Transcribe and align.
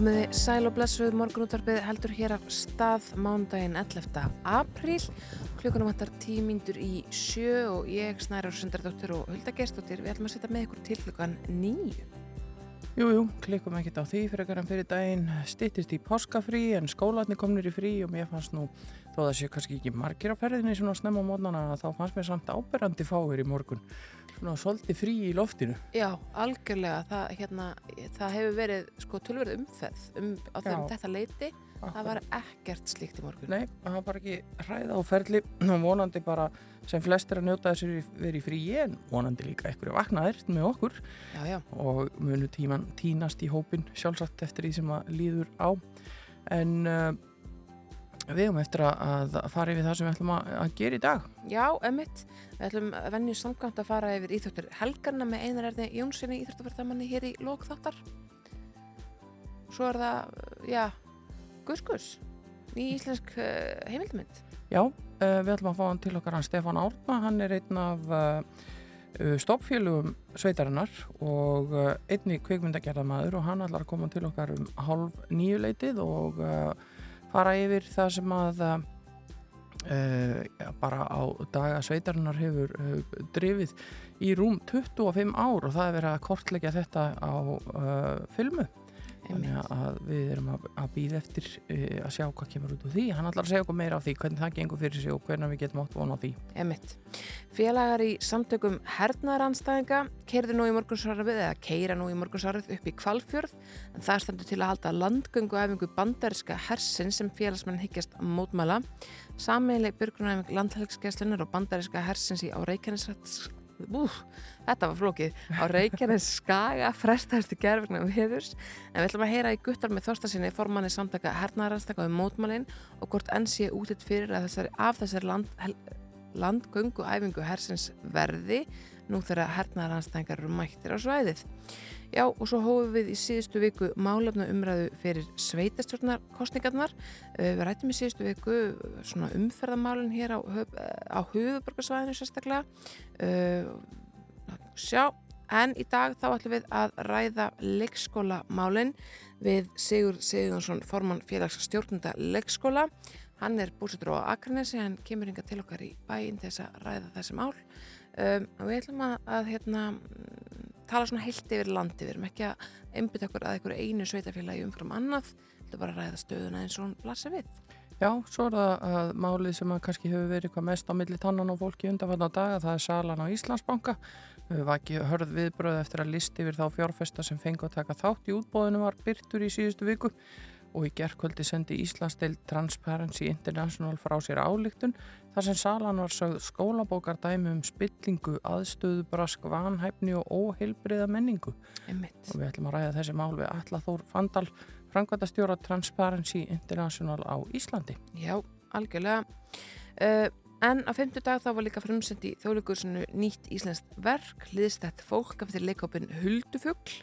Komiði 0.00 0.28
sæl 0.32 0.64
og 0.64 0.72
blessuð. 0.78 1.12
Morgunútvarpið 1.12 1.82
heldur 1.84 2.12
hér 2.16 2.32
af 2.38 2.44
stað 2.48 3.10
mándaginn 3.20 3.74
11. 3.76 4.22
apríl. 4.48 5.02
Klukkunum 5.58 5.90
vantar 5.90 6.08
tíu 6.22 6.40
mínútur 6.46 6.78
í 6.80 7.02
sjö 7.12 7.66
og 7.68 7.90
ég 7.92 8.22
snæra 8.24 8.48
Sundardóttir 8.48 9.12
og 9.18 9.28
Hulda 9.28 9.52
Gerstóttir 9.52 10.00
við 10.00 10.14
ætlum 10.14 10.30
að 10.30 10.32
setja 10.38 10.52
með 10.56 10.64
ykkur 10.64 10.80
til 10.88 10.98
klukkan 11.02 11.36
nýju 11.52 12.08
Jú, 12.96 13.06
jú, 13.12 13.20
klikkum 13.44 13.76
ekkert 13.78 14.00
á 14.00 14.04
því 14.08 14.22
fyrir 14.32 14.42
ekkert 14.46 14.70
fyrir 14.72 14.88
daginn. 14.88 15.28
Stittist 15.46 15.92
í 15.92 16.00
páskafrí 16.02 16.62
en 16.78 16.88
skólanir 16.90 17.38
komnir 17.38 17.68
í 17.68 17.74
frí 17.74 17.92
og 18.06 18.10
mér 18.10 18.26
fannst 18.30 18.56
nú 18.56 18.70
þó 19.14 19.20
það 19.20 19.36
sé 19.36 19.50
kannski 19.52 19.76
ekki 19.78 19.92
margir 19.94 20.32
á 20.32 20.40
ferðinni 20.40 20.74
svona 20.78 20.96
snemma 20.98 21.22
mótnana 21.26 21.76
þá 21.78 21.86
fannst 21.98 22.16
mér 22.16 22.26
samt 22.30 22.50
áberandi 22.50 23.06
fáir 23.06 23.42
í 23.42 23.46
morgun 23.46 23.82
svona 24.40 24.56
svolítið 24.60 24.96
frí 24.96 25.14
í 25.28 25.32
loftinu. 25.36 25.76
Já, 25.96 26.08
algjörlega, 26.40 27.02
það, 27.10 27.34
hérna, 27.40 27.66
það 28.16 28.36
hefur 28.36 28.54
verið 28.56 28.86
sko 29.04 29.20
tölverð 29.26 29.56
umferð 29.58 30.06
um, 30.20 30.30
á 30.56 30.58
þeim 30.64 30.86
þetta 30.94 31.12
leiti. 31.12 31.50
Það 31.80 32.02
var 32.04 32.18
ekkert 32.36 32.90
slíkt 32.92 33.20
í 33.20 33.22
morgun. 33.24 33.52
Nei, 33.54 33.62
það 33.80 33.94
var 33.94 34.02
bara 34.04 34.20
ekki 34.20 34.66
hræða 34.66 34.96
á 34.96 35.00
ferli. 35.08 35.40
Og 35.64 35.84
vonandi 35.84 36.20
bara 36.24 36.50
sem 36.90 37.00
flestir 37.04 37.40
að 37.40 37.46
njóta 37.48 37.72
þessir 37.72 38.10
verið 38.20 38.44
frí 38.44 38.58
en 38.82 38.98
vonandi 39.08 39.46
líka 39.46 39.70
einhverju 39.70 39.96
vaknaðir 39.96 40.42
með 40.50 40.66
okkur. 40.74 41.00
Já, 41.38 41.40
já, 41.54 41.58
og 41.80 42.20
munu 42.20 42.50
tíman 42.52 42.84
tínast 43.00 43.40
í 43.46 43.48
hópin 43.52 43.86
sjálfsagt 43.96 44.44
eftir 44.44 44.68
því 44.68 44.74
sem 44.76 44.92
að 44.92 45.12
líður 45.22 45.48
á. 45.56 45.70
En 46.52 46.76
uh, 46.88 47.10
við 48.36 48.48
höfum 48.48 48.62
eftir 48.62 48.84
að 48.86 49.36
að 49.40 49.50
fara 49.54 49.74
yfir 49.74 49.86
það 49.88 49.98
sem 49.98 50.08
við 50.08 50.14
ætlum 50.14 50.32
að, 50.36 50.54
að 50.60 50.72
gera 50.80 50.96
í 50.96 51.04
dag. 51.06 51.28
Já, 51.50 51.66
emitt 51.90 52.24
Við 52.60 52.66
ætlum 52.68 52.88
venju 53.14 53.34
samkvæmt 53.40 53.78
að 53.80 53.86
fara 53.88 54.16
yfir 54.18 54.34
íþjóttur 54.36 54.66
helgarna 54.76 55.26
með 55.28 55.44
einar 55.46 55.70
erði 55.70 55.86
Jónssoni 55.96 56.42
íþjóttuverðamanni 56.42 57.06
hér 57.08 57.30
í 57.30 57.36
lók 57.40 57.64
þáttar. 57.64 57.96
Svo 59.72 59.86
er 59.88 60.00
það, 60.02 60.34
já, 60.68 60.82
Gus 61.64 61.84
Gus 61.86 62.10
ný 62.74 62.92
íslensk 62.96 63.32
uh, 63.38 63.78
heimildmynd 63.90 64.42
Já, 64.70 64.82
uh, 64.82 65.40
við 65.42 65.54
ætlum 65.56 65.72
að 65.72 65.80
fá 65.80 65.84
hann 65.88 66.02
til 66.02 66.14
okkar 66.18 66.36
hann 66.36 66.46
Stefán 66.46 66.78
Árna, 66.80 67.16
hann 67.24 67.40
er 67.42 67.56
einn 67.58 67.80
af 67.80 68.12
uh, 68.14 68.42
stoppfélugum 69.42 70.14
sveitarinnar 70.38 70.90
og 71.18 71.72
einni 72.08 72.38
kvikmyndagerðamaður 72.46 73.40
og 73.40 73.46
hann 73.48 73.64
ætlar 73.66 73.82
að 73.82 73.90
koma 73.90 74.08
til 74.12 74.22
okkar 74.28 74.52
um 74.54 74.68
hálf 74.86 75.16
nýjuleitið 75.34 75.98
og 76.04 76.38
fara 77.32 77.56
yfir 77.58 77.86
það 77.94 78.12
sem 78.16 78.34
að 78.36 78.62
uh, 78.66 78.76
uh, 79.86 80.42
já, 80.60 80.68
bara 80.80 81.06
á 81.06 81.20
daga 81.52 81.80
sveitarinnar 81.84 82.38
hefur 82.40 82.74
uh, 82.78 83.24
drifið 83.36 83.74
í 84.20 84.34
rúm 84.36 84.58
25 84.68 85.32
ár 85.34 85.66
og 85.66 85.74
það 85.74 85.86
er 85.86 85.96
verið 85.98 86.10
að 86.12 86.24
kortleggja 86.26 86.74
þetta 86.76 87.06
á 87.16 87.32
uh, 87.32 88.16
filmu 88.36 88.66
Þannig 89.30 89.56
að 89.74 89.98
við 90.08 90.32
erum 90.34 90.48
að, 90.54 90.66
að 90.82 90.88
býða 90.94 91.18
eftir 91.20 91.48
uh, 91.60 91.84
að 92.06 92.14
sjá 92.16 92.24
hvað 92.26 92.50
kemur 92.54 92.74
út 92.74 92.86
úr 92.86 92.94
því. 92.94 93.04
Hann 93.16 93.28
ætlar 93.30 93.46
að 93.46 93.52
segja 93.52 93.64
okkur 93.64 93.78
meira 93.80 93.98
af 93.98 94.06
því 94.06 94.14
hvernig 94.20 94.42
það 94.42 94.56
gengur 94.58 94.80
fyrir 94.80 95.04
sig 95.04 95.14
og 95.14 95.22
hvernig 95.26 95.52
við 95.52 95.62
getum 95.64 95.82
átt 95.84 95.96
vona 95.98 96.16
á 96.16 96.22
því. 96.22 96.32
Emitt. 96.64 96.96
Félagar 97.56 98.04
í 98.04 98.10
samtökum 98.24 98.80
hernaðaranstæðinga 98.96 100.00
keirðu 100.30 100.58
nú 100.58 100.66
í 100.70 100.74
morgunsarfið 100.76 101.32
eða 101.36 101.54
keira 101.66 101.98
nú 101.98 102.10
í 102.10 102.18
morgunsarfið 102.18 102.74
upp 102.76 102.90
í 102.90 102.96
Kvalfjörð 103.02 103.54
en 103.94 104.06
það 104.06 104.24
stendur 104.26 104.50
til 104.50 104.60
að 104.60 104.72
halda 104.72 104.94
landgöngu 104.96 105.60
æfingu 105.60 105.90
bandariska 105.96 106.58
hersin 106.68 107.14
sem 107.14 107.30
félagsmenn 107.38 107.80
hyggjast 107.82 108.18
mótmæla. 108.22 108.80
Sameileg 109.40 109.96
byrgunæfing 110.00 110.54
landhelgsgæslunar 110.56 111.46
og 111.46 111.54
bandariska 111.54 112.04
hersins 112.06 112.44
í 112.46 112.52
á 112.54 112.58
Reykjanesrætts 112.62 113.48
Úf, 113.88 114.20
þetta 114.66 114.90
var 114.90 114.98
flókið 114.98 115.38
á 115.56 115.64
Reykjanes 115.70 116.26
skaga 116.36 116.90
frestaðist 116.96 117.54
í 117.54 117.58
gerðvigna 117.60 118.02
viðurs 118.08 118.52
en 118.92 119.00
við 119.00 119.08
ætlum 119.08 119.24
að 119.26 119.32
heyra 119.34 119.54
í 119.54 119.60
guttar 119.64 119.94
með 119.94 120.08
þorstasinni 120.10 120.52
formanni 120.54 120.92
samtaka 120.92 121.32
hernaðarannstaka 121.38 122.06
um 122.08 122.18
mótmálin 122.20 122.68
og 123.00 123.08
hvort 123.08 123.32
enn 123.34 123.48
sé 123.50 123.70
útitt 123.74 124.04
fyrir 124.06 124.34
þessari, 124.36 124.72
af 124.78 125.00
þessari 125.00 125.30
land, 125.30 125.48
landgöngu 126.34 127.06
æfingu 127.06 127.44
hersins 127.46 127.90
verði 128.02 128.64
nú 129.10 129.22
þegar 129.26 129.56
hernaðarannstæðingar 129.56 130.44
eru 130.44 130.52
mættir 130.54 130.94
á 130.94 130.98
svæðið. 131.02 131.42
Já 132.10 132.24
og 132.26 132.42
svo 132.48 132.58
hófum 132.64 132.92
við 132.96 133.12
í 133.12 133.16
síðustu 133.18 133.60
viku 133.62 133.92
málefna 134.00 134.48
umræðu 134.50 134.88
fyrir 135.02 135.28
sveitastjórnarkostningarnar. 135.38 136.92
Uh, 137.38 137.54
Við 137.54 137.64
rættum 137.68 137.92
í 137.92 137.96
síðustu 138.00 138.26
viku 138.26 138.58
svona 139.06 139.30
umferðamálinn 139.38 140.12
hér 140.14 140.36
á, 140.36 140.38
höf- 140.42 140.76
á 141.06 141.20
höfuborgarsvæðinu 141.32 142.16
sérstaklega. 142.18 142.64
Sjá, 144.80 145.10
en 145.52 145.74
í 145.78 145.84
dag 145.90 146.14
þá 146.18 146.28
ætlum 146.34 146.54
við 146.56 146.68
að 146.72 146.94
ræða 147.06 147.46
leikskólamálinn 147.60 148.94
við 149.44 149.68
Sigur 149.80 150.18
Sigurðansson, 150.20 150.82
formann 150.86 151.22
félags 151.28 151.58
stjórnunda 151.64 152.14
leikskóla. 152.18 152.86
Hann 153.40 153.56
er 153.60 153.70
búsettur 153.80 154.12
á 154.20 154.34
Akranesi, 154.34 154.76
hann 154.80 154.98
kemur 155.04 155.30
hinga 155.30 155.44
til 155.48 155.60
okkar 155.62 155.80
í 155.84 155.94
bæinn 156.08 156.40
þess 156.42 156.60
að 156.66 156.80
ræða 156.84 157.12
þessi 157.14 157.36
mál. 157.38 157.54
Um, 158.20 158.46
við 158.66 158.74
ætlum 158.82 159.00
að, 159.06 159.14
að 159.38 159.48
hérna, 159.54 159.84
tala 160.90 161.08
svona 161.08 161.24
heilt 161.24 161.52
yfir 161.54 161.70
landi, 161.70 162.04
við 162.04 162.14
erum 162.14 162.28
ekki 162.28 162.46
að 162.50 162.70
einbytta 162.94 163.28
okkur 163.30 163.46
að 163.46 163.58
einhverju 163.58 163.86
einu 163.86 164.08
sveitafélagi 164.10 164.64
umfram 164.66 164.94
annað, 164.96 165.34
við 165.34 165.68
ætlum 165.68 165.84
bara 165.84 165.94
að 165.94 166.00
ræða 166.00 166.22
stöðuna 166.24 166.64
eins 166.64 166.78
og 166.78 166.86
hún 166.86 166.96
blasir 167.04 167.34
við. 167.36 167.48
Já, 168.00 168.08
svo 168.32 168.46
er 168.48 168.54
það 168.56 168.84
að 168.88 169.10
málið 169.20 169.56
sem 169.58 169.72
að 169.74 169.80
kannski 169.84 170.08
hefur 170.08 170.30
verið 170.30 170.52
hvað 170.54 170.66
mest 170.70 170.88
á 170.88 170.96
milli 170.96 171.18
tannan 171.20 171.52
og 171.52 171.58
fólki 171.60 171.90
undanfann 171.90 172.24
á 172.24 172.30
daga, 172.32 172.60
það 172.62 172.76
er 172.78 172.84
salan 172.86 173.20
á 173.20 173.26
Íslandsbanka. 173.28 173.96
Við 174.48 174.62
var 174.66 174.80
ekki 174.80 175.02
hörð 175.10 175.34
viðbröð 175.36 175.76
eftir 175.82 176.02
að 176.02 176.14
listi 176.14 176.42
yfir 176.42 176.56
þá 176.56 176.64
fjárfesta 176.78 177.24
sem 177.26 177.38
fengi 177.38 177.68
að 177.68 177.76
taka 177.76 177.98
þátt 178.00 178.30
í 178.32 178.38
útbóðinu 178.38 178.80
var 178.82 178.96
byrtur 179.04 179.44
í 179.44 179.50
síðustu 179.52 179.86
viku 179.86 180.10
og 180.74 180.86
í 180.86 180.92
gerðkvöldi 181.00 181.44
sendi 181.46 181.78
Íslandsdeil 181.82 182.36
Transparency 182.50 183.28
International 183.30 183.96
frá 184.00 184.16
sér 184.22 184.40
álíktun 184.42 184.94
þar 185.34 185.46
sem 185.46 185.58
salan 185.58 186.02
var 186.02 186.14
sögð 186.14 186.40
skólabókar 186.44 187.18
dæmi 187.22 187.52
um 187.52 187.62
spillingu, 187.66 188.36
aðstöðu, 188.46 189.04
brask, 189.10 189.46
vanhæfni 189.46 190.14
og 190.18 190.26
óheilbriða 190.30 191.06
menningu. 191.10 191.54
Einmitt. 191.88 192.18
Og 192.30 192.40
við 192.40 192.48
ætlum 192.48 192.70
að 192.70 192.76
ræða 192.76 192.94
þessi 192.98 193.16
mál 193.18 193.32
við 193.38 193.48
Alla 193.50 193.82
Þór 193.86 194.04
Fandal, 194.10 194.46
framkvæmdastjóra 194.90 195.58
Transparency 195.62 196.44
International 196.50 197.22
á 197.22 197.36
Íslandi. 197.54 197.96
Já, 198.18 198.40
algjörlega. 198.74 199.24
Uh, 200.00 200.28
en 200.66 200.82
á 200.86 200.92
femtu 200.96 201.22
dag 201.24 201.42
þá 201.42 201.52
var 201.54 201.66
líka 201.66 201.82
frumsend 201.84 202.24
í 202.26 202.34
þjóðleikursinu 202.42 203.06
nýtt 203.14 203.50
íslenskt 203.54 203.94
verk, 204.02 204.48
liðstætt 204.54 205.04
fólk 205.06 205.46
eftir 205.46 205.64
leikópin 205.64 206.10
Huldufugl. 206.22 207.00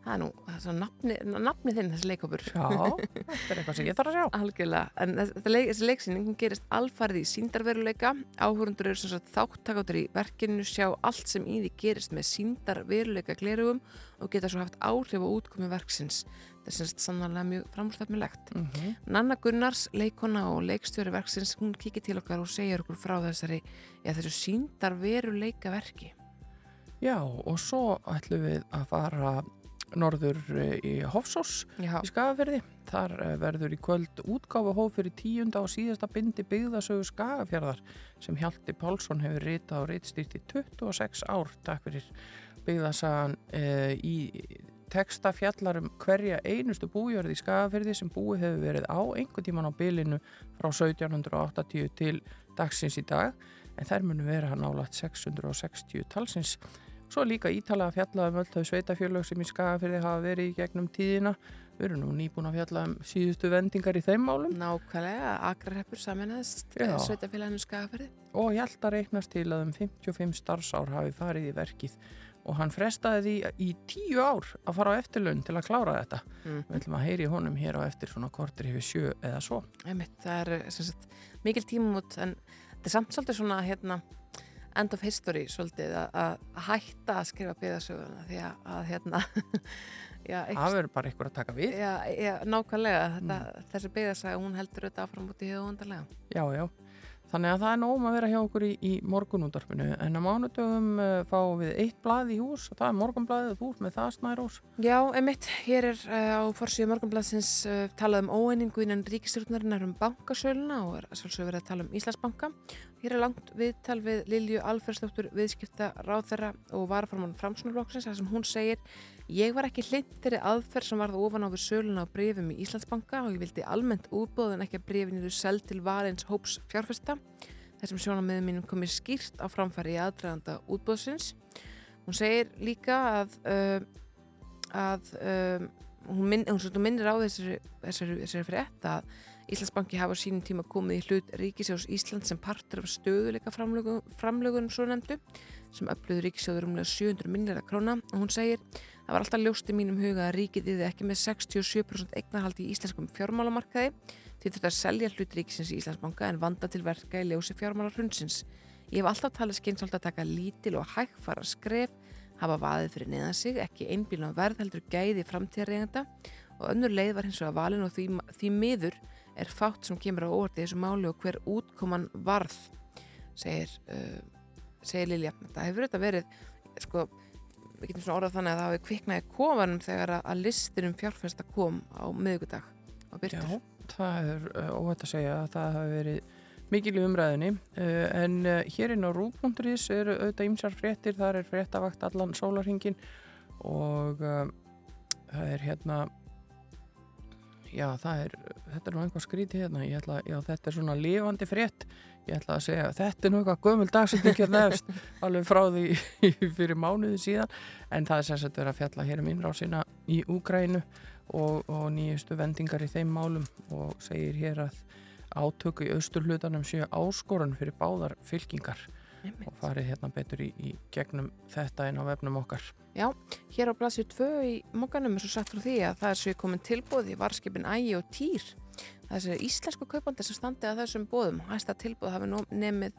Það 0.00 0.12
er 0.14 0.20
nú, 0.22 0.28
það 0.46 0.54
er 0.54 0.60
svo 0.64 0.72
nafni, 0.72 1.16
nafni 1.44 1.72
þinn 1.76 1.90
þessi 1.92 2.08
leikópur. 2.08 2.44
Já, 2.48 2.68
þetta 2.70 3.52
er 3.52 3.58
eitthvað 3.60 3.76
sem 3.76 3.88
ég 3.90 3.96
þarf 3.98 4.10
að 4.10 4.14
sjá. 4.16 4.28
Algjörlega, 4.38 4.92
en 5.04 5.16
leik, 5.52 5.66
þessi 5.70 5.88
leiksýning 5.90 6.36
gerist 6.40 6.64
alfarið 6.72 7.20
í 7.20 7.28
síndarveruleika 7.28 8.14
áhörundur 8.40 8.90
eru 8.90 9.00
sem 9.00 9.12
sagt 9.12 9.28
þáttakáttur 9.34 10.00
í 10.00 10.06
verkinu 10.14 10.64
sjá 10.64 10.86
allt 10.88 11.28
sem 11.28 11.44
í 11.44 11.60
því 11.66 11.72
gerist 11.82 12.14
með 12.16 12.30
síndarveruleika 12.30 13.36
glerugum 13.40 13.82
og 14.20 14.32
geta 14.32 14.48
svo 14.48 14.62
haft 14.64 14.78
áhrif 14.80 15.20
á 15.20 15.28
útkomi 15.28 15.68
verksins 15.70 16.24
þetta 16.24 16.72
er 16.72 16.76
semst 16.76 17.04
sannarlega 17.04 17.48
mjög 17.48 17.68
framstæfnilegt 17.74 18.54
Mm 18.54 18.66
-hmm. 18.66 18.96
Nanna 19.06 19.36
Gunnars, 19.36 19.88
leikona 19.92 20.50
og 20.50 20.62
leikstjóri 20.62 21.10
verksins, 21.12 21.56
hún 21.56 21.72
kikið 21.72 22.02
til 22.02 22.18
okkar 22.18 22.40
og 22.40 22.48
segir 22.48 22.80
okkur 22.80 22.96
frá 22.96 23.20
þessari, 23.20 23.62
já 24.04 24.12
þessu 24.12 24.30
síndarveruleika 24.30 25.70
verki 25.70 26.12
Já, 27.00 27.22
og 27.22 27.58
svo 27.58 27.98
ætlum 28.06 28.42
við 28.44 28.62
að 28.72 28.86
fara 28.86 29.42
norður 29.98 30.38
eh, 30.58 30.76
í 30.86 30.94
Hofsós 31.08 31.64
Já, 31.80 31.98
í 32.00 32.10
Skagafjörði. 32.10 32.60
Þar 32.90 33.14
eh, 33.24 33.34
verður 33.40 33.74
í 33.74 33.78
kvöld 33.82 34.22
útgáfa 34.24 34.74
hóf 34.76 34.98
fyrir 34.98 35.14
tíunda 35.18 35.62
og 35.64 35.70
síðasta 35.72 36.08
bindi 36.10 36.44
byggðasögu 36.46 37.06
Skagafjörðar 37.10 37.82
sem 38.22 38.38
Hjalti 38.40 38.74
Pálsson 38.76 39.22
hefur 39.24 39.46
ritað 39.48 39.84
og 39.84 39.90
ritstýrt 39.92 40.36
í 40.38 40.42
26 40.52 41.24
ár. 41.30 41.54
Takk 41.66 41.86
fyrir 41.86 42.10
byggðasagan 42.66 43.38
e, 43.56 43.64
í 44.04 44.16
texta 44.90 45.32
fjallar 45.32 45.78
um 45.80 45.88
hverja 46.02 46.40
einustu 46.44 46.88
bújörði 46.90 47.36
í 47.36 47.40
Skagafjörði 47.40 47.94
sem 47.96 48.10
búið 48.12 48.44
hefur 48.44 48.64
verið 48.64 48.88
á 48.90 49.00
einhver 49.00 49.46
tíman 49.46 49.70
á 49.70 49.72
bylinu 49.78 50.18
frá 50.58 50.70
1780 50.70 51.90
til 51.98 52.18
dagsins 52.58 52.98
í 53.00 53.06
dag 53.06 53.34
en 53.78 53.88
þær 53.88 54.06
munu 54.06 54.26
vera 54.26 54.56
nálat 54.58 54.96
660 54.98 56.08
talsins 56.12 56.56
Svo 57.10 57.24
líka 57.26 57.50
ítalega 57.50 57.90
fjallað 57.96 58.30
um 58.30 58.38
öll 58.38 58.50
þau 58.52 58.62
sveitafjölög 58.68 59.24
sem 59.26 59.40
í 59.42 59.46
skagafyrði 59.48 60.00
hafa 60.04 60.22
verið 60.22 60.52
í 60.52 60.54
gegnum 60.60 60.86
tíðina. 60.94 61.34
Við 61.80 61.86
erum 61.88 62.02
nú 62.04 62.10
nýbúin 62.14 62.46
að 62.46 62.58
fjalla 62.58 62.82
um 62.86 62.94
síðustu 63.08 63.50
vendingar 63.50 63.96
í 63.98 64.02
þeim 64.04 64.26
málum 64.28 64.52
Nákvæmlega, 64.60 65.32
Akrarreppur 65.48 65.98
saminæðist 65.98 66.76
Já. 66.76 66.92
sveitafélaginu 67.02 67.58
skagaferði. 67.62 68.10
og 68.34 68.52
ég 68.54 68.60
held 68.62 68.84
að 68.84 68.94
reiknast 68.94 69.32
til 69.32 69.46
að 69.48 69.62
um 69.64 69.72
55 69.72 70.36
starfsár 70.38 70.92
hafi 70.92 71.14
farið 71.16 71.48
í 71.48 71.54
verkið 71.56 71.96
og 72.44 72.56
hann 72.60 72.70
frestaði 72.72 73.24
því 73.24 73.34
í 73.64 73.70
tíu 73.90 74.20
ár 74.22 74.46
að 74.64 74.76
fara 74.78 74.94
á 74.94 75.00
eftirlaun 75.00 75.42
til 75.44 75.56
að 75.56 75.66
klára 75.66 75.96
þetta. 75.98 76.20
Mm. 76.44 76.62
Við 76.68 76.78
ætlum 76.78 76.96
að 77.00 77.04
heyri 77.08 77.28
honum 77.34 77.58
hér 77.60 77.80
á 77.80 77.82
eftir 77.88 78.12
svona 78.12 78.30
kortir 78.32 78.70
yfir 78.70 78.86
sjö 78.86 79.10
eða 79.18 79.42
svo. 79.44 79.60
Einmitt, 79.84 80.14
það 80.22 80.40
er 80.44 80.70
sem 80.72 80.88
sagt, 80.92 81.10
mikil 81.44 81.66
tímumút 81.68 82.16
en 82.22 82.36
þetta 82.46 82.88
er 82.88 82.94
samt 82.94 83.12
svolítið 83.16 83.40
svona 83.42 83.60
hérna, 83.66 84.00
end 84.78 84.94
of 84.94 85.02
history 85.04 85.46
svolítið 85.50 85.96
að, 86.02 86.44
hætta 86.68 87.18
að 87.18 87.28
skrifa 87.32 87.56
byggðasöguna 87.60 88.26
því 88.28 88.40
að, 88.46 88.62
að 88.76 88.86
hérna 88.90 89.24
Það 90.30 90.74
verður 90.76 90.90
bara 90.94 91.10
ykkur 91.10 91.30
að 91.30 91.38
taka 91.38 91.54
við. 91.56 91.72
já, 91.80 91.92
já, 92.12 92.34
nákvæmlega 92.46 93.00
þetta, 93.16 93.38
þessi 93.72 93.90
byggðasaga, 93.96 94.42
hún 94.44 94.58
heldur 94.58 94.86
auðvitað 94.86 95.06
áfram 95.08 95.32
út 95.32 95.42
í 95.42 95.50
höfundarlega. 95.50 96.20
Já, 96.30 96.44
já. 96.54 96.64
Þannig 97.30 97.52
að 97.52 97.60
það 97.62 97.72
er 97.72 97.78
nógum 97.78 98.06
að 98.08 98.14
vera 98.16 98.28
hjá 98.32 98.38
okkur 98.40 98.64
í, 98.66 98.70
í 98.82 98.92
morgunúndarpinu 99.06 99.84
en 100.02 100.18
á 100.18 100.20
mánudögum 100.24 100.88
uh, 100.98 101.10
fáum 101.30 101.60
við 101.60 101.76
eitt 101.84 102.00
blað 102.02 102.32
í 102.34 102.38
hús 102.42 102.64
og 102.72 102.80
það 102.80 102.88
er 102.88 102.96
morgunblaðið 102.98 103.60
þú 103.60 103.68
með 103.86 103.94
það 103.94 104.08
snærós. 104.16 104.56
Já, 104.82 104.96
einmitt, 105.14 105.46
hér 105.68 105.88
er 105.92 106.02
uh, 106.10 106.32
á 106.42 106.44
forsíðu 106.58 106.88
morgunbladsins 106.90 107.52
uh, 107.70 107.84
talað 108.00 108.26
um 108.26 108.32
óeiningu 108.34 108.82
innan 108.82 109.06
ríkistjórnarinnar 109.06 109.86
um 109.86 109.94
bankasöluna 110.00 110.80
og 110.88 110.98
er 110.98 111.06
svolítið 111.14 111.50
verið 111.52 111.62
að 111.62 111.70
tala 111.70 111.86
um 111.86 111.94
Íslandsbanka. 112.00 112.50
Hér 113.00 113.14
er 113.16 113.22
langt 113.22 113.54
viðtal 113.56 113.96
við 114.04 114.26
Lilju 114.28 114.60
Alfersdóttur 114.60 115.30
viðskipta 115.32 115.94
ráðherra 116.04 116.50
og 116.76 116.84
varaformann 116.90 117.32
framsunarflokksins 117.40 118.04
þar 118.04 118.18
sem 118.18 118.28
hún 118.28 118.44
segir 118.44 118.82
Ég 119.30 119.52
var 119.54 119.68
ekki 119.68 119.84
hlindir 119.86 120.34
í 120.34 120.38
aðferð 120.42 120.88
sem 120.88 120.98
varð 120.98 121.20
ofan 121.20 121.46
á 121.46 121.48
við 121.52 121.62
söluna 121.62 122.02
á 122.02 122.10
brefum 122.10 122.48
í 122.50 122.56
Íslandsbanka 122.64 123.20
og 123.22 123.36
ég 123.36 123.42
vildi 123.44 123.62
almennt 123.62 124.08
útbóðan 124.10 124.64
ekki 124.64 124.80
að 124.80 124.88
brefin 124.88 125.20
eru 125.20 125.30
seld 125.30 125.62
til 125.70 125.78
varins 125.86 126.26
hóps 126.26 126.56
fjárfesta. 126.72 127.14
Þessum 127.78 128.00
sjónamiðum 128.02 128.48
mínum 128.50 128.66
komið 128.66 128.90
skýrt 128.96 129.38
á 129.38 129.46
framfæri 129.46 129.94
í 129.94 130.00
aðdraganda 130.02 130.58
útbóðsins. 130.66 131.36
Hún 132.08 132.18
segir 132.18 132.50
líka 132.58 132.98
að, 133.20 133.38
uh, 133.46 133.78
að 134.74 135.14
um, 135.20 135.70
hún, 136.10 136.26
minn, 136.34 136.46
hún 136.50 136.82
minnir 136.82 137.06
á 137.06 137.14
þessari, 137.22 137.60
þessari, 137.86 138.18
þessari 138.24 138.48
frétt 138.50 138.90
að 138.96 139.14
Íslandsbanki 139.50 139.98
hafa 139.98 140.14
sínum 140.14 140.44
tíma 140.46 140.62
komið 140.62 140.96
í 141.00 141.04
hlut 141.08 141.30
Ríkisjós 141.40 141.88
Ísland 141.90 142.26
sem 142.28 142.38
partur 142.38 142.84
af 142.84 142.90
stöðuleika 142.92 143.50
framlögunum 143.50 144.70
svo 144.70 144.86
nefndu 144.86 145.16
sem 145.74 145.90
öfluður 145.90 146.28
Ríkisjóður 146.28 146.68
umlega 146.68 146.86
700 146.86 147.30
minnir 147.34 147.58
króna. 147.66 147.96
Og 148.12 148.22
hún 148.22 148.30
segir 148.30 148.62
það 148.70 149.10
var 149.10 149.24
alltaf 149.24 149.42
ljóst 149.42 149.72
í 149.72 149.76
mínum 149.76 149.98
huga 149.98 150.28
að 150.28 150.36
ríkið 150.38 150.70
yfir 150.74 150.86
ekki 150.86 151.08
með 151.08 151.18
67% 151.24 152.14
eignarhaldi 152.20 152.68
í 152.68 152.76
íslenskum 152.76 153.10
fjármálamarkaði. 153.16 153.90
Því 154.40 154.54
þetta 154.54 154.70
að 154.70 154.76
selja 154.78 155.10
hlut 155.16 155.36
Ríkisins 155.40 155.74
í 155.74 155.80
Íslandsbanka 155.82 156.30
en 156.30 156.38
vanda 156.40 156.70
til 156.70 156.84
verka 156.86 157.18
í 157.18 157.26
ljósi 157.32 157.58
fjármálarhundsins. 157.58 158.44
Ég 158.90 159.02
hef 159.02 159.10
alltaf 159.10 159.34
talað 159.34 159.58
skynsólt 159.58 159.98
að 159.98 160.06
taka 160.06 160.26
lítil 160.26 160.78
og 160.78 160.86
hægfara 160.94 161.42
skref 161.46 161.90
hafa 162.40 162.56
vaðið 162.60 162.94
fyrir 162.94 163.10
neðan 163.12 163.36
sig, 163.36 163.58
ekki 163.60 163.88
einbílun 163.92 164.32
á 164.32 164.38
verð 164.38 164.62
heldur 164.62 164.82
gæði 164.90 165.26
framtíðarregenda 165.28 166.06
og 166.60 166.68
önnur 166.72 166.92
leið 166.92 167.14
var 167.18 167.28
hins 167.28 167.40
vegar 167.42 167.56
valin 167.58 167.84
og 167.84 167.92
því, 167.94 168.06
því 168.38 168.52
miður 168.56 168.96
er 169.38 169.52
fátt 169.52 169.86
sem 169.86 169.98
kemur 170.00 170.26
á 170.26 170.30
í 170.30 170.52
þessu 170.58 170.78
máli 170.80 171.08
og 171.10 171.22
hver 171.22 171.40
útkoman 171.48 172.08
varð, 172.26 172.56
segir, 173.38 173.72
uh, 173.92 174.20
segir 174.82 175.12
Lilja. 175.12 175.32
Það 175.54 175.68
hefur 175.68 175.86
þetta 175.86 176.02
verið, 176.02 176.36
sko, 176.86 177.06
við 177.80 177.92
getum 177.92 178.04
svona 178.04 178.18
orðað 178.18 178.36
þannig 178.36 178.52
að 178.52 178.60
það 178.60 178.68
hafi 178.68 178.82
kviknaði 178.88 179.26
kofanum 179.36 179.80
þegar 179.86 180.14
að, 180.18 180.44
listinum 180.44 180.98
fjárfesta 181.00 181.48
kom 181.54 181.80
á 181.96 182.04
miðugudag 182.12 182.68
og 183.10 183.22
byrtur. 183.22 183.56
Já, 183.56 183.88
það 183.96 184.30
er 184.34 184.46
uh, 184.52 184.70
óhætt 184.76 185.06
að 185.06 185.12
segja 185.14 185.34
að 185.40 185.50
það 185.56 185.76
hafi 185.78 185.96
verið 185.96 186.38
mikil 186.70 186.94
í 186.94 187.02
umræðinni 187.02 187.50
uh, 187.56 188.06
en 188.20 188.38
uh, 188.46 188.60
hér 188.76 188.94
inn 188.94 189.06
á 189.06 189.10
rúbúnduris 189.14 189.88
eru 189.94 190.14
auðvitað 190.18 190.50
ymsar 190.52 190.76
fréttir, 190.76 191.16
þar 191.18 191.40
er 191.40 191.48
fréttavakt 191.48 192.04
allan 192.06 192.36
sólarhingin 192.36 192.98
og 193.66 194.22
uh, 194.22 194.44
það 195.30 195.54
er 195.54 195.64
hérna 195.64 196.04
já 197.74 197.86
það 198.00 198.22
er 198.24 198.36
þetta 198.70 198.90
er 198.90 198.96
nú 198.96 199.02
einhvað 199.04 199.24
skrítið 199.26 199.64
hérna. 199.64 199.82
Ég 199.86 200.00
ætla, 200.00 200.20
já 200.26 200.36
þetta 200.46 200.70
er 200.70 200.76
svona 200.76 200.96
lifandi 200.98 201.48
frétt. 201.48 201.86
Ég 202.28 202.36
ætla 202.36 202.56
að 202.56 202.64
segja 202.66 202.88
þetta 202.96 203.28
er 203.28 203.32
nú 203.32 203.40
eitthvað 203.40 203.62
gömul 203.66 203.90
dagsetting 203.90 204.38
hérna 204.38 204.64
efst 204.70 204.90
alveg 205.24 205.48
frá 205.48 205.62
því 205.74 205.84
fyrir 206.58 206.78
mánuði 206.78 207.20
síðan. 207.24 207.56
En 207.90 208.08
það 208.08 208.22
er 208.22 208.28
sérstaklega 208.30 208.60
verið 208.60 208.72
að 208.74 208.80
fjalla 208.82 209.08
hér 209.10 209.24
um 209.24 209.32
innrásina 209.34 209.82
í 210.10 210.20
Úgrænu 210.30 210.82
og, 211.34 211.68
og 211.70 211.84
nýjustu 211.94 212.38
vendingar 212.38 212.82
í 212.82 212.90
þeim 212.90 213.12
málum 213.14 213.46
og 213.70 213.94
segir 214.02 214.38
hér 214.38 214.64
að 214.66 214.80
átöku 215.30 215.86
í 215.86 215.92
austurhlutanum 215.94 216.64
séu 216.66 216.88
áskorun 216.90 217.54
fyrir 217.58 217.76
báðar 217.78 218.16
fylkingar 218.26 218.80
og 219.46 219.56
farið 219.60 219.90
hérna 219.90 220.10
betur 220.14 220.42
í, 220.44 220.50
í 220.58 220.74
gegnum 220.94 221.30
þetta 221.52 221.88
inn 221.90 222.00
á 222.00 222.04
vefnum 222.08 222.38
okkar. 222.40 222.62
Já, 222.96 223.10
hér 223.54 223.70
á 223.70 223.74
blasið 223.78 224.10
2 224.16 224.28
í 224.48 224.54
mókanum 224.74 225.16
er 225.16 225.24
svo 225.24 225.30
sagt 225.34 225.52
frá 225.54 225.62
því 225.62 225.76
að 225.88 225.98
það 226.00 226.12
er 226.12 226.20
svo 226.22 226.34
komin 226.40 226.62
tilbúð 226.66 227.12
í 227.12 227.18
varskipin 227.20 227.68
Ægi 227.68 227.96
og 227.98 228.08
Týr. 228.14 228.46
Þessi 229.10 229.36
íslensku 229.46 229.88
kaupandi 229.90 230.26
sem 230.26 230.38
standi 230.38 230.68
að 230.70 230.84
þessum 230.84 231.06
bóðum. 231.10 231.42
Hæsta 231.50 231.74
tilbúð 231.78 232.14
hafi 232.14 232.30
nú 232.30 232.44
nefnið 232.50 232.96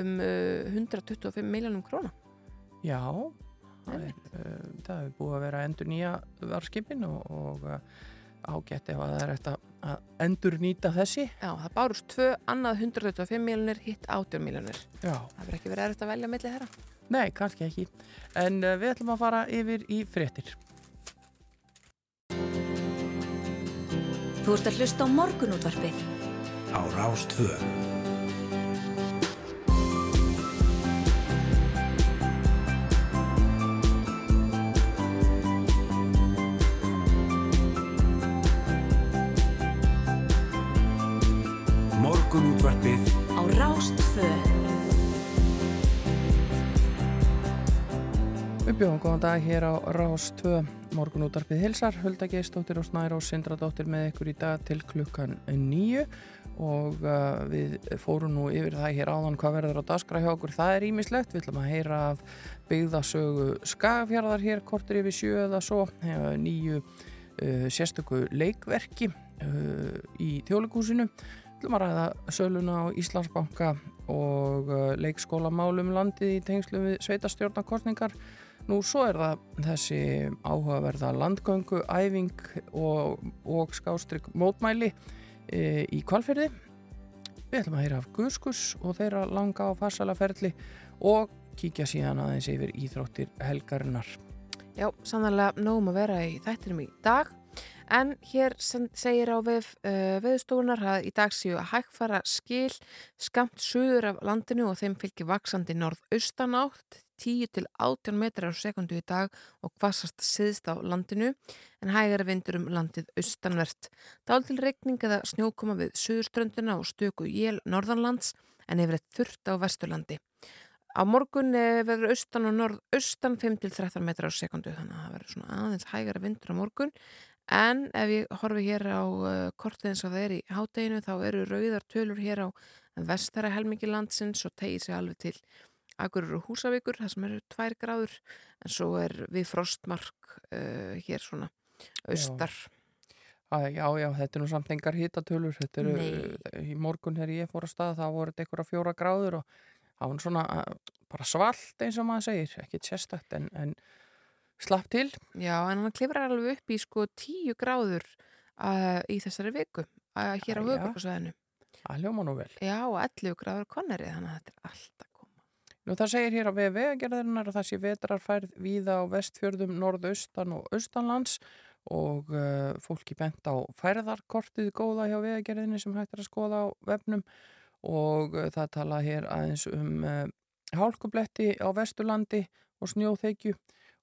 um 0.00 0.16
uh, 0.22 0.72
125 0.72 1.46
miljónum 1.46 1.84
króna. 1.86 2.12
Já, 2.82 3.02
það 3.86 4.08
er, 4.08 4.16
uh, 4.32 4.70
það 4.86 5.04
er 5.04 5.12
búið 5.18 5.36
að 5.36 5.44
vera 5.46 5.66
endur 5.68 5.90
nýja 5.90 6.16
varskipin 6.52 7.06
og, 7.06 7.20
og 7.30 7.68
uh, 7.70 7.78
ágætt 8.48 8.90
ef 8.92 9.02
að 9.02 9.12
það 9.12 9.22
er 9.24 9.32
eftir 9.34 9.58
að 9.82 10.24
endur 10.26 10.56
nýta 10.62 10.92
þessi. 10.94 11.26
Já, 11.42 11.50
það 11.62 11.76
bárust 11.76 12.08
tvö, 12.12 12.28
annað 12.52 12.82
125 12.88 13.42
miljónir, 13.42 13.80
hitt 13.86 14.08
18 14.08 14.44
miljónir. 14.44 14.82
Já. 15.02 15.14
Það 15.14 15.44
verður 15.44 15.58
ekki 15.58 15.72
verið 15.72 15.86
erfitt 15.86 16.04
að 16.06 16.12
velja 16.14 16.32
millir 16.34 16.56
þeirra. 16.56 16.90
Nei, 17.12 17.24
kannski 17.36 17.66
ekki. 17.66 17.86
En 18.40 18.60
uh, 18.62 18.76
við 18.80 18.94
ætlum 18.94 19.14
að 19.14 19.24
fara 19.24 19.44
yfir 19.60 19.86
í 19.92 20.02
fréttir. 20.08 20.54
Þú 24.42 24.56
ert 24.56 24.70
að 24.72 24.78
hlusta 24.80 25.06
á 25.06 25.08
morgunútvarpið. 25.20 26.04
á 26.72 26.80
Rástvö. 26.96 27.91
Bjóðum 48.82 48.98
góðan 48.98 49.20
dag 49.22 49.44
hér 49.46 49.62
á 49.62 49.74
Rás 49.94 50.24
2 50.40 50.58
morgunútarpið 50.98 51.60
hilsar, 51.62 51.94
Hulda 52.02 52.26
Geistóttir 52.26 52.80
og 52.80 52.86
Snærós 52.88 53.28
Sindradóttir 53.30 53.86
með 53.86 54.08
ykkur 54.08 54.30
í 54.32 54.34
dag 54.40 54.64
til 54.66 54.80
klukkan 54.82 55.36
nýju 55.46 56.02
og 56.58 56.98
uh, 57.06 57.44
við 57.52 57.76
fórum 58.02 58.34
nú 58.34 58.48
yfir 58.50 58.74
það 58.80 58.96
hér 58.96 59.12
áðan 59.12 59.38
hvað 59.38 59.54
verður 59.60 59.80
á 59.86 59.90
daskra 59.92 60.24
hjá 60.24 60.32
okkur. 60.32 60.56
Það 60.56 60.74
er 60.80 60.88
ímislegt, 60.88 61.30
við 61.30 61.44
ætlum 61.44 61.62
að 61.62 61.70
heyra 61.76 62.00
af 62.08 62.26
byggðasögu 62.72 63.46
skagafjörðar 63.70 64.46
hér 64.48 64.66
kortur 64.66 64.98
yfir 65.04 65.18
sjö 65.20 65.38
eða 65.44 65.62
svo. 65.62 65.86
Nýju 66.42 66.82
uh, 66.82 67.70
sérstöku 67.70 68.24
leikverki 68.34 69.12
uh, 69.12 69.96
í 70.18 70.40
þjólikúsinu 70.50 71.06
við 71.06 71.60
ætlum 71.60 71.78
að 71.78 71.86
ræða 71.86 72.12
söluna 72.34 72.82
á 72.82 72.84
Íslandsbanka 72.98 73.76
og 74.10 74.74
uh, 74.74 74.94
leikskólamálum 74.98 75.94
landið 75.94 76.40
í 76.40 76.46
tengslu 76.50 76.88
við 76.88 77.04
sveitastjórnarkostningar 77.06 78.18
Nú 78.70 78.78
svo 78.86 79.02
er 79.10 79.18
það 79.18 79.40
þessi 79.66 80.00
áhugaverða 80.46 81.10
landgöngu, 81.18 81.82
æfing 81.90 82.44
og, 82.78 83.18
og 83.42 83.74
skástrygg 83.74 84.28
mótmæli 84.38 84.92
e, 85.50 85.82
í 85.90 86.02
kvalferði. 86.06 86.46
Við 87.50 87.58
ætlum 87.58 87.76
að 87.76 87.84
heyra 87.84 87.98
af 88.00 88.08
Guðskus 88.14 88.62
og 88.80 88.96
þeirra 89.00 89.26
langa 89.26 89.66
á 89.66 89.72
farsalaferli 89.76 90.52
og 91.02 91.32
kíkja 91.58 91.88
síðan 91.90 92.22
aðeins 92.22 92.48
yfir 92.48 92.72
íþróttir 92.78 93.32
helgarinnar. 93.42 94.08
Já, 94.78 94.88
sannlega 95.04 95.52
nógum 95.60 95.90
að 95.92 95.98
vera 95.98 96.22
í 96.24 96.38
þættinum 96.44 96.84
í 96.86 96.90
dag. 97.04 97.28
En 97.92 98.14
hér 98.30 98.54
segir 98.56 99.28
á 99.28 99.38
vef, 99.44 99.74
uh, 99.84 100.16
veðustofunar 100.24 100.80
að 100.94 101.08
í 101.10 101.12
dag 101.12 101.34
séu 101.36 101.58
að 101.60 101.74
hægfara 101.74 102.22
skil 102.24 102.70
skamt 103.20 103.60
suður 103.60 104.14
af 104.14 104.22
landinu 104.24 104.70
og 104.70 104.78
þeim 104.80 104.94
fylgir 105.02 105.28
vaksandi 105.28 105.76
norð-austan 105.76 106.56
átt 106.56 107.02
10 107.22 107.50
til 107.54 107.66
18 107.78 108.18
metrar 108.18 108.50
á 108.50 108.56
sekundu 108.58 108.98
í 108.98 109.04
dag 109.06 109.30
og 109.62 109.72
hvassast 109.78 110.24
siðst 110.26 110.66
á 110.66 110.74
landinu 110.82 111.32
en 111.82 111.94
hægara 111.94 112.26
vindur 112.26 112.58
um 112.58 112.68
landið 112.74 113.10
austanvert. 113.16 113.90
Dál 114.26 114.42
til 114.46 114.58
regning 114.58 114.98
eða 114.98 115.22
snjókoma 115.30 115.78
við 115.78 115.94
suðurströnduna 116.02 116.78
og 116.80 116.88
stöku 116.90 117.30
jél 117.30 117.62
norðanlands 117.64 118.34
en 118.66 118.82
yfir 118.82 118.98
eitt 118.98 119.16
þurft 119.16 119.52
á 119.52 119.54
vesturlandi. 119.62 120.18
Á 120.92 121.02
morgun 121.08 121.54
eh, 121.56 121.80
verður 121.88 122.12
austan 122.12 122.48
og 122.50 122.56
norð-austan 122.58 123.38
5-13 123.40 124.02
metrar 124.04 124.28
á 124.28 124.34
sekundu 124.36 124.74
þannig 124.74 124.96
að 124.96 125.04
það 125.04 125.14
verður 125.16 125.34
svona 125.34 125.60
aðeins 125.62 125.88
hægara 125.88 126.20
vindur 126.20 126.52
á 126.52 126.54
morgun 126.58 126.92
en 127.52 127.86
ef 127.96 128.12
ég 128.12 128.36
horfi 128.42 128.64
hér 128.68 128.84
á 128.92 129.02
uh, 129.02 129.50
kortið 129.56 129.92
eins 129.92 130.04
og 130.04 130.12
það 130.12 130.24
er 130.26 130.34
í 130.36 130.40
hádeginu 130.52 131.00
þá 131.02 131.12
eru 131.26 131.44
rauðar 131.48 131.86
tölur 131.90 132.20
hér 132.20 132.44
á 132.44 132.48
vestara 133.08 133.50
helmingi 133.50 133.88
landsins 133.88 134.44
og 134.46 134.54
tegir 134.56 134.84
sig 134.84 134.94
alveg 134.94 135.18
til 135.18 135.36
Akurur 136.00 136.38
og 136.38 136.46
Húsavíkur 136.48 137.00
það 137.00 137.12
sem 137.14 137.26
eru 137.28 137.40
tvær 137.52 137.76
gráður 137.80 138.14
en 138.64 138.72
svo 138.72 138.94
er 139.00 139.16
við 139.32 139.48
frostmark 139.50 140.38
uh, 140.52 140.94
hér 141.04 141.24
svona 141.24 141.50
austar 142.08 142.54
Að, 143.52 143.66
já, 143.76 143.84
já, 144.00 144.06
þetta 144.16 144.38
er 144.38 144.40
nú 144.40 144.48
samt 144.48 144.70
engar 144.72 144.96
hitatölur, 144.96 145.56
þetta 145.58 145.82
eru, 145.82 145.90
Nei. 145.98 146.62
í 146.72 146.76
morgun 146.80 147.18
þegar 147.18 147.32
ég 147.34 147.50
fór 147.52 147.66
að 147.66 147.72
stað, 147.74 147.98
þá 147.98 148.06
voru 148.14 148.32
þetta 148.32 148.44
einhverja 148.46 148.68
fjóra 148.70 148.94
gráður 148.96 149.36
og 149.42 149.58
það 149.98 150.12
var 150.12 150.22
svona 150.24 150.44
uh, 150.54 150.94
bara 151.12 151.26
svalt 151.28 151.84
eins 151.84 151.98
og 152.00 152.08
maður 152.08 152.24
segir, 152.30 152.54
ekki 152.62 152.80
sérstakt 152.86 153.36
en, 153.36 153.50
en 153.52 153.74
slapp 154.62 154.88
til. 154.92 155.10
Já, 155.36 155.58
en 155.68 155.84
hann 155.84 155.92
klifrar 155.92 156.32
alveg 156.32 156.62
upp 156.62 156.72
í 156.72 156.80
sko 156.80 157.04
10 157.12 157.58
gráður 157.60 158.08
uh, 158.56 159.04
í 159.12 159.20
þessari 159.20 159.52
viku 159.58 159.84
uh, 159.84 160.32
hér 160.40 160.40
á 160.40 160.62
Jæja. 160.62 160.64
höfuborgarsvæðinu. 160.64 161.36
Það 161.82 162.04
hljóma 162.06 162.24
nú 162.24 162.36
vel. 162.38 162.50
Já, 162.62 162.76
og 162.86 162.98
11 163.02 163.36
gráður 163.42 163.68
koneri, 163.68 164.08
þannig 164.14 164.32
að 164.32 164.38
þetta 164.40 164.54
er 164.54 164.70
allt 164.72 165.04
að 165.04 165.10
koma. 165.10 165.11
Nú 165.82 165.96
það 165.98 166.12
segir 166.12 166.36
hér 166.36 166.50
á 166.50 166.52
vegagerðarinnar 166.54 167.48
að 167.50 167.56
það 167.58 167.68
sé 167.68 167.78
vetrarfærð 167.82 168.52
víða 168.62 169.00
á 169.02 169.04
vestfjörðum, 169.10 169.72
norðaustan 169.82 170.54
og 170.54 170.68
austanlands 170.70 171.40
og 171.90 172.30
uh, 172.30 172.76
fólki 172.78 173.16
bent 173.18 173.42
á 173.50 173.58
færðarkortið 173.74 174.70
góða 174.78 175.08
hjá 175.10 175.18
vegagerðinni 175.24 175.80
sem 175.82 175.96
hægt 175.98 176.14
er 176.14 176.22
að 176.22 176.28
skoða 176.28 176.60
á 176.62 176.66
vefnum 176.86 177.24
og 177.82 178.36
uh, 178.38 178.46
það 178.54 178.70
tala 178.78 179.00
hér 179.02 179.26
aðeins 179.26 179.66
um 179.72 180.06
uh, 180.06 180.28
hálkubletti 180.78 181.56
á 181.58 181.68
vesturlandi 181.74 182.44
og 182.78 182.92
snjóþekju 182.94 183.56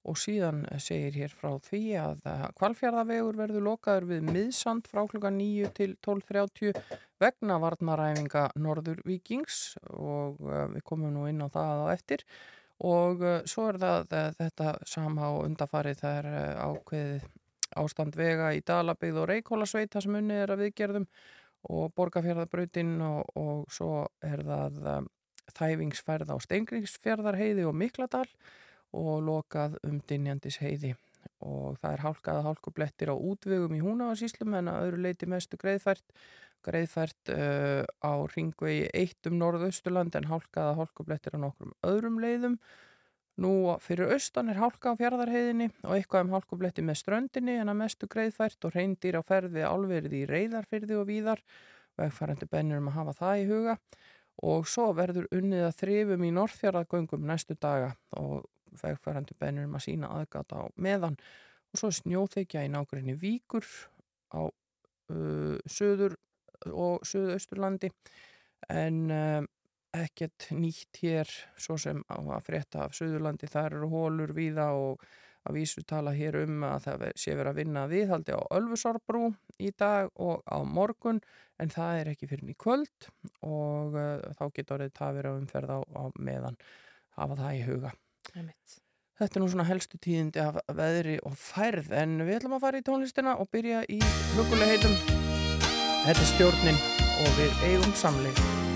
og 0.08 0.18
síðan 0.20 0.62
segir 0.80 1.16
hér 1.18 1.34
frá 1.36 1.58
því 1.64 1.82
að 2.00 2.22
kvalfjörðavegur 2.60 3.40
verður 3.40 3.66
lokaður 3.66 4.08
við 4.14 4.30
miðsand 4.30 4.88
frá 4.88 5.04
klukka 5.10 5.32
9 5.36 5.72
til 5.76 5.90
12.30 6.06 6.80
vegna 7.20 7.58
varnaræfinga 7.60 8.46
Norður 8.64 9.02
Víkings 9.08 9.76
og 9.92 10.40
uh, 10.46 10.70
við 10.72 10.86
komum 10.88 11.12
nú 11.16 11.28
inn 11.28 11.44
á 11.44 11.52
það 11.52 11.84
á 11.84 11.88
eftir. 11.92 12.24
Og 12.80 13.26
svo 13.44 13.66
er 13.74 13.78
það 13.82 14.14
þetta 14.38 14.70
sama 14.88 15.34
og 15.36 15.50
undafarið 15.50 16.00
það 16.00 16.20
er 16.22 16.30
uh, 16.32 16.70
ákveðið 16.70 17.28
ástand 17.80 18.16
vega 18.18 18.54
í 18.56 18.64
Dalabygð 18.66 19.20
og 19.22 19.30
Reykjólasveit 19.30 19.92
það 19.94 20.06
sem 20.06 20.20
unni 20.22 20.40
er 20.42 20.54
að 20.54 20.64
viðgerðum 20.64 21.10
og 21.70 21.92
Borgafjörðabrautin 22.00 22.96
og, 23.04 23.36
og 23.38 23.68
svo 23.74 24.08
er 24.26 24.42
það 24.48 24.80
þæfingsferð 25.58 26.32
á 26.34 26.38
Steingringsfjörðarheiði 26.46 27.68
og 27.68 27.78
Mikladal 27.78 28.28
og 28.98 29.22
lokað 29.26 29.78
um 29.86 30.02
Dinjandis 30.10 30.60
heiði 30.64 30.96
og 31.44 31.78
það 31.80 31.94
er 31.94 32.04
hálkaða 32.04 32.44
hálkublettir 32.48 33.12
á 33.12 33.16
útvegum 33.16 33.76
í 33.76 33.82
Húnavarsíslum 33.84 34.56
en 34.60 34.72
að 34.72 34.86
öðru 34.88 35.02
leiti 35.06 35.28
mestu 35.30 35.60
greiðfært 35.60 36.04
greiðfært 36.66 37.32
uh, 37.34 37.84
á 38.04 38.14
ringvegi 38.34 38.90
1 38.92 39.30
um 39.32 39.40
norðausturland 39.40 40.16
en 40.20 40.28
hálkaða 40.30 40.76
hálkublettir 40.80 41.38
á 41.40 41.40
nokkrum 41.40 41.74
öðrum 41.88 42.20
leiðum. 42.20 42.60
Nú 43.40 43.54
fyrir 43.80 44.12
austan 44.12 44.52
er 44.52 44.60
hálka 44.60 44.92
á 44.92 45.00
fjardarheiðinni 45.00 45.70
og 45.86 45.96
eitthvað 45.96 46.26
um 46.26 46.34
hálkubletti 46.36 46.84
með 46.84 47.00
ströndinni 47.00 47.56
en 47.62 47.72
að 47.72 47.80
mestu 47.86 48.10
greiðfært 48.12 48.68
og 48.68 48.76
reyndir 48.76 49.16
á 49.16 49.24
ferði 49.24 49.64
álverði 49.64 50.26
í 50.26 50.28
reyðarfyrði 50.28 50.98
og 51.00 51.08
víðar. 51.08 51.44
Vegfærandi 52.00 52.50
bennir 52.52 52.82
um 52.82 52.92
að 52.92 52.98
hafa 53.00 53.16
það 53.22 53.40
í 53.40 53.48
huga. 53.54 53.78
Og 54.50 54.68
svo 54.72 54.90
verður 54.96 55.32
unnið 55.36 55.66
að 55.70 55.78
þrifum 55.80 56.28
í 56.28 56.36
norðfjörðagöngum 56.36 57.24
næstu 57.28 57.56
daga 57.60 57.94
og 58.20 58.44
vegfærandi 58.82 59.38
bennir 59.40 59.68
um 59.68 59.78
að 59.78 59.86
sína 59.88 60.12
aðgata 60.20 60.64
á 60.64 60.66
meðan 60.76 61.18
og 61.70 61.82
svo 61.82 61.92
snjóþekja 61.94 62.66
í 62.66 62.74
nákvæmni 62.74 63.16
víkur 63.20 63.66
á 64.34 64.50
uh, 64.50 65.58
söður 65.70 66.18
og 66.74 67.06
söðausturlandi 67.08 67.92
en 68.70 69.00
um, 69.14 69.48
ekkert 69.96 70.50
nýtt 70.54 71.02
hér 71.02 71.30
svo 71.58 71.78
sem 71.82 72.02
á 72.12 72.20
að 72.20 72.46
frétta 72.46 72.86
af 72.86 72.94
Suðurlandi 72.98 73.50
þar 73.50 73.80
eru 73.80 73.90
hólur 73.90 74.34
víða 74.38 74.70
og 74.78 75.02
að 75.48 75.56
vísu 75.56 75.84
tala 75.88 76.12
hér 76.14 76.42
um 76.44 76.66
að 76.68 76.84
það 76.86 77.06
sé 77.18 77.34
verið 77.34 77.52
að 77.52 77.60
vinna 77.62 77.86
viðhaldi 77.90 78.36
á 78.36 78.42
Ölfusárbrú 78.58 79.32
í 79.58 79.72
dag 79.72 80.12
og 80.20 80.44
á 80.46 80.60
morgun 80.68 81.22
en 81.60 81.74
það 81.74 82.02
er 82.02 82.12
ekki 82.14 82.30
fyrir 82.30 82.52
í 82.54 82.58
kvöld 82.60 83.10
og 83.46 83.98
uh, 83.98 84.20
þá 84.38 84.46
getur 84.54 84.78
orðið 84.78 84.94
tafir 85.00 85.32
að 85.32 85.42
umferða 85.42 85.80
á, 85.80 85.82
á 85.96 86.04
meðan 86.20 86.60
hafa 87.18 87.40
það 87.40 87.58
í 87.58 87.66
huga. 87.66 87.96
Einmitt. 88.36 88.80
Þetta 89.20 89.36
er 89.36 89.44
nú 89.44 89.50
svona 89.52 89.68
helstu 89.68 90.00
tíðindi 90.00 90.40
af 90.40 90.62
veðri 90.78 91.18
og 91.28 91.36
færð 91.36 91.92
en 92.00 92.22
við 92.24 92.38
ætlum 92.38 92.56
að 92.56 92.64
fara 92.64 92.80
í 92.80 92.86
tónlistina 92.88 93.36
og 93.42 93.52
byrja 93.52 93.84
í 93.92 94.00
huguleg 94.38 94.76
heitum. 94.76 94.96
Þetta 96.06 96.16
er 96.16 96.32
stjórnin 96.32 96.82
og 97.26 97.38
við 97.42 97.68
eigum 97.68 97.96
samleik. 98.00 98.69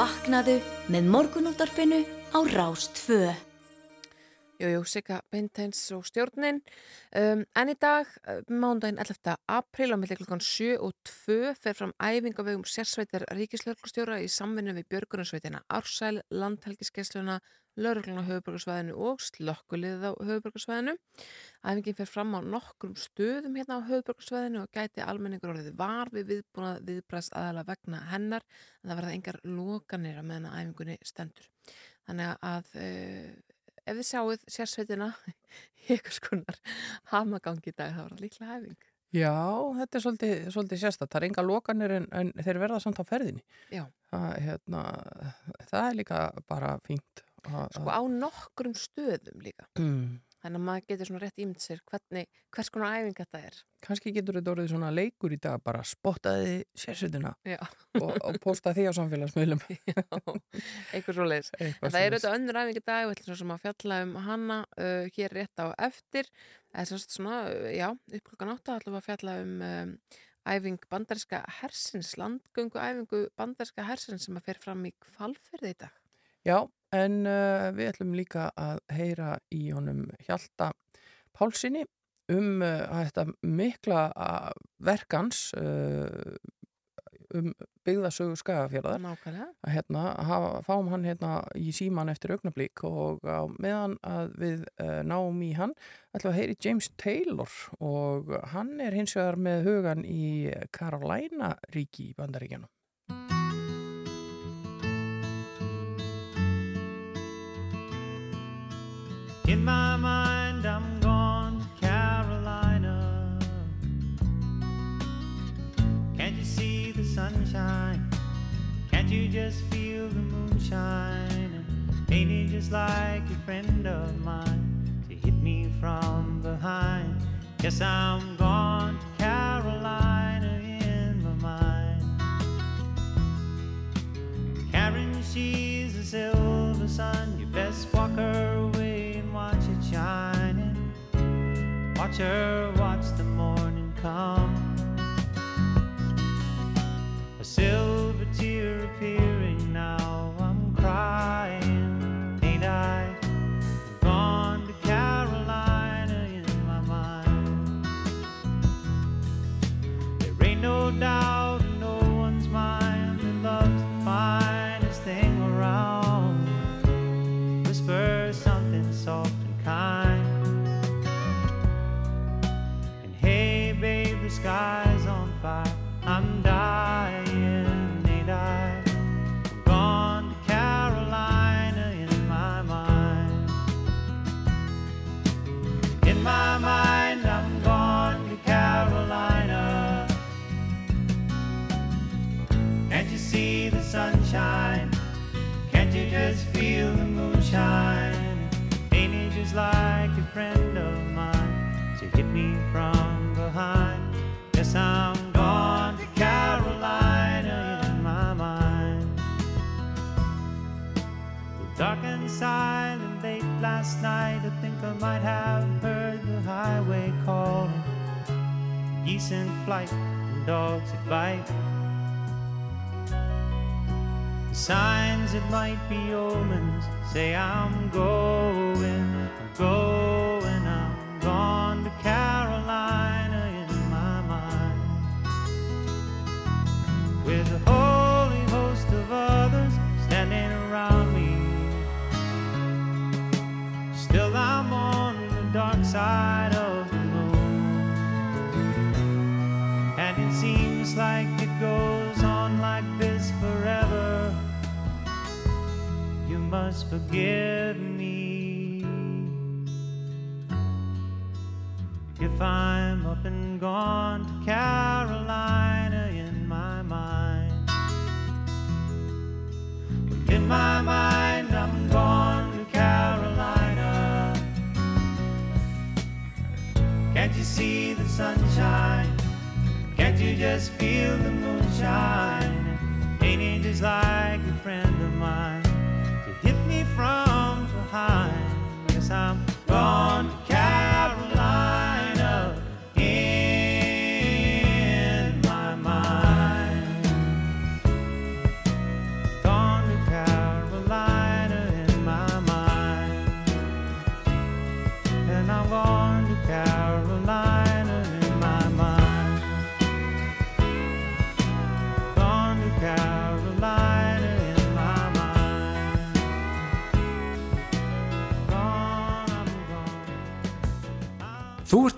Vaknaðu 0.00 0.54
með 0.88 1.08
morgunúldarpinu 1.12 1.98
á 2.32 2.38
Rástfö. 2.56 3.49
Jú, 4.60 4.68
jú, 4.68 4.80
Sigga 4.84 5.22
Beinteins 5.32 5.78
og 5.96 6.02
stjórnin. 6.04 6.58
Um, 7.16 7.46
en 7.56 7.70
í 7.72 7.74
dag, 7.80 8.10
uh, 8.28 8.42
mándaginn 8.52 8.98
11. 9.00 9.38
apríl 9.48 9.94
á 9.94 9.96
milli 9.96 10.18
klukkan 10.18 10.42
7 10.44 10.74
og 10.84 10.92
2 11.08 11.54
fer 11.56 11.78
fram 11.78 11.94
æfing 11.96 12.36
á 12.36 12.44
vegum 12.44 12.66
sérsveitar 12.68 13.24
ríkislörglustjóra 13.38 14.18
í 14.20 14.28
samvinnu 14.28 14.74
við 14.76 14.90
Björgunarsveitina 14.92 15.62
Ársæl, 15.64 16.20
Landhelgiskessluna, 16.28 17.38
Lörgluna 17.80 18.26
höfuborgarsvæðinu 18.28 19.00
og 19.00 19.24
slokkuliðið 19.24 20.04
á 20.04 20.12
höfuborgarsvæðinu. 20.28 20.96
Æfingin 21.64 21.96
fer 21.96 22.12
fram 22.12 22.36
á 22.36 22.44
nokkrum 22.44 22.98
stöðum 23.00 23.56
hérna 23.56 23.80
á 23.80 23.88
höfuborgarsvæðinu 23.88 24.66
og 24.66 24.74
gæti 24.76 25.00
almenningur 25.00 25.54
orðið 25.54 25.78
var 25.78 26.12
við 26.12 26.34
viðbúnað 26.34 26.82
viðbræst 26.90 27.32
aðala 27.32 27.64
vegna 27.64 28.02
hennar 28.12 28.44
en 28.44 28.92
það 28.92 29.00
verða 29.00 29.16
engar 29.16 29.40
lokanir 29.46 30.20
að 30.20 30.28
meðan 30.28 30.50
að 30.50 30.60
æfingunni 30.60 30.98
stendur. 31.00 31.48
Þannig 32.04 32.36
að 32.50 32.76
uh, 32.76 33.49
ef 33.90 33.98
þið 33.98 34.08
sjáuð 34.10 34.46
sérsveitina 34.56 35.10
í 35.82 35.90
eitthvað 35.96 36.16
skonar 36.16 36.62
hamagangi 37.12 37.72
í 37.72 37.76
dag 37.76 37.96
þá 37.96 38.00
var 38.04 38.14
það 38.14 38.24
líklega 38.26 38.54
hæfing. 38.54 38.78
Já, 39.10 39.34
þetta 39.74 39.98
er 39.98 40.02
svolítið, 40.04 40.34
svolítið 40.54 40.80
sérstætt. 40.84 41.10
Það 41.10 41.18
er 41.18 41.26
enga 41.26 41.42
lokanir 41.42 41.94
en, 41.96 42.04
en 42.14 42.28
þeir 42.46 42.60
verða 42.62 42.78
samt 42.82 43.00
á 43.02 43.04
ferðinni. 43.08 43.42
Já. 43.74 43.82
Það, 44.12 44.28
hérna, 44.44 44.82
það 45.66 45.86
er 45.88 45.96
líka 45.98 46.20
bara 46.50 46.76
fínt. 46.86 47.24
Sko 47.40 47.90
á 47.90 48.02
nokkrum 48.06 48.76
stöðum 48.78 49.42
líka. 49.42 49.66
Mm. 49.80 50.20
Þannig 50.40 50.60
að 50.60 50.64
maður 50.66 50.86
getur 50.88 51.08
svona 51.10 51.20
rétt 51.24 51.42
ímynd 51.42 51.60
sér 51.60 51.82
hvernig, 51.90 52.28
hvers 52.54 52.70
konar 52.72 52.94
æfing 52.96 53.16
þetta 53.18 53.40
er. 53.50 53.58
Kannski 53.84 54.12
getur 54.16 54.38
þetta 54.38 54.54
orðið 54.54 54.70
svona 54.72 54.92
leikur 54.94 55.34
í 55.34 55.38
dag, 55.40 55.60
bara 55.64 55.82
spottaði 55.86 56.54
sérsveitina 56.76 57.34
Já, 57.48 57.58
og, 58.00 58.14
og 58.28 58.38
posta 58.44 58.72
því 58.76 58.86
á 58.88 58.92
samfélagsmiðlum. 58.96 59.60
já, 59.92 60.00
eitthvað 60.96 61.18
svo 61.18 61.28
leiðis. 61.28 61.52
Það 61.82 62.00
er 62.00 62.16
auðvitað 62.16 62.38
önnur 62.38 62.60
æfing 62.62 62.80
í 62.80 62.84
dag, 62.86 63.04
við 63.04 63.14
ætlum 63.16 63.28
svo 63.28 63.38
sem 63.42 63.54
að 63.56 63.62
fjalla 63.66 64.00
um 64.06 64.16
hana 64.24 64.58
uh, 64.76 65.12
hér 65.18 65.36
rétt 65.36 65.64
á 65.64 65.66
eftir. 65.90 66.32
Það 66.72 66.96
er 66.96 67.04
svona, 67.04 67.38
uh, 67.52 67.70
já, 67.76 67.88
upp 67.92 68.32
klukkan 68.32 68.56
átta 68.56 68.80
ætlum 68.80 68.96
við 68.96 69.02
að 69.02 69.08
fjalla 69.10 69.38
um 69.44 69.54
um, 69.68 69.94
æfing 70.48 70.80
bandaríska 70.90 71.42
hersins, 71.60 72.14
landgöngu 72.16 72.80
æfingu 72.80 73.26
bandaríska 73.36 73.84
hersins 73.84 74.26
sem 74.26 74.38
að 74.38 74.46
fer 74.48 74.60
fram 74.62 74.84
í 74.88 74.92
kvalfyrði 75.04 75.74
í 75.74 75.78
dag. 75.84 75.96
Já, 76.46 76.64
en 76.96 77.22
uh, 77.28 77.70
við 77.76 77.92
ætlum 77.92 78.14
líka 78.18 78.50
að 78.58 78.80
heyra 78.94 79.34
í 79.54 79.68
honum 79.74 80.06
Hjalta 80.26 80.72
Pálsini 81.36 81.84
um 82.30 82.62
uh, 82.62 82.86
þetta 82.90 83.26
mikla 83.46 84.06
uh, 84.14 84.48
verkans 84.82 85.50
uh, 85.58 86.34
um 87.34 87.52
byggðasögu 87.86 88.34
skagafjörðar 88.40 88.98
Nákvæmlega. 89.04 89.46
að 89.62 89.74
hérna, 89.76 90.00
hafa, 90.26 90.48
fáum 90.66 90.90
hann 90.90 91.06
hérna 91.06 91.36
í 91.54 91.70
síman 91.74 92.10
eftir 92.10 92.34
augnablík 92.34 92.82
og 92.86 93.22
á 93.22 93.46
meðan 93.54 93.94
að 94.02 94.34
við 94.42 94.64
náum 95.06 95.38
í 95.46 95.52
hann 95.54 95.72
ætlum 96.10 96.32
að 96.32 96.40
heyri 96.40 96.58
James 96.58 96.90
Taylor 96.98 97.54
og 97.78 98.34
hann 98.50 98.74
er 98.82 98.98
hins 98.98 99.14
vegar 99.14 99.38
með 99.38 99.62
hugan 99.68 100.02
í 100.02 100.50
Carolina 100.74 101.54
ríki 101.70 102.10
í 102.10 102.18
Bandaríkjanum. 102.18 102.68
In 109.50 109.64
my 109.64 109.96
mind, 109.96 110.64
I'm 110.64 111.00
gone 111.00 111.58
to 111.58 111.84
Carolina. 111.84 113.36
Can't 116.16 116.36
you 116.36 116.44
see 116.44 116.92
the 116.92 117.04
sunshine? 117.04 118.08
Can't 118.92 119.08
you 119.08 119.28
just 119.28 119.62
feel 119.62 120.06
the 120.08 120.20
moonshine? 120.20 121.66
Ain't 122.12 122.30
it 122.30 122.46
just 122.50 122.70
like 122.70 123.28
a 123.28 123.34
friend 123.44 123.88
of 123.88 124.20
mine 124.20 125.02
to 125.08 125.16
hit 125.16 125.34
me 125.34 125.72
from 125.80 126.40
behind? 126.42 127.20
Yes, 127.60 127.80
I'm 127.80 128.36
gone 128.36 129.00
to 129.00 129.24
Carolina 129.24 130.60
in 130.62 131.24
my 131.24 131.34
mind. 131.48 132.04
Karen, 134.70 135.12
she's 135.24 135.96
a 135.96 136.04
silver 136.04 136.86
sun. 136.86 137.36
You 137.36 137.46
best 137.46 137.92
walk 137.92 138.12
her 138.12 138.70
Watch 142.10 142.18
her 142.18 142.72
watch 142.76 143.16
the 143.16 143.22
morning 143.22 143.94
come. 144.02 144.52
A 147.38 147.44
silver 147.44 147.89
That 225.32 225.48
might 225.48 225.78
be 225.88 226.12
omens. 226.12 226.84
Say 227.12 227.36
I'm 227.36 227.88
going, 227.90 228.19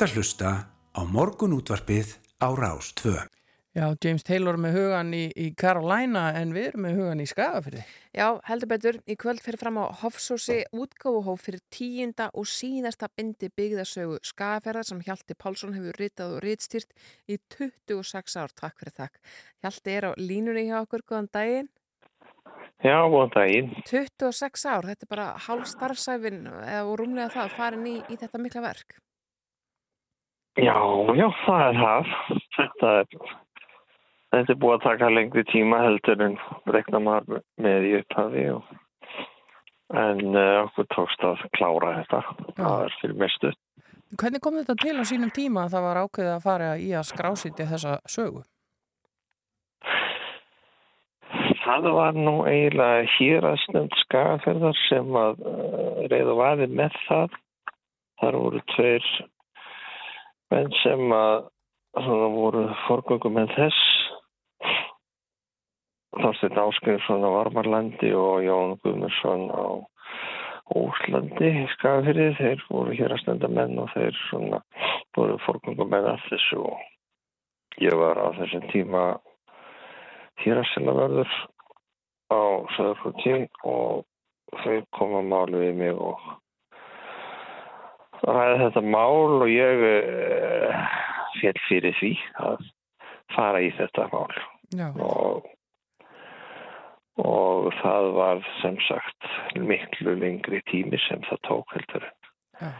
ert 0.02 0.10
að 0.10 0.16
hlusta 0.18 0.50
á 0.98 1.00
morgunútvarpið 1.06 2.08
á 2.42 2.50
Rás 2.58 2.88
2. 2.98 3.12
Já, 3.70 3.84
James 4.02 4.24
Taylor 4.26 4.56
með 4.58 4.72
hugan 4.74 5.12
í, 5.14 5.20
í 5.38 5.52
Carolina 5.54 6.24
en 6.40 6.50
við 6.56 6.72
erum 6.72 6.82
með 6.88 6.96
hugan 6.98 7.20
í 7.22 7.26
Skagafyrði. 7.30 7.84
Já, 8.10 8.24
heldur 8.48 8.70
betur, 8.72 8.98
í 9.06 9.14
kvöld 9.14 9.38
fyrir 9.44 9.60
fram 9.60 9.78
á 9.78 9.94
Hofsósi 10.00 10.56
útgáfuhóf 10.74 11.44
fyrir 11.46 11.62
tíunda 11.70 12.26
og 12.34 12.48
síðasta 12.50 13.06
bindi 13.14 13.52
byggðasögu 13.54 14.18
Skagaferðar 14.26 14.88
sem 14.88 15.04
Hjalti 15.06 15.36
Pálsson 15.38 15.76
hefur 15.76 16.02
ritað 16.02 16.34
og 16.34 16.42
ritstýrt 16.48 16.90
í 17.30 17.38
26 17.54 18.36
ár. 18.42 18.56
Takk 18.58 18.82
fyrir 18.82 18.96
takk. 18.98 19.22
Hjalti 19.62 19.96
er 20.00 20.08
á 20.10 20.12
línunni 20.18 20.66
hjá 20.66 20.80
okkur, 20.80 21.06
góðan 21.06 21.30
daginn. 21.30 21.70
Já, 22.82 22.98
góðan 23.06 23.36
daginn. 23.38 23.70
26 23.86 24.66
ár, 24.66 24.90
þetta 24.90 25.06
er 25.06 25.14
bara 25.14 25.30
hálf 25.46 25.70
starfsæfin 25.70 26.42
eða 26.50 26.84
og 26.88 26.98
rúmlega 27.04 27.30
það 27.38 27.56
farin 27.60 27.88
í, 27.92 27.96
í 28.10 28.18
þetta 28.18 28.42
mikla 28.42 28.66
verk. 28.66 28.98
Já, 30.60 30.76
já, 31.16 31.26
það 31.46 31.62
er 31.66 31.78
það. 31.80 32.10
Þetta 32.58 32.92
er, 33.00 33.34
þetta 34.34 34.52
er 34.52 34.58
búið 34.60 34.74
að 34.74 34.84
taka 34.84 35.08
lengri 35.08 35.44
tíma 35.48 35.78
heldur 35.86 36.24
en 36.26 36.38
rekna 36.74 37.00
maður 37.00 37.40
með 37.56 37.86
í 37.88 37.94
upphafi 38.02 38.46
og 38.52 38.66
en 39.92 40.20
uh, 40.36 40.62
okkur 40.66 40.88
tókst 40.92 41.24
að 41.24 41.42
klára 41.56 41.96
þetta. 42.00 42.22
Það 42.56 42.84
er 42.84 42.96
fyrir 43.00 43.18
mestu. 43.24 43.52
Hvernig 44.20 44.44
kom 44.44 44.58
þetta 44.60 44.76
til 44.80 44.96
á 45.00 45.04
sínum 45.08 45.32
tíma 45.32 45.66
að 45.66 45.76
það 45.76 45.86
var 45.88 46.00
ákveðið 46.02 46.34
að 46.34 46.44
fara 46.44 46.72
í 46.76 46.88
að 46.92 47.08
skrásiti 47.08 47.68
þessa 47.68 47.98
sögu? 48.04 48.44
Það 51.62 51.92
var 51.96 52.16
nú 52.18 52.34
eiginlega 52.44 53.06
héraðsnönd 53.16 53.94
skagaferðar 54.02 54.80
sem 54.88 55.16
að 55.16 55.44
uh, 55.48 56.02
reyðu 56.12 56.36
vaði 56.36 56.68
með 56.68 56.98
það. 57.06 57.38
Þar 58.20 58.38
voru 58.44 58.60
tveir 58.74 59.06
menn 60.52 60.72
sem 60.82 61.14
að 61.16 61.48
svona, 61.96 62.28
voru 62.34 62.66
forgöngum 62.86 63.38
með 63.38 63.54
þess. 63.56 63.80
Þorsteinn 66.12 66.60
Áskriðsson 66.60 67.24
á 67.24 67.30
Varmarlandi 67.38 68.12
og 68.16 68.44
Jón 68.44 68.76
Guðmursson 68.84 69.48
á 69.48 69.80
Úslandi 70.76 71.48
í 71.62 71.64
Skagafyrði. 71.74 72.28
Þeir 72.36 72.64
voru 72.68 72.96
héraðsnönda 72.98 73.48
menn 73.48 73.80
og 73.80 73.88
þeir 73.94 74.16
svona, 74.28 74.60
voru 75.16 75.38
forgöngum 75.46 75.90
með 75.92 76.12
að 76.12 76.26
þessu 76.28 76.60
og 76.68 77.80
ég 77.80 77.96
var 77.96 78.20
á 78.20 78.28
þessum 78.36 78.68
tíma 78.72 79.02
héraðselaverður 80.44 81.32
á 82.32 82.42
Söðurflóti 82.76 83.34
og 83.68 84.04
þau 84.62 84.78
koma 84.98 85.24
máli 85.24 85.64
við 85.64 85.76
mig 85.80 85.96
og 85.96 86.20
ræði 88.26 88.61
þetta 88.66 88.82
mál 88.94 89.42
og 89.42 89.48
ég 89.50 89.82
uh, 89.88 90.85
fjell 91.40 91.58
fyrir 91.68 91.96
því 91.98 92.12
að 92.44 92.62
fara 93.35 93.62
í 93.64 93.72
þetta 93.78 94.06
mál 94.12 94.30
og, 95.02 95.48
og 97.20 97.68
það 97.80 98.08
var 98.16 98.46
sem 98.61 98.78
sagt 98.87 99.28
miklu 99.58 100.16
lengri 100.20 100.62
tími 100.70 101.00
sem 101.08 101.22
það 101.28 101.44
tók 101.48 101.76
heldur 101.76 102.08
Já. 102.61 102.70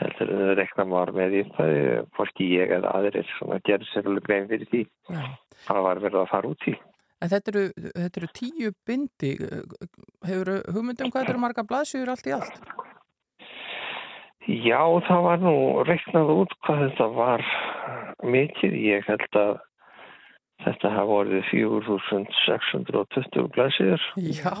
heldur 0.00 0.34
en 0.34 0.52
rekna 0.58 0.86
maður 0.88 1.14
með 1.18 1.34
því 1.34 1.44
það 1.56 1.74
hvorki 2.16 2.52
ég 2.54 2.76
eða 2.78 2.94
aðrir 2.98 3.32
sem 3.36 3.54
að 3.54 3.64
gera 3.70 3.90
sér 3.92 4.10
alveg 4.10 4.28
grein 4.28 4.50
fyrir 4.50 4.70
því 4.72 4.84
já. 4.86 5.24
það 5.66 5.82
var 5.88 6.04
verið 6.06 6.22
að 6.22 6.32
fara 6.34 6.54
út 6.54 6.70
í 6.70 6.78
En 7.18 7.30
þetta 7.32 7.50
eru, 7.50 7.62
þetta 7.82 8.20
eru 8.20 8.28
tíu 8.30 8.68
bindi. 8.86 9.32
Hefur 10.22 10.50
hugmyndum 10.70 11.10
hvað 11.10 11.24
þetta 11.24 11.32
eru 11.32 11.40
marga 11.42 11.64
blaðsjúður 11.66 12.12
allt 12.12 12.28
í 12.30 12.34
allt? 12.36 12.60
Já, 14.46 14.82
það 15.08 15.24
var 15.26 15.38
nú 15.42 15.56
reiknað 15.88 16.30
út 16.32 16.52
hvað 16.64 16.84
þetta 16.84 17.06
var 17.16 17.42
mikið. 18.22 18.72
Ég 18.80 19.08
held 19.08 19.36
að 19.36 19.58
þetta 20.64 20.90
hafa 20.94 21.08
vorið 21.08 21.42
4620 21.50 23.48
blæsir 23.54 24.00
Já. 24.16 24.54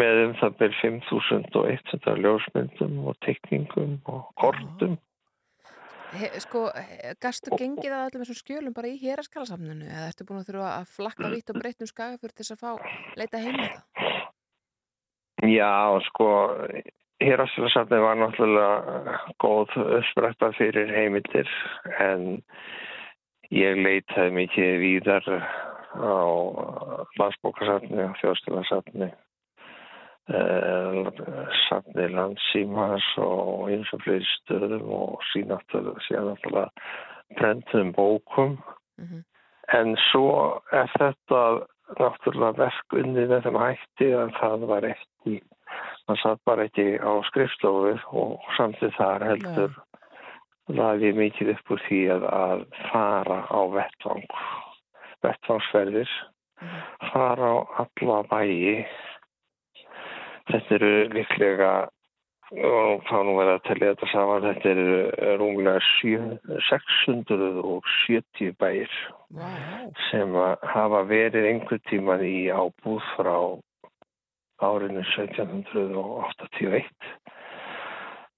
með 0.00 0.14
um 0.26 0.34
það 0.40 0.50
ber 0.60 0.72
5100 0.82 2.16
ljósmyndum 2.22 2.94
og 3.08 3.14
tekningum 3.26 3.92
og 4.12 4.22
kortum. 4.40 4.94
He, 6.16 6.26
sko, 6.40 6.60
gastu 7.20 7.48
gengið 7.58 7.92
að 7.92 8.04
öllum 8.06 8.22
þessum 8.22 8.38
skjölum 8.38 8.74
bara 8.76 8.88
í 8.88 9.00
héraskalasamninu 9.00 9.86
eða 9.90 10.08
ertu 10.12 10.24
búin 10.28 10.40
að 10.40 10.48
þurfa 10.52 10.70
að 10.76 10.84
flakka 10.94 11.26
vitt 11.32 11.50
og 11.52 11.56
breytt 11.60 11.82
um 11.82 11.90
skagafjörð 11.90 12.34
til 12.36 12.44
þess 12.44 12.54
að 12.54 12.62
fá 12.62 12.72
leita 13.18 13.36
heim 13.42 13.56
með 13.58 13.70
það? 13.74 13.84
Já, 15.50 15.74
sko, 16.06 16.28
Híraslasafni 17.24 17.98
var 18.00 18.18
náttúrulega 18.20 19.20
góð 19.40 19.72
upprætta 19.98 20.50
fyrir 20.58 20.90
heimildir 20.92 21.48
en 21.98 22.42
ég 23.54 23.78
leitaði 23.80 24.34
mikið 24.36 24.74
víðar 24.82 25.30
á 25.96 26.20
landsbókarsafni 27.16 28.04
og 28.04 28.18
þjóðstilasafni 28.20 29.08
safni 31.68 32.08
landsímas 32.10 33.06
og 33.22 33.70
eins 33.70 33.92
og 33.94 34.02
fleiri 34.04 34.26
stöðum 34.34 34.88
og 34.98 35.22
síðan 35.30 35.54
náttúrulega 35.54 36.68
brentum 37.38 37.92
bókum 37.96 38.58
Mhm. 38.98 39.24
en 39.72 39.96
svo 40.10 40.60
er 40.72 40.88
þetta 40.98 41.66
náttúrulega 42.00 42.58
verk 42.58 42.92
unni 42.92 43.26
með 43.26 43.42
þeim 43.44 43.58
hætti 43.60 44.08
að 44.16 44.30
það 44.40 44.66
var 44.66 44.82
ekki 44.84 45.40
maður 46.06 46.22
satt 46.22 46.44
bara 46.46 46.66
ekki 46.68 46.86
á 47.02 47.12
skrifstofið 47.30 48.06
og 48.22 48.46
samtið 48.56 48.94
þar 48.98 49.26
heldur 49.30 49.76
laði 50.76 51.12
mikið 51.14 51.52
upp 51.54 51.74
úr 51.74 51.82
því 51.86 52.00
að, 52.14 52.28
að 52.30 52.64
fara 52.90 53.40
á 53.50 53.60
vettvang 53.74 54.24
vettvangsferðir 55.26 56.14
fara 57.12 57.50
á 57.52 57.56
alla 57.82 58.22
bæi. 58.30 58.86
Þetta 60.46 60.74
eru 60.78 60.92
líklega 61.12 61.70
og 62.54 63.02
þá 63.08 63.16
nú 63.26 63.32
verða 63.40 63.56
að 63.58 63.64
tellja 63.66 63.92
þetta 63.92 64.08
saman 64.12 64.44
þetta 64.46 64.68
eru 64.70 65.80
sjö- 65.98 66.38
670 66.70 68.52
bæir 68.60 68.90
Vá, 69.34 69.50
sem 70.10 70.30
hafa 70.62 71.02
verið 71.10 71.48
einhver 71.50 71.80
tíman 71.90 72.22
í 72.22 72.46
ábúð 72.54 73.02
frá 73.16 73.58
árinu 74.62 75.02
1781. 75.14 76.84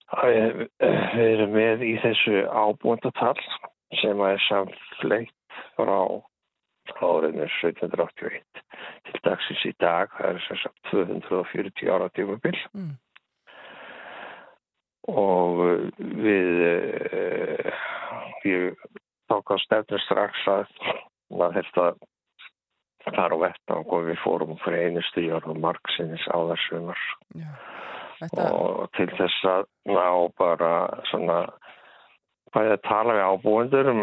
Það 0.08 0.28
er- 0.34 0.68
Við 1.14 1.28
erum 1.34 1.52
með 1.52 1.82
í 1.84 1.94
þessu 2.02 2.46
ábúendatal 2.48 3.36
sem 4.00 4.20
er 4.20 4.38
samfleitt 4.48 5.34
frá 5.76 6.22
árinu 7.02 7.44
1781 7.60 8.42
til 9.04 9.20
dagsins 9.24 9.64
í 9.68 9.72
dag. 9.80 10.08
Það 10.18 10.30
er 10.34 10.40
sem 10.46 10.56
sagt 10.62 10.80
240 10.90 11.90
ára 11.92 12.08
tímabil 12.16 12.56
Mm. 12.74 12.96
og 15.08 15.58
við 15.98 16.50
uh, 16.68 17.72
ég 18.44 18.74
tók 19.28 19.50
á 19.52 19.56
stefnu 19.64 19.98
strax 20.04 20.36
að 20.48 20.66
maður 21.30 21.64
þurfti 21.64 21.80
fara 23.16 23.38
á 23.38 23.44
vettvang 23.44 23.94
og 23.94 24.08
við 24.08 24.20
fórum 24.24 24.58
fyrir 24.64 24.88
einustu 24.88 25.24
jörgum 25.24 25.60
margsinnis 25.62 26.26
á 26.30 26.38
þessumar. 26.52 27.06
Þetta, 28.18 28.48
og 28.50 28.90
til 28.98 29.08
þess 29.14 29.46
að 29.46 29.66
ná 29.94 30.08
bara 30.40 30.72
svona 31.10 31.38
bæði 32.54 32.74
að 32.74 32.84
tala 32.88 33.16
við 33.16 33.26
ábúendur 33.30 33.90
um 33.92 34.02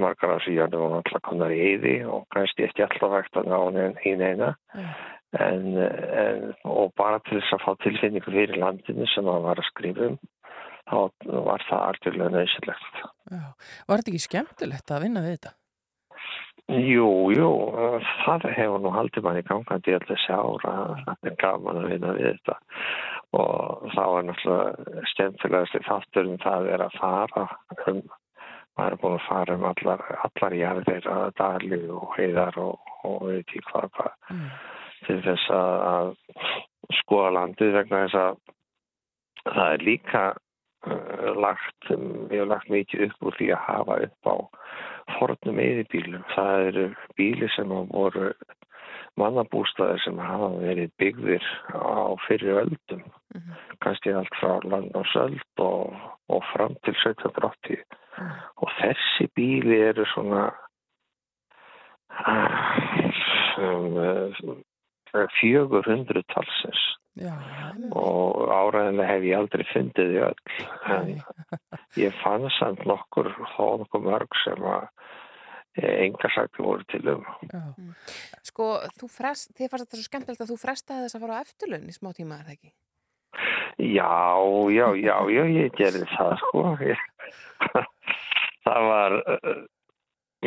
margar 0.00 0.36
af 0.36 0.44
síðan 0.46 0.76
og 0.78 0.92
náttúrulega 0.94 1.26
konar 1.26 1.54
í 1.54 1.60
eyði 1.72 1.94
og 2.08 2.26
kannski 2.34 2.66
ekki 2.66 2.86
alltaf 2.86 3.16
hægt 3.16 3.40
að 3.40 3.50
ná 3.50 3.58
í 4.06 4.14
neina 4.16 4.52
Já. 4.72 4.90
en, 5.42 5.66
en, 5.76 6.44
og 6.64 6.94
bara 6.98 7.20
til 7.26 7.40
þess 7.40 7.56
að 7.56 7.64
fá 7.66 7.72
tilfinningu 7.84 8.32
fyrir 8.32 8.60
landinu 8.62 9.08
sem 9.10 9.26
maður 9.26 9.48
var 9.48 9.62
að 9.62 9.70
skrifa 9.72 10.10
um 10.12 10.20
þá 10.90 10.98
var 11.46 11.64
það 11.68 11.86
algjörlega 11.86 12.34
nöðsilegt. 12.34 13.02
Var 13.30 14.00
þetta 14.00 14.12
ekki 14.12 14.26
skemmtilegt 14.26 14.94
að 14.94 15.04
vinna 15.06 15.24
við 15.24 15.36
þetta? 15.36 15.56
Jú, 16.70 17.08
jú, 17.34 17.50
það 18.24 18.44
hefur 18.54 18.82
nú 18.84 18.92
haldið 18.94 19.24
manni 19.26 19.42
gangandi 19.48 19.94
allir 19.96 20.06
þessi 20.06 20.34
ára, 20.36 20.74
það 21.06 21.30
er 21.30 21.36
gaman 21.40 21.80
að 21.80 21.88
vinna 21.90 22.14
við 22.16 22.28
þetta 22.30 22.56
og 23.40 23.86
það 23.94 24.12
var 24.14 24.26
náttúrulega 24.28 25.04
skemmtilegast 25.12 25.78
í 25.78 25.82
þáttur 25.86 26.30
um 26.30 26.40
það 26.42 26.68
er 26.74 26.84
að 26.86 26.98
fara 26.98 27.46
um, 27.90 28.02
maður 28.78 28.96
er 28.96 29.00
búin 29.02 29.16
að 29.18 29.26
fara 29.28 29.56
um 29.58 29.66
allar, 29.70 30.04
allar 30.26 30.56
jarðir 30.60 31.08
að 31.10 31.26
dali 31.40 31.80
og 31.94 32.14
heiðar 32.18 32.60
og, 32.62 32.94
og 33.06 33.26
hvað, 33.70 33.90
hvað 33.96 34.14
Mm. 34.30 34.46
til 35.06 35.16
þess 35.24 35.50
að, 35.50 36.12
skoða 37.00 37.30
landið 37.34 37.72
vegna 37.74 38.04
þess 38.04 38.18
að 38.20 38.36
það 39.54 39.72
er 39.74 39.84
líka 39.86 40.22
uh, 40.86 41.30
lagt, 41.34 41.90
við 41.90 42.36
hefum 42.36 42.52
lagt 42.52 42.70
mikið 42.70 43.06
upp 43.08 43.26
úr 43.26 43.38
því 43.38 43.50
að 43.56 43.64
hafa 43.66 43.98
upp 44.06 44.30
á 44.30 44.36
fornum 45.18 45.60
eðibílum. 45.62 46.24
Það 46.34 46.66
eru 46.70 46.86
bíli 47.18 47.48
sem 47.56 47.72
voru 47.90 48.30
mannabústaðir 49.20 50.00
sem 50.04 50.20
hafa 50.22 50.50
verið 50.62 50.92
byggðir 51.02 51.46
á 51.74 52.14
fyrir 52.26 52.62
öldum. 52.64 53.02
Kannski 53.84 54.14
allt 54.14 54.34
frá 54.40 54.58
landnársöld 54.64 55.62
og, 55.64 55.94
og 56.30 56.42
fram 56.52 56.76
til 56.86 56.94
1780. 56.94 57.84
Og 58.60 58.72
þessi 58.80 59.28
bíli 59.36 59.80
eru 59.90 60.06
svona 60.12 60.48
um, 63.58 63.96
uh, 63.96 64.58
400 65.12 66.24
talsins 66.32 66.86
Já, 67.18 67.34
og 67.90 68.46
áræðinlega 68.54 69.08
hef 69.08 69.24
ég 69.26 69.40
aldrei 69.40 69.64
fundið 69.72 70.12
því 70.12 70.20
öll. 70.28 70.52
En 70.94 71.08
ég 72.04 72.14
fann 72.22 72.46
samt 72.56 72.84
nokkur 72.88 73.32
þó 73.56 73.80
nokkur 73.82 74.04
mörg 74.04 74.38
sem 74.44 74.62
að 74.62 74.86
enga 75.80 76.30
sagti 76.34 76.62
voru 76.62 76.86
til 76.90 77.02
um. 77.12 77.26
já. 77.50 77.60
Sko, 78.46 78.72
þú 78.98 79.10
frest, 79.10 79.50
þið 79.58 79.72
fannst 79.72 79.86
þetta 79.86 80.00
svo 80.00 80.06
skemmtilegt 80.06 80.44
að 80.44 80.52
þú 80.52 80.58
frestaði 80.62 81.04
þess 81.06 81.18
að 81.18 81.26
fara 81.26 81.40
á 81.40 81.42
eftirlaun 81.44 81.90
í 81.90 81.96
smá 81.96 82.10
tíma, 82.16 82.38
er 82.38 82.48
það 82.48 82.56
ekki? 82.56 82.72
Já, 83.80 84.14
já, 84.74 84.86
já, 84.98 85.16
já, 85.30 85.42
ég 85.54 85.76
gerði 85.78 86.06
það 86.14 86.32
sko. 86.42 86.64
Ég, 86.84 87.04
það 88.66 88.88
var, 88.90 89.16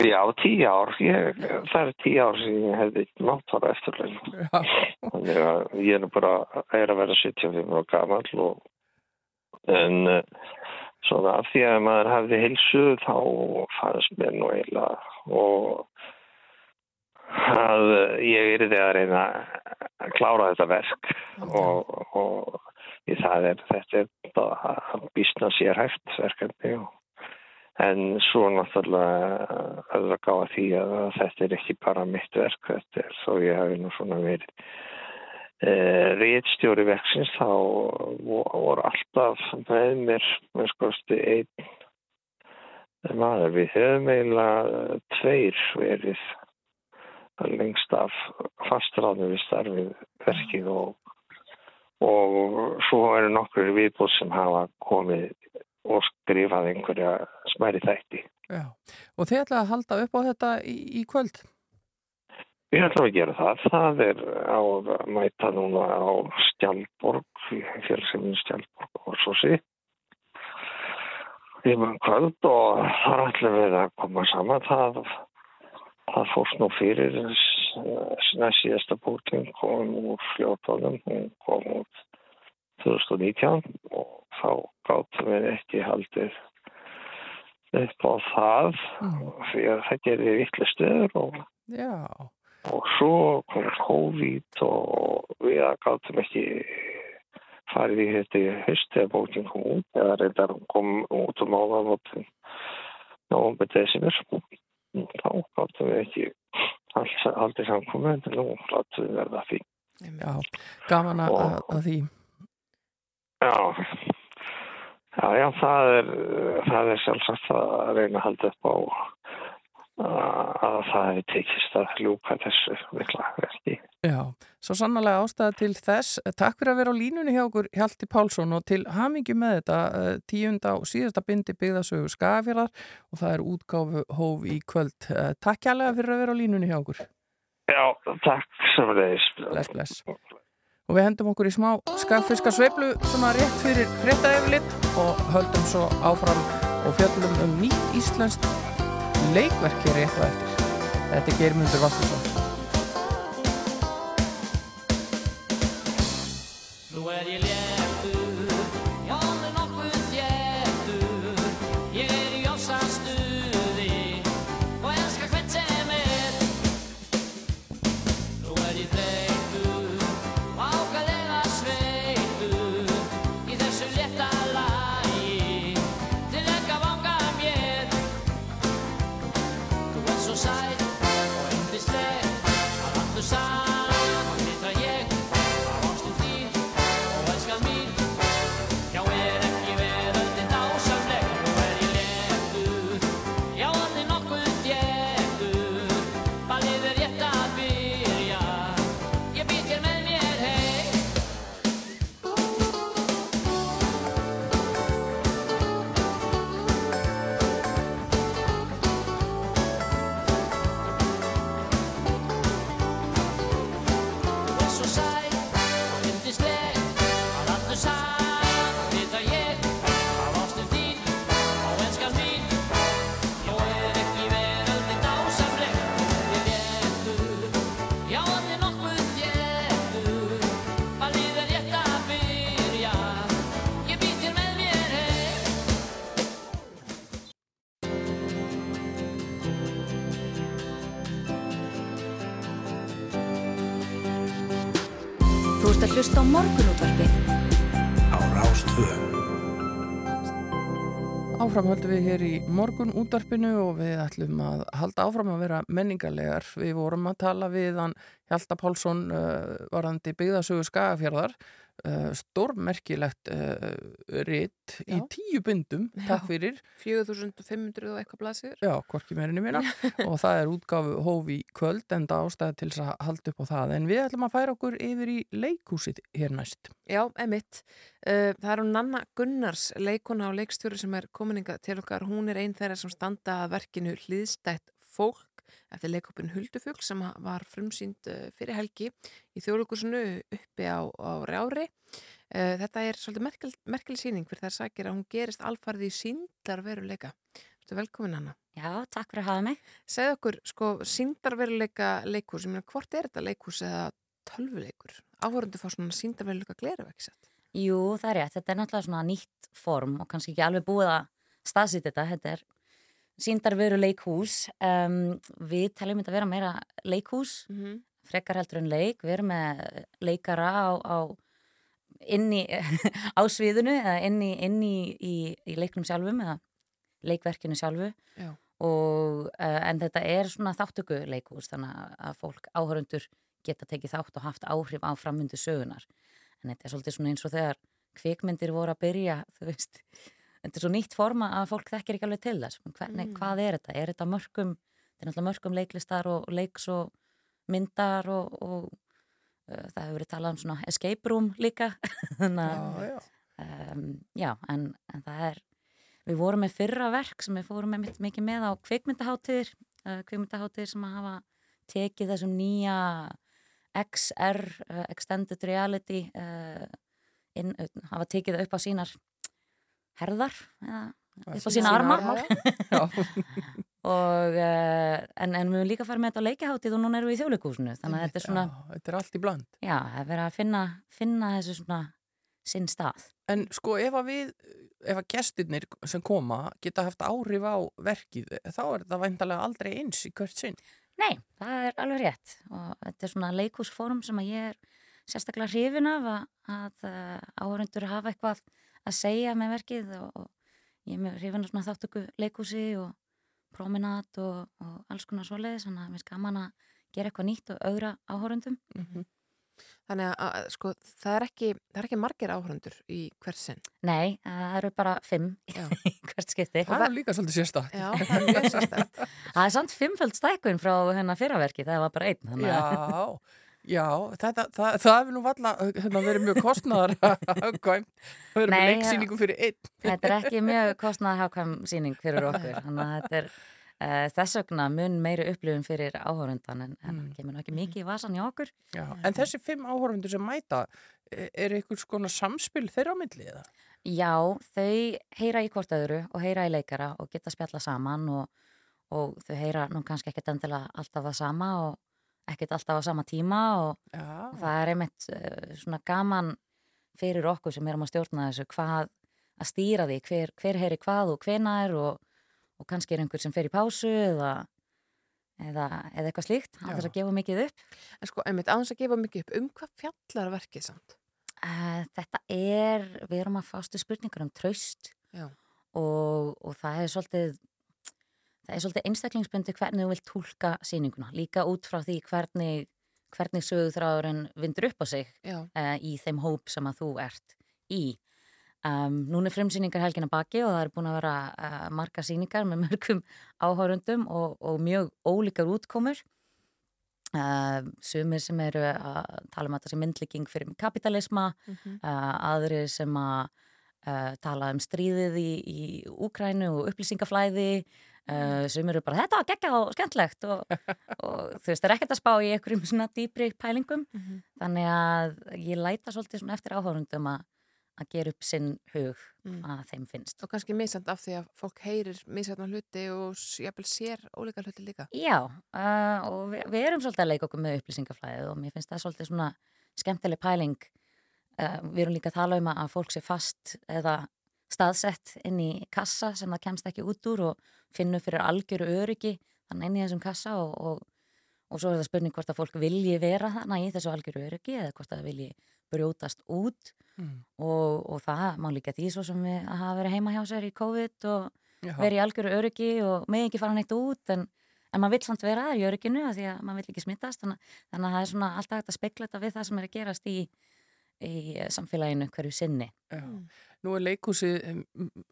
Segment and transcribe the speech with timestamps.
[0.02, 0.94] já, tíu ár.
[1.04, 4.20] Ég, það er tíu ár sem ég hefði mátt fara eftirlega.
[4.34, 4.62] Já,
[5.10, 6.36] Þannig að ég er bara
[6.74, 8.62] er að vera 75 og gamall og
[9.72, 10.24] en
[11.08, 13.16] svona af því að maður hafði heilsu þá
[13.78, 15.00] fannst mér nú eiginlega
[15.32, 15.88] og
[17.34, 17.86] að
[18.24, 19.24] ég er að reyna
[20.04, 21.12] að klára þetta verk
[21.48, 22.60] og, og
[23.20, 24.76] það er þetta er bara
[25.16, 26.92] býstna sérhæft verkefni og
[27.82, 29.46] En svo náttúrulega
[29.98, 33.58] að það gáða því að þetta er ekki bara mitt verk, þetta er þó ég
[33.58, 34.46] hafi nú svona verið
[35.66, 37.48] eh, reitstjóri verksins þá
[38.28, 41.50] vo- voru alltaf með mér, með skoðstu, einn
[43.18, 43.56] maður.
[43.58, 46.22] Við höfum eiginlega tveir verið
[47.58, 48.14] lengst af
[48.70, 49.90] fastráðinu við starfið
[50.28, 50.94] verkið og,
[52.06, 55.32] og svo eru nokkur viðbúð sem hafa komið
[55.84, 57.16] og skrifað einhverja
[57.56, 58.24] smæri þætti.
[58.50, 58.64] já.
[59.18, 61.42] Og þið ætlaði að halda upp á þetta í, í kvöld?
[62.74, 63.66] Við ætlum að gera það.
[63.70, 64.62] Það er á
[65.06, 66.10] mæta núna á
[66.48, 67.28] Stjálborg,
[67.86, 69.60] fjölsefnin Stjálborg og svo sí.
[71.64, 74.66] Við erum kvöld og þar ætlum við að koma saman.
[74.68, 75.04] Það,
[76.16, 82.04] það fórst nú fyrir næst síðasta búting kom úr fljótonum, hún kom út
[82.84, 84.50] 2019 og þá
[84.90, 86.40] gáttum við ekki haldið
[87.80, 88.80] upp á það
[89.52, 91.38] því að það gerir vittlistöður og
[92.72, 93.16] og svo
[93.52, 96.46] kom COVID og við gáttum ekki
[97.74, 102.28] farið í þetta í haust eða bókin kom út eða reyndar kom út um áðanvottin
[103.34, 104.22] nógum desember
[104.94, 106.26] þá gáttum við ekki
[106.94, 109.64] aldrei samkomið en nú láttum við verða því
[110.04, 110.34] já.
[110.90, 111.98] Gaman að, að því.
[113.44, 113.56] Já,
[115.20, 116.14] já, já, það er,
[116.70, 118.76] það er sjálfsagt að reyna að halda upp á
[120.04, 123.76] að, að það hefur tekist að ljúka þessu mikla verki.
[124.04, 124.20] Já,
[124.64, 126.22] svo sannlega ástæða til þess.
[126.40, 129.80] Takk fyrir að vera á línunni hjá okkur Hjalti Pálsson og til hamingi með þetta
[130.00, 132.72] eh, tíunda og síðasta bindi byggðasögu skafjarar
[133.12, 134.98] og það er útgáfu hóf í kvöld.
[135.12, 137.04] Eh, Takk hjálpa fyrir að vera á línunni hjá okkur.
[137.72, 137.84] Já,
[138.26, 139.30] takk sem leiðis.
[139.40, 140.42] Bless, bless.
[140.92, 141.70] Og við hendum okkur í smá
[142.02, 146.44] skaffiska sveiflu sem að rétt fyrir frétta yfirlit og höldum svo áfram
[146.84, 148.52] og fjöllum um nýtt íslenskt
[149.38, 150.70] leikverk hér rétt og eftir.
[151.14, 152.33] Þetta er Geirmundur Valdursson.
[251.64, 255.58] Áfram höldum við hér í morgun útvarpinu og við ætlum að halda áfram að vera
[255.68, 256.46] menningarlegar.
[256.56, 257.96] Við vorum að tala við hann
[258.32, 261.36] Hjalta Pálsson uh, varandi byggðasögu Skagafjörðar
[261.82, 263.74] uh, stórmerkilegt uh,
[264.28, 265.04] ritt í Já.
[265.12, 268.56] tíu bindum, takk fyrir 4500 og eitthvað blasir.
[268.64, 269.64] Já, hvorki meirinni minna
[270.10, 273.44] og það er útgáfu hóf í kvöld en það ástæði til þess að halda upp
[273.44, 277.64] á það en við ætlum að færa okkur yfir í leikhúsið hér næst Já, emitt.
[278.04, 282.06] Uh, það er hún Nanna Gunnars, leikona og leikstjóri sem er komininga til okkar.
[282.06, 285.34] Hún er einn þeirra sem standa að verkinu hlýðstætt fólk
[285.74, 288.92] eftir leikopin Huldufugl sem var frumsýnd uh, fyrir helgi
[289.34, 290.04] í þjóðlugursinu
[290.38, 291.66] uppi á, á Rjári.
[292.34, 297.14] Uh, þetta er svolítið merkel, merkel síning fyrir sakir að hún gerist alfarði í síndarveruleika.
[297.64, 298.38] Þú velkomin Anna.
[298.54, 299.62] Já, takk fyrir að hafa mig.
[299.90, 303.86] Segð okkur, sko, síndarveruleika leikhús, ég meina, hvort er þetta leikhús eða
[304.30, 305.00] tölvuleikur?
[305.24, 307.32] Áhörundu fá svona síndarveruleika gleru, ekki satt?
[307.54, 308.36] Jú, það er rétt.
[308.38, 311.10] Þetta er náttúrulega svona nýtt form og kannski ekki alveg búið að
[311.48, 312.06] staðsýta þetta.
[312.14, 312.44] Þetta er
[313.24, 314.50] síndarveru leikhús.
[314.64, 316.54] Um, við teljum þetta að vera meira
[316.84, 317.82] leikhús, Mm -hmm.
[318.10, 319.02] frekar heldur en leik.
[319.04, 320.98] Við erum með leikara á, á
[322.08, 322.46] inni
[323.20, 326.40] á sviðinu eða inni, inni í, í leiknum sjálfum eða
[327.04, 327.94] leikverkinu sjálfu.
[328.18, 328.34] Já.
[328.64, 333.08] Og, uh, en þetta er svona þáttöku leikhús þannig að- fólk áhörundur
[333.44, 335.84] geta tekið þátt og haft áhrif á framvindu sögunar.
[336.44, 337.56] En þetta er svolítið svona eins og þegar
[337.96, 339.82] kvikmyndir voru að byrja, þú veist,
[340.44, 342.60] þetta er svo nýtt forma að fólk þekkir ekki alveg til þess.
[342.68, 343.16] Hvernig, Mm.
[343.20, 343.76] Hvað er þetta?
[343.80, 346.92] Er þetta mörgum, þetta er náttúrulega mörgum leiklistar og leiks og
[347.52, 348.68] myndar og, og
[349.52, 351.74] uh, það hefur verið talað um svona escape room líka.
[352.20, 353.10] Þannig að,
[353.44, 353.88] um,
[354.20, 355.42] já, en, en það er,
[356.12, 359.54] við vorum með fyrra verk sem við fórum með mikið með á kvikmyndaháttir,
[359.88, 361.16] uh, kvikmyndaháttir sem að hafa
[361.72, 362.78] tekið þessum nýja
[363.80, 366.04] XR, uh, Extended Reality,
[367.34, 367.56] inn,
[367.90, 368.92] hafa tekið það upp á sínar
[370.02, 370.84] herðar, eða
[371.38, 372.00] upp á sína arma.
[372.72, 372.82] Já,
[373.84, 377.10] Og, uh, en, en við höfum líka farið með þetta á leikihátið og núna erum
[377.12, 379.74] við í þjóðleikúsinu, þannig að þetta er svona, já, þetta er allt í bland já,
[379.76, 381.80] það er verið að finna, finna þessu svona
[382.54, 383.10] sinn stað.
[383.34, 384.32] En sko ef að við,
[384.88, 387.56] ef að gestirnir sem koma geta haft áhrif á
[387.90, 390.56] verkið, þá er þetta væntalega aldrei eins í hvert sinn.
[391.04, 394.60] Nei, það er alveg rétt og þetta er svona leikúsform sem að ég er
[395.12, 398.44] sérstaklega hrifin af að, að uh, áhörundur hafa eitthvað
[398.88, 400.30] að segja með verkið og, og
[400.90, 402.92] ég er mjög hrifin svona þáttöku leikúsi og
[403.54, 407.52] promenat og, og alls konar svoleiðis, þannig að mér er gaman að gera eitthvað nýtt
[407.54, 408.58] og auðra áhörundum.
[409.86, 410.72] Þannig að, að sko,
[411.04, 413.60] það er ekki, það er ekki margir áhörundur í hvers sinn.
[413.86, 415.66] Nei, það eru bara fimm Já.
[415.86, 416.64] í hvert skipti.
[416.70, 417.76] Það er líka svolítið sérstakt.
[417.78, 418.88] Já, það er
[419.46, 422.22] er samt fimmföld stækkun frá hennar fyrraverki, það var bara einn.
[422.32, 423.86] þannig að- Já, já,
[424.20, 427.88] þetta, það, það hefur nú valla hérna, verið mjög kostnaðar hagkvæm.
[428.34, 429.72] Það verið með Nei, leiksýningu fyrir einn.
[429.86, 434.70] Þetta er ekki mjög kostnaðarhákvæm síning fyrir okkur, þannig að þetta er uh, þess vegna
[434.74, 438.52] mun meiri upplifun fyrir áhórundan en, það kemur nú ekki mikið í vasan í okkur.
[438.76, 440.66] Já, en þessi fimm áhorfundur sem mæta,
[441.12, 443.44] e- er einhvers konar samspil þeirra á milli eða?
[443.84, 444.14] Já,
[444.56, 444.76] þau
[445.20, 448.30] heyra í hvort öðru og heyra í leikara og geta spjalla saman og,
[448.96, 451.82] og þau heyra nú kannski ekkert endilega alltaf það sama og
[452.32, 456.34] ekkert alltaf á sama tíma og, og það er einmitt uh, svona gaman
[457.00, 458.92] fyrir okkur sem erum að stjórna þessu hvað
[459.42, 462.02] að stýra því, hver, hver heyri hvað og hvenar og,
[462.62, 464.34] og kannski er einhver sem fer í pásu eða,
[465.42, 467.64] eða, eða eitthvað slíkt, á þess að gefa mikið upp.
[468.00, 471.00] En sko, einmitt, aðeins að gefa mikið upp, um hvað fjallar verkið samt?
[471.44, 474.94] Uh, þetta er, við erum að fástu spurningur um traust
[475.76, 477.34] og, og það er svolítið
[478.44, 482.68] það er svolítið einstaklingsbundi hvernig þú vilt tólka sýninguna, líka út frá því hvernig,
[483.16, 485.08] hvernig sögúþráðurinn vindur upp á sig
[485.56, 487.38] uh, í þeim hóp sem að þú ert
[487.72, 487.84] í.
[488.64, 492.46] Um, núna er frumsýningar helgina baki og það er búin að vera uh, marga sýningar
[492.48, 493.02] með mörgum
[493.44, 496.00] áhórundum og, og mjög ólíkar útkomur.
[497.14, 501.76] Uh, sumir sem eru að tala um að þetta sem myndlíking fyrir kapitalisma, Mhm.
[501.84, 503.30] uh, aðri sem að
[504.24, 507.66] tala um stríðið í, í Úkrænu og upplýsingaflæði,
[508.12, 510.42] uh, sumir eru bara þetta var geggjað og skemmtlegt og,
[511.04, 514.24] og þú veist, það er ekkert að spá í einhverjum svona dýpri pælingum, Mhm.
[514.42, 517.24] þannig að ég læta svolítið svona eftir áhórundum að
[517.82, 518.96] að gera upp sinn hug
[519.26, 519.40] Mm.
[519.48, 520.22] að þeim finnst.
[520.22, 524.62] Og kannski misand af því að fólk heyrir misandna hluti og jafnvel sér ólíka hluti
[524.68, 524.86] líka.
[524.94, 528.70] Já, uh, og við, við erum svolítið að leika okkur með upplýsingaflæðið og mér finnst
[528.70, 529.30] það svolítið svona
[529.80, 530.58] skemmtileg pæling.
[531.40, 533.96] Uh, við erum líka að tala um að fólk sé fast eða
[534.54, 539.18] staðsett inn í kassa sem það kemst ekki út úr og finnur fyrir algjöru öryggi
[539.50, 540.84] þannig inn í þessum kassa og, og,
[541.50, 544.58] og svo er það spurning hvort að fólk vilji vera þannig í þessu algjöru öryggi
[544.60, 545.30] eða hvort að það vilji
[545.74, 546.74] brjótast út.
[546.94, 547.24] Mm.
[547.42, 550.46] og, og það má líka því svo sem við að hafa verið heima hjá sér
[550.46, 551.24] í COVID og
[551.80, 554.28] verið í algjöru öryggi og með ekki fara neitt út en,
[554.70, 557.24] en maður vill samt vera þar í örygginu því að maður vill ekki smittast.
[557.24, 559.68] Þannig, þannig að það er svona alltaf hægt að spekla þetta við það sem er
[559.68, 560.18] að gerast í,
[561.10, 561.16] í
[561.58, 562.70] samfélaginu hverju sinni.
[562.94, 563.04] Já.
[563.64, 564.64] Nú er m,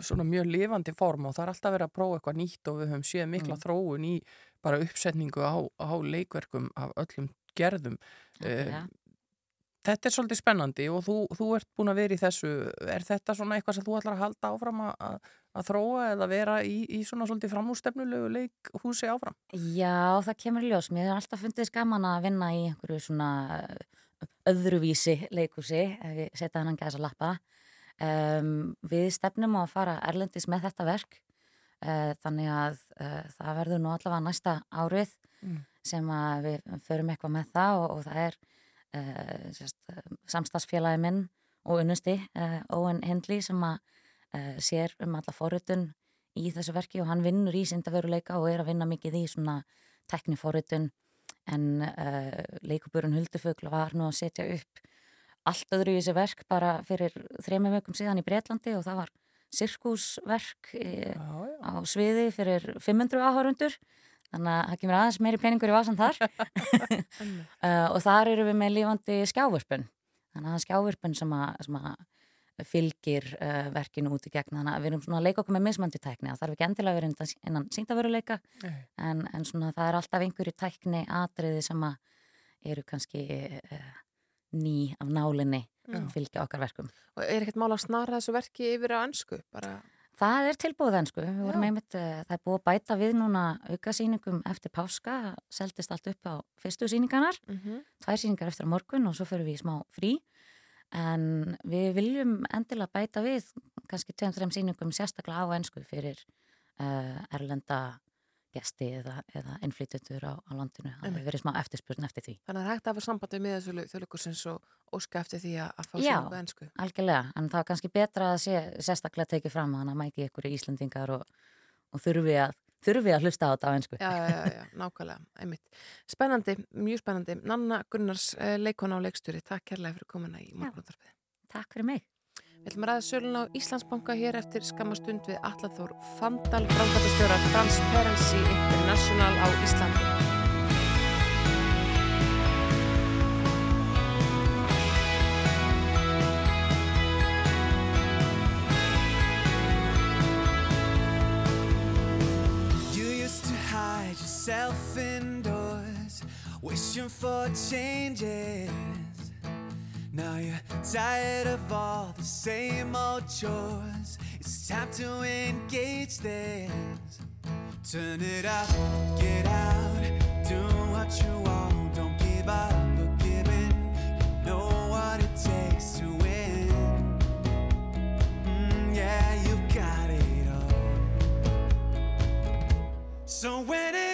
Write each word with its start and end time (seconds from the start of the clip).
svona 0.04 0.24
mjög 0.28 0.50
lifandi 0.52 0.94
form 0.98 1.26
og 1.30 1.36
það 1.36 1.44
er 1.46 1.52
alltaf 1.54 1.76
verið 1.76 1.88
að 1.88 1.94
prófa 1.98 2.18
eitthvað 2.20 2.40
nýtt 2.42 2.72
og 2.72 2.80
við 2.82 2.90
höfum 2.92 3.06
séð 3.08 3.30
mikla 3.32 3.56
Mm. 3.56 3.62
þróun 3.64 4.06
í 4.08 4.16
bara 4.62 4.80
uppsetningu 4.84 5.42
á, 5.42 5.56
á 5.80 5.92
leikverkum 6.04 6.70
af 6.76 6.92
öllum 7.00 7.30
gerðum. 7.56 7.98
Eh, 8.44 8.68
ja. 8.68 8.88
Þetta 9.82 10.06
er 10.06 10.14
svolítið 10.14 10.38
spennandi 10.38 10.86
og 10.94 11.02
þú, 11.08 11.16
þú 11.34 11.46
ert 11.58 11.68
búin 11.74 11.90
að 11.90 11.96
vera 12.04 12.14
í 12.14 12.20
þessu. 12.22 12.50
Er 12.86 13.02
þetta 13.02 13.34
svona 13.34 13.56
eitthvað 13.58 13.80
sem 13.80 13.86
þú 13.88 13.96
ætlar 13.98 14.14
að 14.14 14.22
halda 14.22 14.52
áfram 14.54 14.82
að, 14.86 14.92
að, 15.08 15.32
að 15.58 15.66
þróa 15.72 16.04
eða 16.12 16.28
vera 16.30 16.58
í, 16.62 16.76
í 16.86 17.00
svona 17.08 17.26
svolítið 17.26 17.54
framústefnulegu 17.56 18.30
leikhúsi 18.36 19.10
áfram? 19.10 19.34
Já, 19.58 20.22
það 20.28 20.38
kemur 20.44 20.68
í 20.68 20.70
ljós. 20.70 20.92
Mér 20.94 21.10
er 21.10 21.16
alltaf 21.16 21.42
fundið 21.42 21.74
gaman 21.74 22.06
að 22.12 22.28
vinna 22.28 22.52
í 22.54 22.62
einhverju 22.68 23.00
svona 23.08 23.32
öðruvísi 24.52 25.18
leikúsi, 25.34 25.82
ef 25.98 26.20
ég 26.28 26.38
setja 26.38 26.62
hann 26.62 26.78
gæsa 26.78 27.02
lappa. 27.02 27.40
Um, 28.02 28.54
við 28.82 29.12
stefnum 29.14 29.60
á 29.60 29.62
að 29.62 29.74
fara 29.76 30.00
erlendis 30.10 30.48
með 30.50 30.64
þetta 30.66 30.86
verk, 30.88 31.20
uh, 31.86 32.14
þannig 32.24 32.48
að 32.50 32.80
uh, 32.98 33.20
það 33.36 33.60
verður 33.60 33.84
nú 33.84 33.92
allavega 33.94 34.24
næsta 34.30 34.62
árið 34.72 35.18
Mm. 35.42 35.64
sem 35.82 36.06
að 36.14 36.44
við 36.46 36.74
förum 36.86 37.08
eitthvað 37.10 37.32
með 37.34 37.48
það 37.50 37.80
og, 37.80 37.86
og 37.96 38.02
það 38.06 38.18
er 38.22 38.36
uh, 38.94 39.46
sérst, 39.58 39.78
samstagsfélagi 40.30 41.00
minn 41.02 41.24
og 41.66 41.80
unnusti 41.82 42.14
Owen 42.78 43.00
Hindley 43.02 43.42
sem 43.42 43.58
að 43.66 43.80
sér 44.62 44.94
um 45.02 45.18
alla 45.18 45.34
forritun 45.34 45.88
í 46.38 46.52
þessu 46.54 46.76
verki 46.78 47.02
og 47.02 47.10
hann 47.10 47.24
vinnur 47.26 47.58
í 47.58 47.64
syndaveruleika 47.66 48.38
og 48.38 48.52
er 48.52 48.62
að 48.62 48.70
vinna 48.70 48.86
mikið 48.86 49.18
í 49.18 49.24
svona 49.34 49.58
tekniforritun 50.14 50.92
en 51.50 51.66
leikuburun 52.62 53.18
Huldufugl 53.18 53.74
var 53.74 53.98
nú 53.98 54.12
að 54.12 54.20
setja 54.22 54.46
upp 54.60 54.86
allt 55.50 55.74
öðru 55.76 55.96
í 55.96 56.00
þessu 56.00 56.16
verk 56.18 56.46
bara 56.52 56.78
fyrir 56.88 57.16
þremum 57.42 57.74
vökum 57.78 57.98
síðan 57.98 58.22
í 58.22 58.26
Breitlandi 58.26 58.76
og 58.78 58.86
það 58.86 59.02
var 59.02 59.12
sirkusverk 59.52 60.72
já. 60.78 61.20
á 61.60 61.72
sviði 61.88 62.30
fyrir 62.36 62.68
500 62.80 63.26
áhörundur 63.26 63.76
þannig 64.32 64.54
að 64.54 64.70
það 64.70 64.80
kemur 64.82 64.98
aðeins 64.98 65.20
meiri 65.24 65.40
peningur 65.42 65.72
í 65.72 65.76
vasan 65.76 66.00
þar. 66.00 66.22
Uh, 67.62 67.88
og 67.94 68.00
þar 68.02 68.32
eru 68.32 68.46
við 68.48 68.56
með 68.58 68.72
lífandi 68.78 69.18
skjávirpun 69.30 69.84
þannig 70.32 70.48
að 70.48 70.48
það 70.48 70.58
er 70.58 70.64
skjávirpun 70.64 71.16
sem 71.20 71.34
að, 71.36 71.50
sem 71.68 71.78
að 71.78 72.66
fylgir 72.72 73.28
uh, 73.38 73.68
verkinu 73.76 74.14
út 74.16 74.26
í 74.26 74.32
gegn. 74.34 74.56
Þannig 74.56 74.72
að 74.74 74.82
við 74.82 74.90
erum 74.92 75.04
svona 75.06 75.20
að 75.20 75.28
leika 75.28 75.44
okkur 75.44 75.56
með 75.58 75.66
mismandi 75.68 76.02
tækni. 76.02 76.32
Það 76.32 76.42
þarf 76.42 76.56
ekki 76.56 76.68
endilega 76.68 76.94
að 76.94 77.00
vera 77.00 77.28
innan, 77.50 77.68
síndaveruleika 77.76 78.38
en, 79.10 79.26
en 79.30 79.48
svona 79.48 79.74
það 79.76 79.90
er 79.90 80.00
alltaf 80.00 80.26
einhverju 80.26 80.56
tækni 80.64 81.04
atriði 81.22 81.66
sem 81.68 81.86
að 81.86 82.72
eru 82.72 82.86
kannski 82.88 83.26
uh, 83.60 84.01
ný 84.54 84.94
af 85.00 85.10
nálinni 85.10 85.66
Já. 85.88 86.02
fylgja 86.14 86.44
okkar 86.44 86.62
verkum 86.62 86.92
Og 87.18 87.24
er 87.26 87.42
ekkert 87.42 87.60
mál 87.60 87.74
að 87.74 87.84
snara 87.86 88.20
þessu 88.20 88.36
verki 88.36 88.76
yfir 88.76 88.94
á 88.96 89.00
ansku? 89.02 89.42
Bara, 89.52 89.82
Það 90.22 90.48
er 90.52 90.58
tilbúið 90.62 90.96
Já. 91.58 91.66
einmitt, 91.66 91.96
uh, 91.98 92.22
það 92.28 92.36
er 92.36 92.42
búið 92.46 92.58
að 92.60 92.66
bæta 92.70 92.98
við 93.00 93.14
núna 93.18 93.44
aukasýningum 93.74 94.42
eftir 94.46 94.72
páska, 94.72 95.16
seldist 95.50 95.92
allt 95.92 96.12
upp 96.12 96.30
á 96.30 96.34
fyrstu 96.62 96.90
sýningarnar, 96.92 97.40
mm 97.48 97.58
tvær 98.06 98.20
sýningar 98.22 98.52
eftir 98.52 98.70
morgun 98.70 99.08
og 99.08 99.16
svo 99.16 99.26
fyrir 99.26 99.46
við 99.46 99.58
í 99.58 99.62
smá 99.64 99.82
frí, 99.90 100.12
en 100.92 101.58
við 101.66 101.96
viljum 101.96 102.46
endilega 102.54 102.92
bæta 102.94 103.24
við 103.26 103.50
kannski 103.90 104.14
tveim, 104.14 104.34
þreim 104.36 104.52
sýningum 104.52 104.92
sérstaklega 104.92 105.42
á 105.42 105.56
ennsku 105.58 105.82
fyrir 105.88 106.20
uh, 106.80 107.18
erlenda 107.34 108.00
gesti 108.56 108.88
eða, 109.00 109.16
eða 109.38 109.58
innflytjendur 109.66 110.26
á, 110.28 110.34
á 110.38 110.52
landinu, 110.56 110.92
það 111.00 111.08
hefur 111.08 111.28
verið 111.28 111.44
smá 111.44 111.52
eftirspurn 111.62 112.08
eftir 112.08 112.26
því. 112.26 112.36
Þannig 112.48 112.62
að 112.62 112.68
það 112.68 112.76
hægt 112.76 112.88
að 112.88 112.92
hafa 112.92 113.04
samband 113.06 113.36
við 113.36 113.44
miðasölu 113.46 113.86
þjóðleikusins 113.92 114.44
og 114.52 114.98
óska 114.98 115.22
eftir 115.22 115.42
því 115.44 115.54
að, 115.64 115.72
að 115.72 115.90
fá 115.92 115.96
Já. 115.96 116.02
sér 116.04 116.18
eitthvað 116.18 116.40
ennsku. 116.42 116.68
Algjörlega, 116.86 117.24
en 117.40 117.48
það 117.54 117.64
er 117.64 117.70
kannski 117.72 117.92
betra 117.96 118.32
að 118.34 118.42
sé 118.46 118.64
sérstaklega 118.90 119.32
tekið 119.36 119.56
fram 119.56 119.78
að 119.80 119.92
það 119.92 120.02
mæti 120.04 120.28
ykkur 120.28 120.50
Íslendingar 120.52 121.16
og, 121.16 121.26
og 121.96 122.04
þurfi, 122.04 122.38
að, 122.44 122.56
þurfi 122.88 123.16
að 123.16 123.28
hlusta 123.28 123.50
á 123.50 123.52
þetta 123.54 123.72
á 123.72 123.76
ennsku. 123.80 124.02
Já, 124.02 124.12
já, 124.12 124.28
já, 124.36 124.42
já, 124.58 124.64
nákvæmlega, 124.84 125.28
einmitt. 125.46 125.84
Spennandi, 126.12 126.58
mjög 126.76 127.04
spennandi. 127.06 127.40
Nanna 127.48 127.84
Gunnars, 127.92 128.32
uh, 128.36 128.58
leikona 128.60 129.00
og 129.00 129.08
leikstjóri, 129.08 129.44
takk 129.48 129.72
kærlega 129.72 130.00
fyrir 130.00 130.12
komuna 130.12 130.44
í 130.44 130.52
morgunúttarpið. 130.52 131.16
Takk 131.52 131.72
fyrir 131.76 131.94
mig. 131.94 132.11
Við 132.62 132.76
ætlum 132.76 132.84
að 132.86 132.90
ræða 132.92 133.04
sölun 133.08 133.38
á 133.42 133.44
Íslandsbanka 133.58 134.14
hér 134.20 134.36
eftir 134.38 134.62
skamastund 134.62 135.26
við 135.26 135.40
Allathór 135.42 135.96
Fandal, 136.20 136.62
framkvæmtastjóra 136.70 137.38
Transparency 137.50 138.38
International 138.38 139.34
á 139.42 139.48
Íslandi. 139.66 140.10
Yourself 154.12 154.98
indoors, 154.98 156.24
wishing 156.62 157.10
for 157.10 157.48
changes. 157.54 159.11
Now 160.22 160.38
you're 160.38 160.62
tired 160.84 161.48
of 161.48 161.72
all 161.74 162.14
the 162.16 162.24
same 162.24 162.96
old 162.96 163.24
chores. 163.28 164.20
It's 164.40 164.68
time 164.68 164.92
to 164.92 165.24
engage 165.24 166.20
this. 166.20 166.72
Turn 167.92 168.22
it 168.22 168.46
up, 168.46 168.70
get 169.20 169.48
out, 169.48 170.04
do 170.48 170.62
what 170.94 171.10
you 171.24 171.34
want. 171.40 171.96
Don't 171.96 172.16
give 172.20 172.48
up 172.48 172.72
or 173.00 173.10
give 173.18 173.48
in. 173.48 173.74
Know 174.46 174.70
what 174.94 175.24
it 175.24 175.36
takes 175.36 175.98
to 176.00 176.06
win. 176.06 176.70
Mm, 178.46 178.96
yeah, 178.96 179.44
you've 179.46 179.74
got 179.74 180.08
it 180.12 180.48
all. 180.54 180.70
So 183.26 183.62
when 183.62 183.96
it 183.96 184.11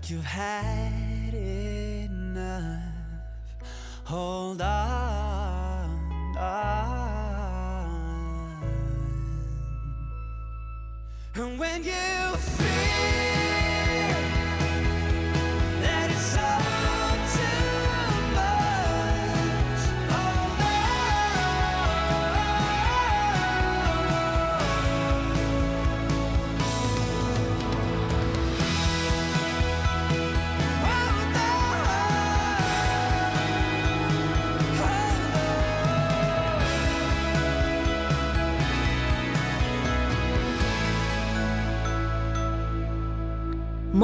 like 0.00 0.10
you've 0.10 0.24
had 0.24 0.99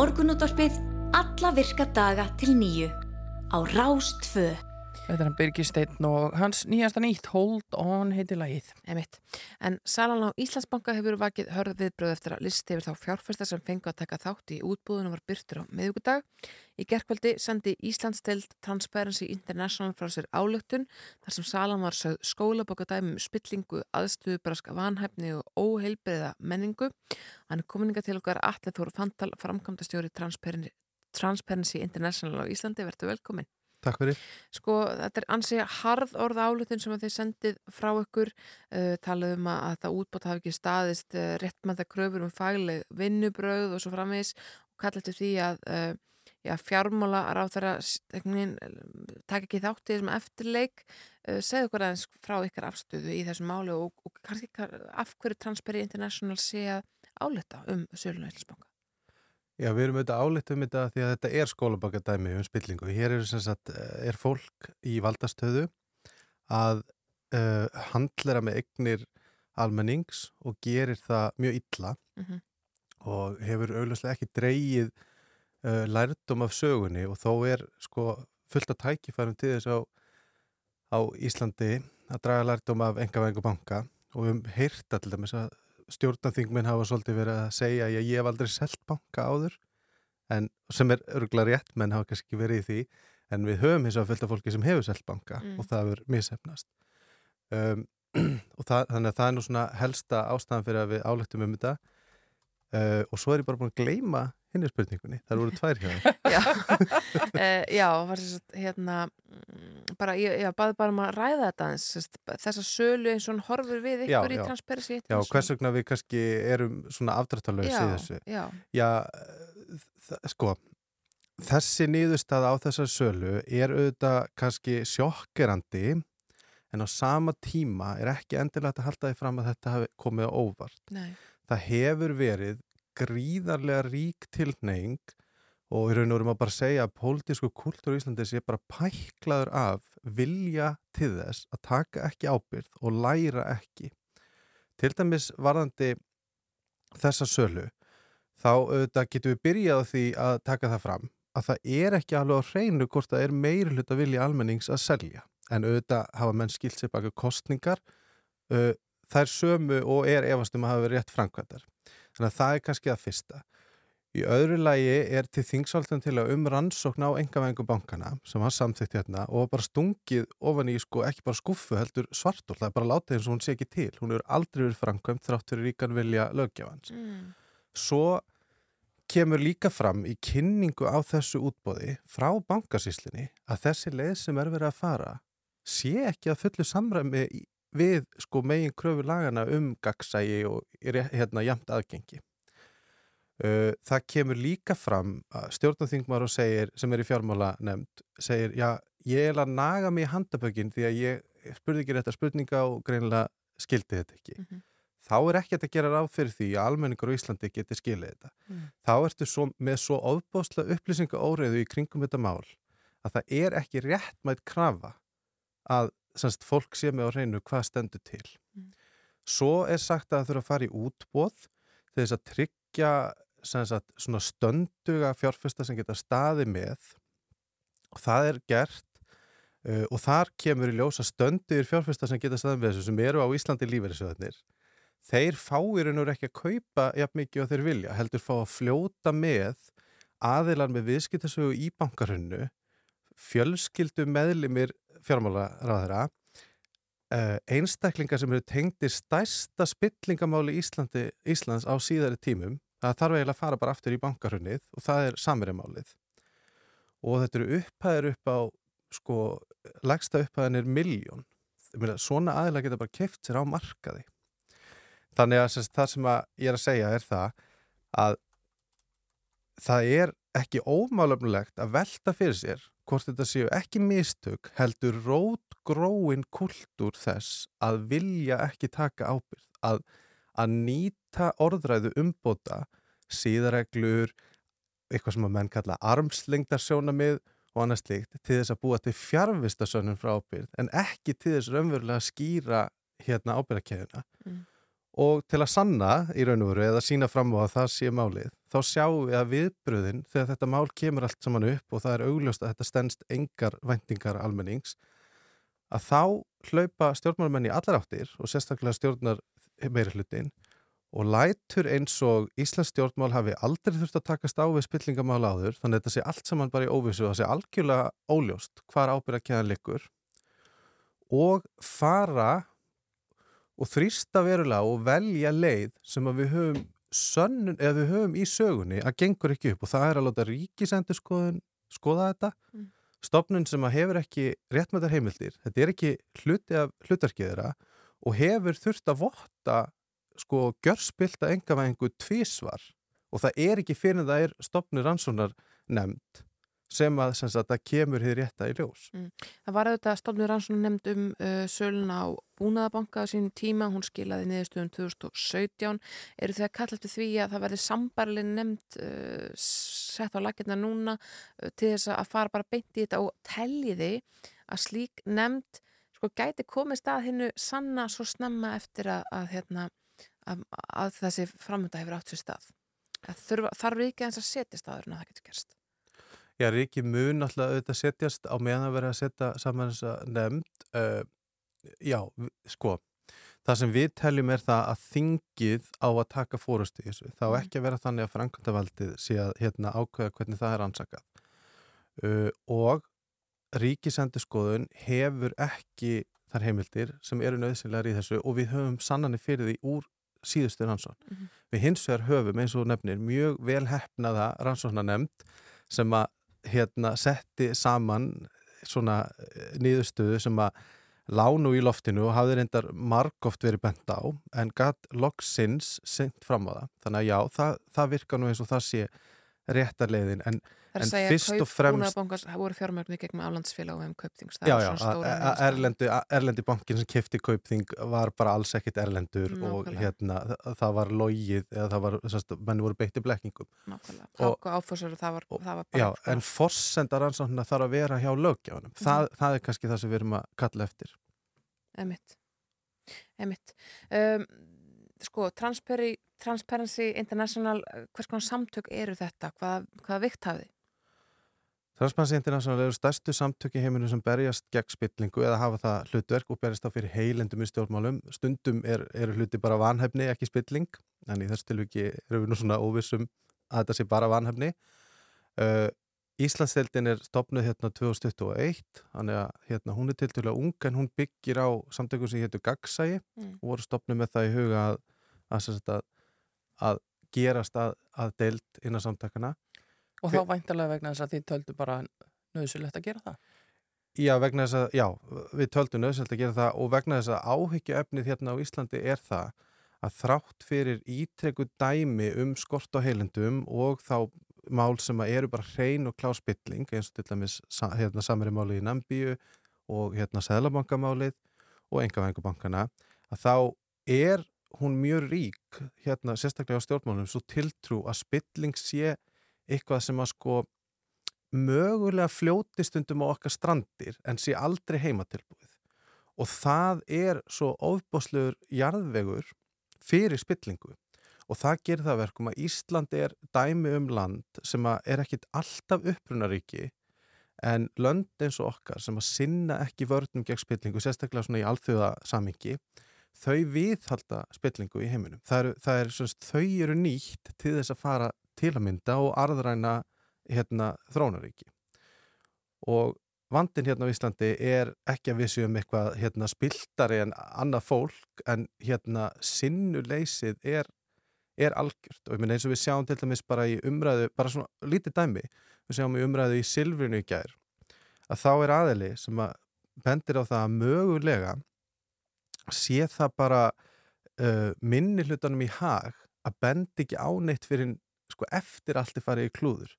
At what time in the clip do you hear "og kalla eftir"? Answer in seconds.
44.37-45.19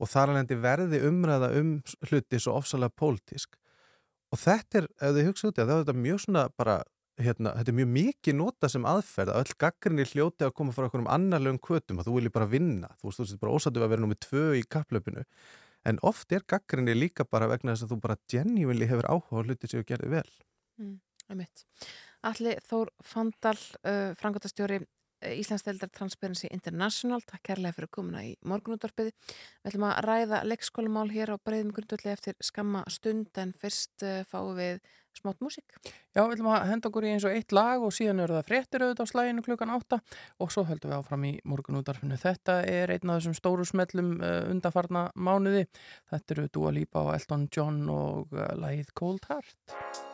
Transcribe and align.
og 0.00 0.08
þar 0.10 0.32
alveg 0.32 0.62
verði 0.62 1.02
umræða 1.06 1.50
um 1.60 1.74
hluti 2.08 2.40
svo 2.40 2.56
ofsalega 2.58 2.96
pólitísk 2.98 3.58
og 4.30 4.40
þetta 4.40 4.80
er, 4.80 4.88
ef 5.02 5.14
þið 5.16 5.28
hugsa 5.28 5.50
út 5.50 5.58
í 5.58 5.62
það, 5.62 5.84
þá 5.86 5.92
er 5.92 6.00
mjög 6.04 6.20
svona 6.24 6.44
bara, 6.56 6.76
hérna, 7.20 7.54
þetta 7.58 7.72
er 7.72 7.78
mjög 7.80 7.90
mikið 7.96 8.38
nota 8.38 8.70
sem 8.70 8.86
aðferð 8.88 9.34
að 9.34 9.42
öll 9.42 9.56
gaggrinni 9.64 10.06
hljóti 10.12 10.46
að 10.46 10.54
koma 10.60 10.74
frá 10.76 10.86
okkur 10.86 11.04
um 11.04 11.10
annarlegum 11.10 11.60
kvötum 11.62 12.00
að 12.00 12.10
þú 12.10 12.16
vilji 12.18 12.34
bara 12.36 12.50
vinna, 12.50 12.92
þú 13.00 13.10
veist, 13.10 13.20
þú 13.20 13.26
veist, 13.26 13.42
bara 13.42 13.56
ósættu 13.58 13.82
að 13.82 13.92
vera 13.94 14.04
nummið 14.04 14.22
tvö 14.26 14.46
í 14.60 14.64
kapplöpinu 14.70 15.26
en 15.90 16.00
oft 16.06 16.32
er 16.32 16.44
gaggrinni 16.48 16.94
líka 16.96 17.26
bara 17.26 17.48
vegna 17.50 17.74
þess 17.74 17.88
að 17.88 17.94
þú 17.94 18.00
bara 18.04 18.18
genuinely 18.30 18.88
hefur 18.88 19.08
áhuga 19.10 19.46
hluti 19.46 19.70
sem 19.70 19.80
þú 19.80 19.88
gerði 19.88 20.10
vel. 20.14 20.28
Mm. 20.80 20.96
Alli 22.30 22.56
Þór 22.68 22.90
Fandal, 23.00 23.58
uh, 23.84 24.10
frangotastjóri 24.18 24.82
Íslandsdeildar 25.20 25.90
Transparency 25.92 26.48
International 26.48 27.20
takk 27.28 27.50
kærlega 27.50 27.76
fyrir 27.76 27.90
komuna 27.92 28.22
í 28.24 28.30
morgunútvarpiði 28.48 29.12
við 29.12 29.68
ætlum 29.68 29.84
að 29.90 29.98
ræða 30.06 30.40
leikskólamál 30.48 31.10
hér 31.12 31.34
á 31.36 31.42
breyðum 31.44 31.74
grundvöldi 31.76 32.12
eftir 32.12 32.38
skamma 32.40 32.86
stund 32.88 33.36
en 33.40 33.52
fyrst 33.60 34.00
uh, 34.06 34.22
fáum 34.30 34.56
við 34.56 34.80
smátt 35.16 35.42
músík. 35.42 35.76
Já, 36.14 36.22
við 36.22 36.38
ætlum 36.38 36.52
að 36.54 36.68
henda 36.70 36.88
okkur 36.88 37.04
í 37.04 37.12
eins 37.12 37.26
og 37.28 37.34
eitt 37.36 37.52
lag 37.52 37.82
og 37.84 37.92
síðan 37.92 38.22
eru 38.24 38.38
það 38.38 38.48
fréttir 38.48 38.84
auðvitað 38.84 39.10
á 39.10 39.12
slæginu 39.12 39.44
klukkan 39.44 39.74
átta 39.74 39.98
og 40.40 40.52
svo 40.54 40.64
höldum 40.68 40.94
við 40.94 41.00
áfram 41.00 41.26
í 41.28 41.32
morgunútvarpinu. 41.50 42.20
Þetta 42.20 42.60
er 42.70 42.94
einn 42.94 43.12
af 43.12 43.20
þessum 43.20 43.36
stóru 43.36 43.66
smellum 43.68 44.14
uh, 44.22 44.38
undafarna 44.48 45.08
mánuði. 45.18 45.66
Þetta 46.14 46.36
eru 46.36 46.46
Dua 46.54 46.72
Lipa 46.78 47.04
og 47.04 47.12
Elton 47.18 47.50
John 47.52 47.82
og 47.92 48.32
lagið 48.32 48.94
Cold 48.96 49.28
Heart. 49.28 50.09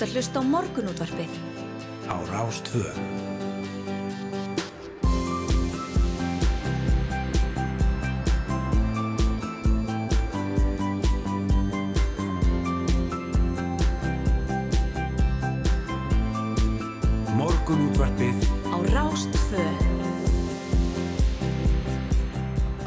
Ert 0.00 0.08
að 0.08 0.14
hlusta 0.16 0.40
á 0.40 0.44
morgunútvarpið 0.48 1.32
á 2.08 2.16
Rástvö. 2.30 2.88
Morgunútvarpið 17.36 18.48
á 18.72 18.76
Rástvö. 18.96 19.66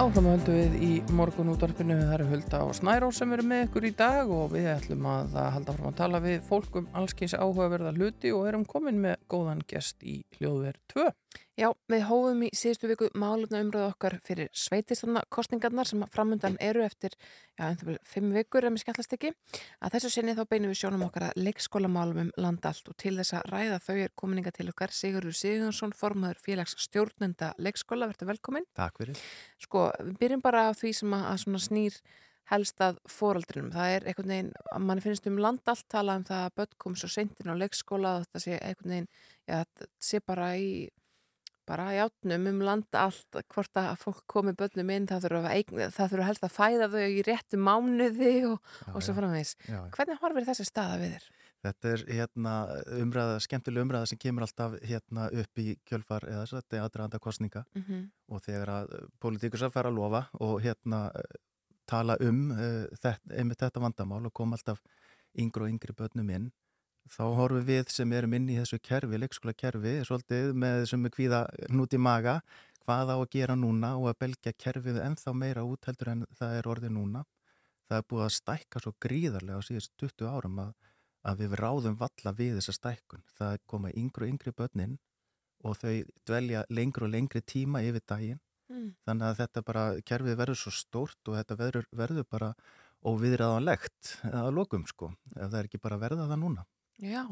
Áfram 0.01 0.33
höldum 0.33 0.57
við 0.57 0.81
í 0.81 0.92
morgun 1.13 1.51
útvarpinu 1.53 1.95
það 1.99 2.13
eru 2.15 2.25
Hulda 2.31 2.59
og 2.65 2.73
Snærós 2.77 3.19
sem 3.21 3.33
eru 3.35 3.45
með 3.45 3.67
ykkur 3.67 3.85
í 3.85 3.91
dag 3.97 4.31
og 4.33 4.53
við 4.55 4.69
ætlum 4.73 5.05
að 5.11 5.35
halda 5.55 5.75
fram 5.75 5.89
að 5.89 5.97
tala 5.99 6.21
við 6.23 6.39
fólk 6.47 6.79
um 6.79 6.87
allskins 6.99 7.35
áhugaverða 7.37 7.93
hluti 7.95 8.31
og 8.33 8.47
erum 8.49 8.65
komin 8.65 9.01
með 9.03 9.22
góðan 9.33 9.65
gest 9.69 10.05
í 10.05 10.21
hljóðverð 10.37 10.81
2 10.95 11.09
Já, 11.53 11.67
við 11.85 12.01
hófum 12.09 12.39
í 12.47 12.47
síðustu 12.57 12.87
viku 12.89 13.07
málefna 13.13 13.59
umröðu 13.61 13.91
okkar 13.91 14.15
fyrir 14.25 14.47
sveitistarnakostningarnar 14.57 15.85
sem 15.85 16.01
framundan 16.09 16.55
eru 16.57 16.81
eftir 16.81 17.13
já, 17.13 17.67
um 17.67 17.77
það 17.77 17.83
bil 17.91 17.97
fimm 18.09 18.31
vikur 18.33 18.65
ef 18.65 18.73
mér 18.73 18.81
skallast 18.81 19.13
ekki. 19.13 19.29
Að 19.77 19.93
þessu 19.93 20.11
sinni 20.15 20.33
þá 20.33 20.41
beinum 20.49 20.73
við 20.73 20.79
sjónum 20.81 21.05
okkar 21.05 21.27
að 21.27 21.45
leikskólamálum 21.45 22.23
um 22.23 22.33
land 22.41 22.65
allt 22.65 22.89
og 22.89 22.97
til 22.97 23.13
þess 23.19 23.37
að 23.37 23.45
ræða 23.53 23.79
þau 23.85 23.93
er 23.99 24.15
kominninga 24.17 24.55
til 24.57 24.65
okkar 24.73 24.97
Sigurður 24.97 25.37
Sigurðansson, 25.37 25.93
formaður 25.99 26.41
félags 26.41 26.73
stjórnenda 26.87 27.53
leikskóla, 27.61 28.09
verður 28.09 28.33
velkomin. 28.33 28.65
Takk 28.73 29.03
fyrir. 29.03 29.23
Sko, 29.61 29.91
við 30.01 30.17
byrjum 30.25 30.45
bara 30.49 30.65
á 30.65 30.71
því 30.73 30.95
sem 31.03 31.13
að, 31.13 31.29
að 31.35 31.41
svona 31.45 31.65
snýr 31.69 32.01
helst 32.53 32.81
að 32.85 32.97
fóraldrinum. 33.09 33.71
Það 33.75 33.93
er 33.97 34.07
einhvern 34.11 34.33
veginn, 34.35 34.51
mann 34.87 35.01
finnst 35.03 35.27
um 35.29 35.37
land 35.41 35.61
allt 35.73 35.85
tala 35.91 36.15
um 36.19 36.25
það 36.27 36.47
að 36.47 36.57
börn 36.61 36.75
kom 36.85 36.95
svo 36.99 37.09
seintin 37.11 37.51
á 37.51 37.55
leikskóla 37.59 38.17
og 38.19 38.27
þetta 38.27 38.43
sé 38.45 38.59
einhvern 38.59 38.93
veginn, 38.95 39.09
já, 39.49 39.55
þetta 39.63 39.89
sé 40.09 40.21
bara 40.25 40.51
í 40.57 40.69
bara 41.63 41.85
í 41.95 41.99
átnum 42.03 42.47
um 42.49 42.57
land 42.67 42.91
allt 42.99 43.37
hvort 43.53 43.77
að 43.79 43.93
fólk 44.01 44.25
komi 44.27 44.51
börnum 44.59 44.89
inn 44.91 45.05
það 45.07 45.29
þurfa, 45.29 46.25
helst 46.27 46.43
að 46.43 46.51
fæða 46.57 46.89
þau 46.91 47.05
í 47.07 47.21
réttu 47.23 47.59
mánuði 47.59 48.33
og, 48.49 48.57
og 48.91 48.99
svo 48.99 49.15
framvegis. 49.15 49.53
Já, 49.69 49.77
já. 49.77 49.85
Hvernig 49.95 50.19
horfir 50.19 50.47
þessi 50.49 50.65
staða 50.67 50.97
við 50.99 51.13
þér? 51.15 51.29
Þetta 51.63 51.93
er 51.93 52.01
hérna 52.17 52.53
umræða, 52.99 53.37
skemmtileg 53.45 53.85
umræða 53.87 54.09
sem 54.11 54.19
kemur 54.19 54.43
alltaf 54.43 54.75
hérna 54.83 55.29
upp 55.31 55.61
í 55.63 55.77
kjölfar 55.87 56.27
eða 56.27 56.43
þetta 56.51 56.75
er 56.75 56.83
aðdraðanda 56.83 57.21
kostninga 57.23 57.63
Mhm. 57.79 58.01
og 58.27 58.43
þegar 58.43 58.73
að 58.75 58.93
pólitíkusar 59.23 59.71
fara 59.71 59.87
að 59.89 59.95
lofa 60.01 60.25
og 60.43 60.59
hérna 60.61 61.05
tala 61.89 62.17
um 62.23 62.51
uh, 62.51 62.83
þetta, 62.95 63.37
einmitt 63.37 63.63
þetta 63.63 63.83
vandamál 63.83 64.25
og 64.27 64.33
kom 64.33 64.53
alltaf 64.55 64.83
yngri 65.39 65.65
og 65.67 65.73
yngri 65.73 65.95
börnum 65.97 66.29
inn 66.33 66.51
þá 67.11 67.23
horfum 67.35 67.65
við 67.67 67.89
sem 67.91 68.11
erum 68.15 68.33
inn 68.37 68.49
í 68.49 68.57
þessu 68.59 68.79
kerfi, 68.79 69.17
leikskóla 69.19 69.53
kerfi, 69.57 69.97
svolítið 70.07 70.53
með 70.55 70.83
þessum 70.83 71.09
kvíða 71.11 71.41
hnút 71.71 71.95
í 71.95 71.99
maga 71.99 72.39
hvað 72.83 73.13
á 73.15 73.17
að 73.17 73.29
gera 73.31 73.55
núna 73.55 73.93
og 73.99 74.09
að 74.11 74.19
belgja 74.25 74.53
kerfið 74.59 74.99
ennþá 75.03 75.33
meira 75.35 75.63
út 75.67 75.87
heldur 75.87 76.11
en 76.13 76.25
það 76.39 76.57
er 76.57 76.69
orðið 76.73 76.95
núna. 76.97 77.23
Það 77.87 77.99
er 77.99 78.07
búið 78.09 78.25
að 78.25 78.35
stækka 78.37 78.81
svo 78.83 78.93
gríðarlega 79.03 79.59
á 79.59 79.67
síðust 79.67 79.93
20 80.01 80.27
árum 80.27 80.59
að, 80.63 80.71
að 81.23 81.43
við 81.43 81.55
ráðum 81.59 81.97
valla 81.99 82.33
við 82.35 82.57
þessa 82.59 82.75
stækkun. 82.79 83.23
Það 83.37 83.55
er 83.55 83.63
komað 83.71 83.99
yngri 84.03 84.27
og 84.27 84.33
yngri 84.33 84.55
börnin 84.59 84.97
og 85.63 85.77
þau 85.79 85.93
dvelja 86.27 86.65
lengri 86.69 87.07
og 87.07 87.13
lengri 87.13 87.43
tíma 87.53 87.83
yfir 87.87 88.03
daginn. 88.07 88.41
Mm. 88.71 88.93
Þannig 89.07 89.27
að 89.29 89.39
þetta 89.41 89.65
bara, 89.67 89.85
kerfið 90.07 90.39
verður 90.39 90.59
svo 90.61 90.73
stórt 90.75 91.31
og 91.31 91.39
þetta 91.39 91.59
verður, 91.59 91.89
verður 91.91 92.29
bara 92.31 92.53
óviðræðanlegt 93.03 94.13
að 94.31 94.53
lokum 94.55 94.85
sko, 94.87 95.11
ef 95.35 95.49
það 95.49 95.59
er 95.59 95.69
ekki 95.69 95.83
bara 95.83 95.99
verða 96.01 96.29
það 96.29 96.41
núna. 96.45 96.67
Já, 97.01 97.25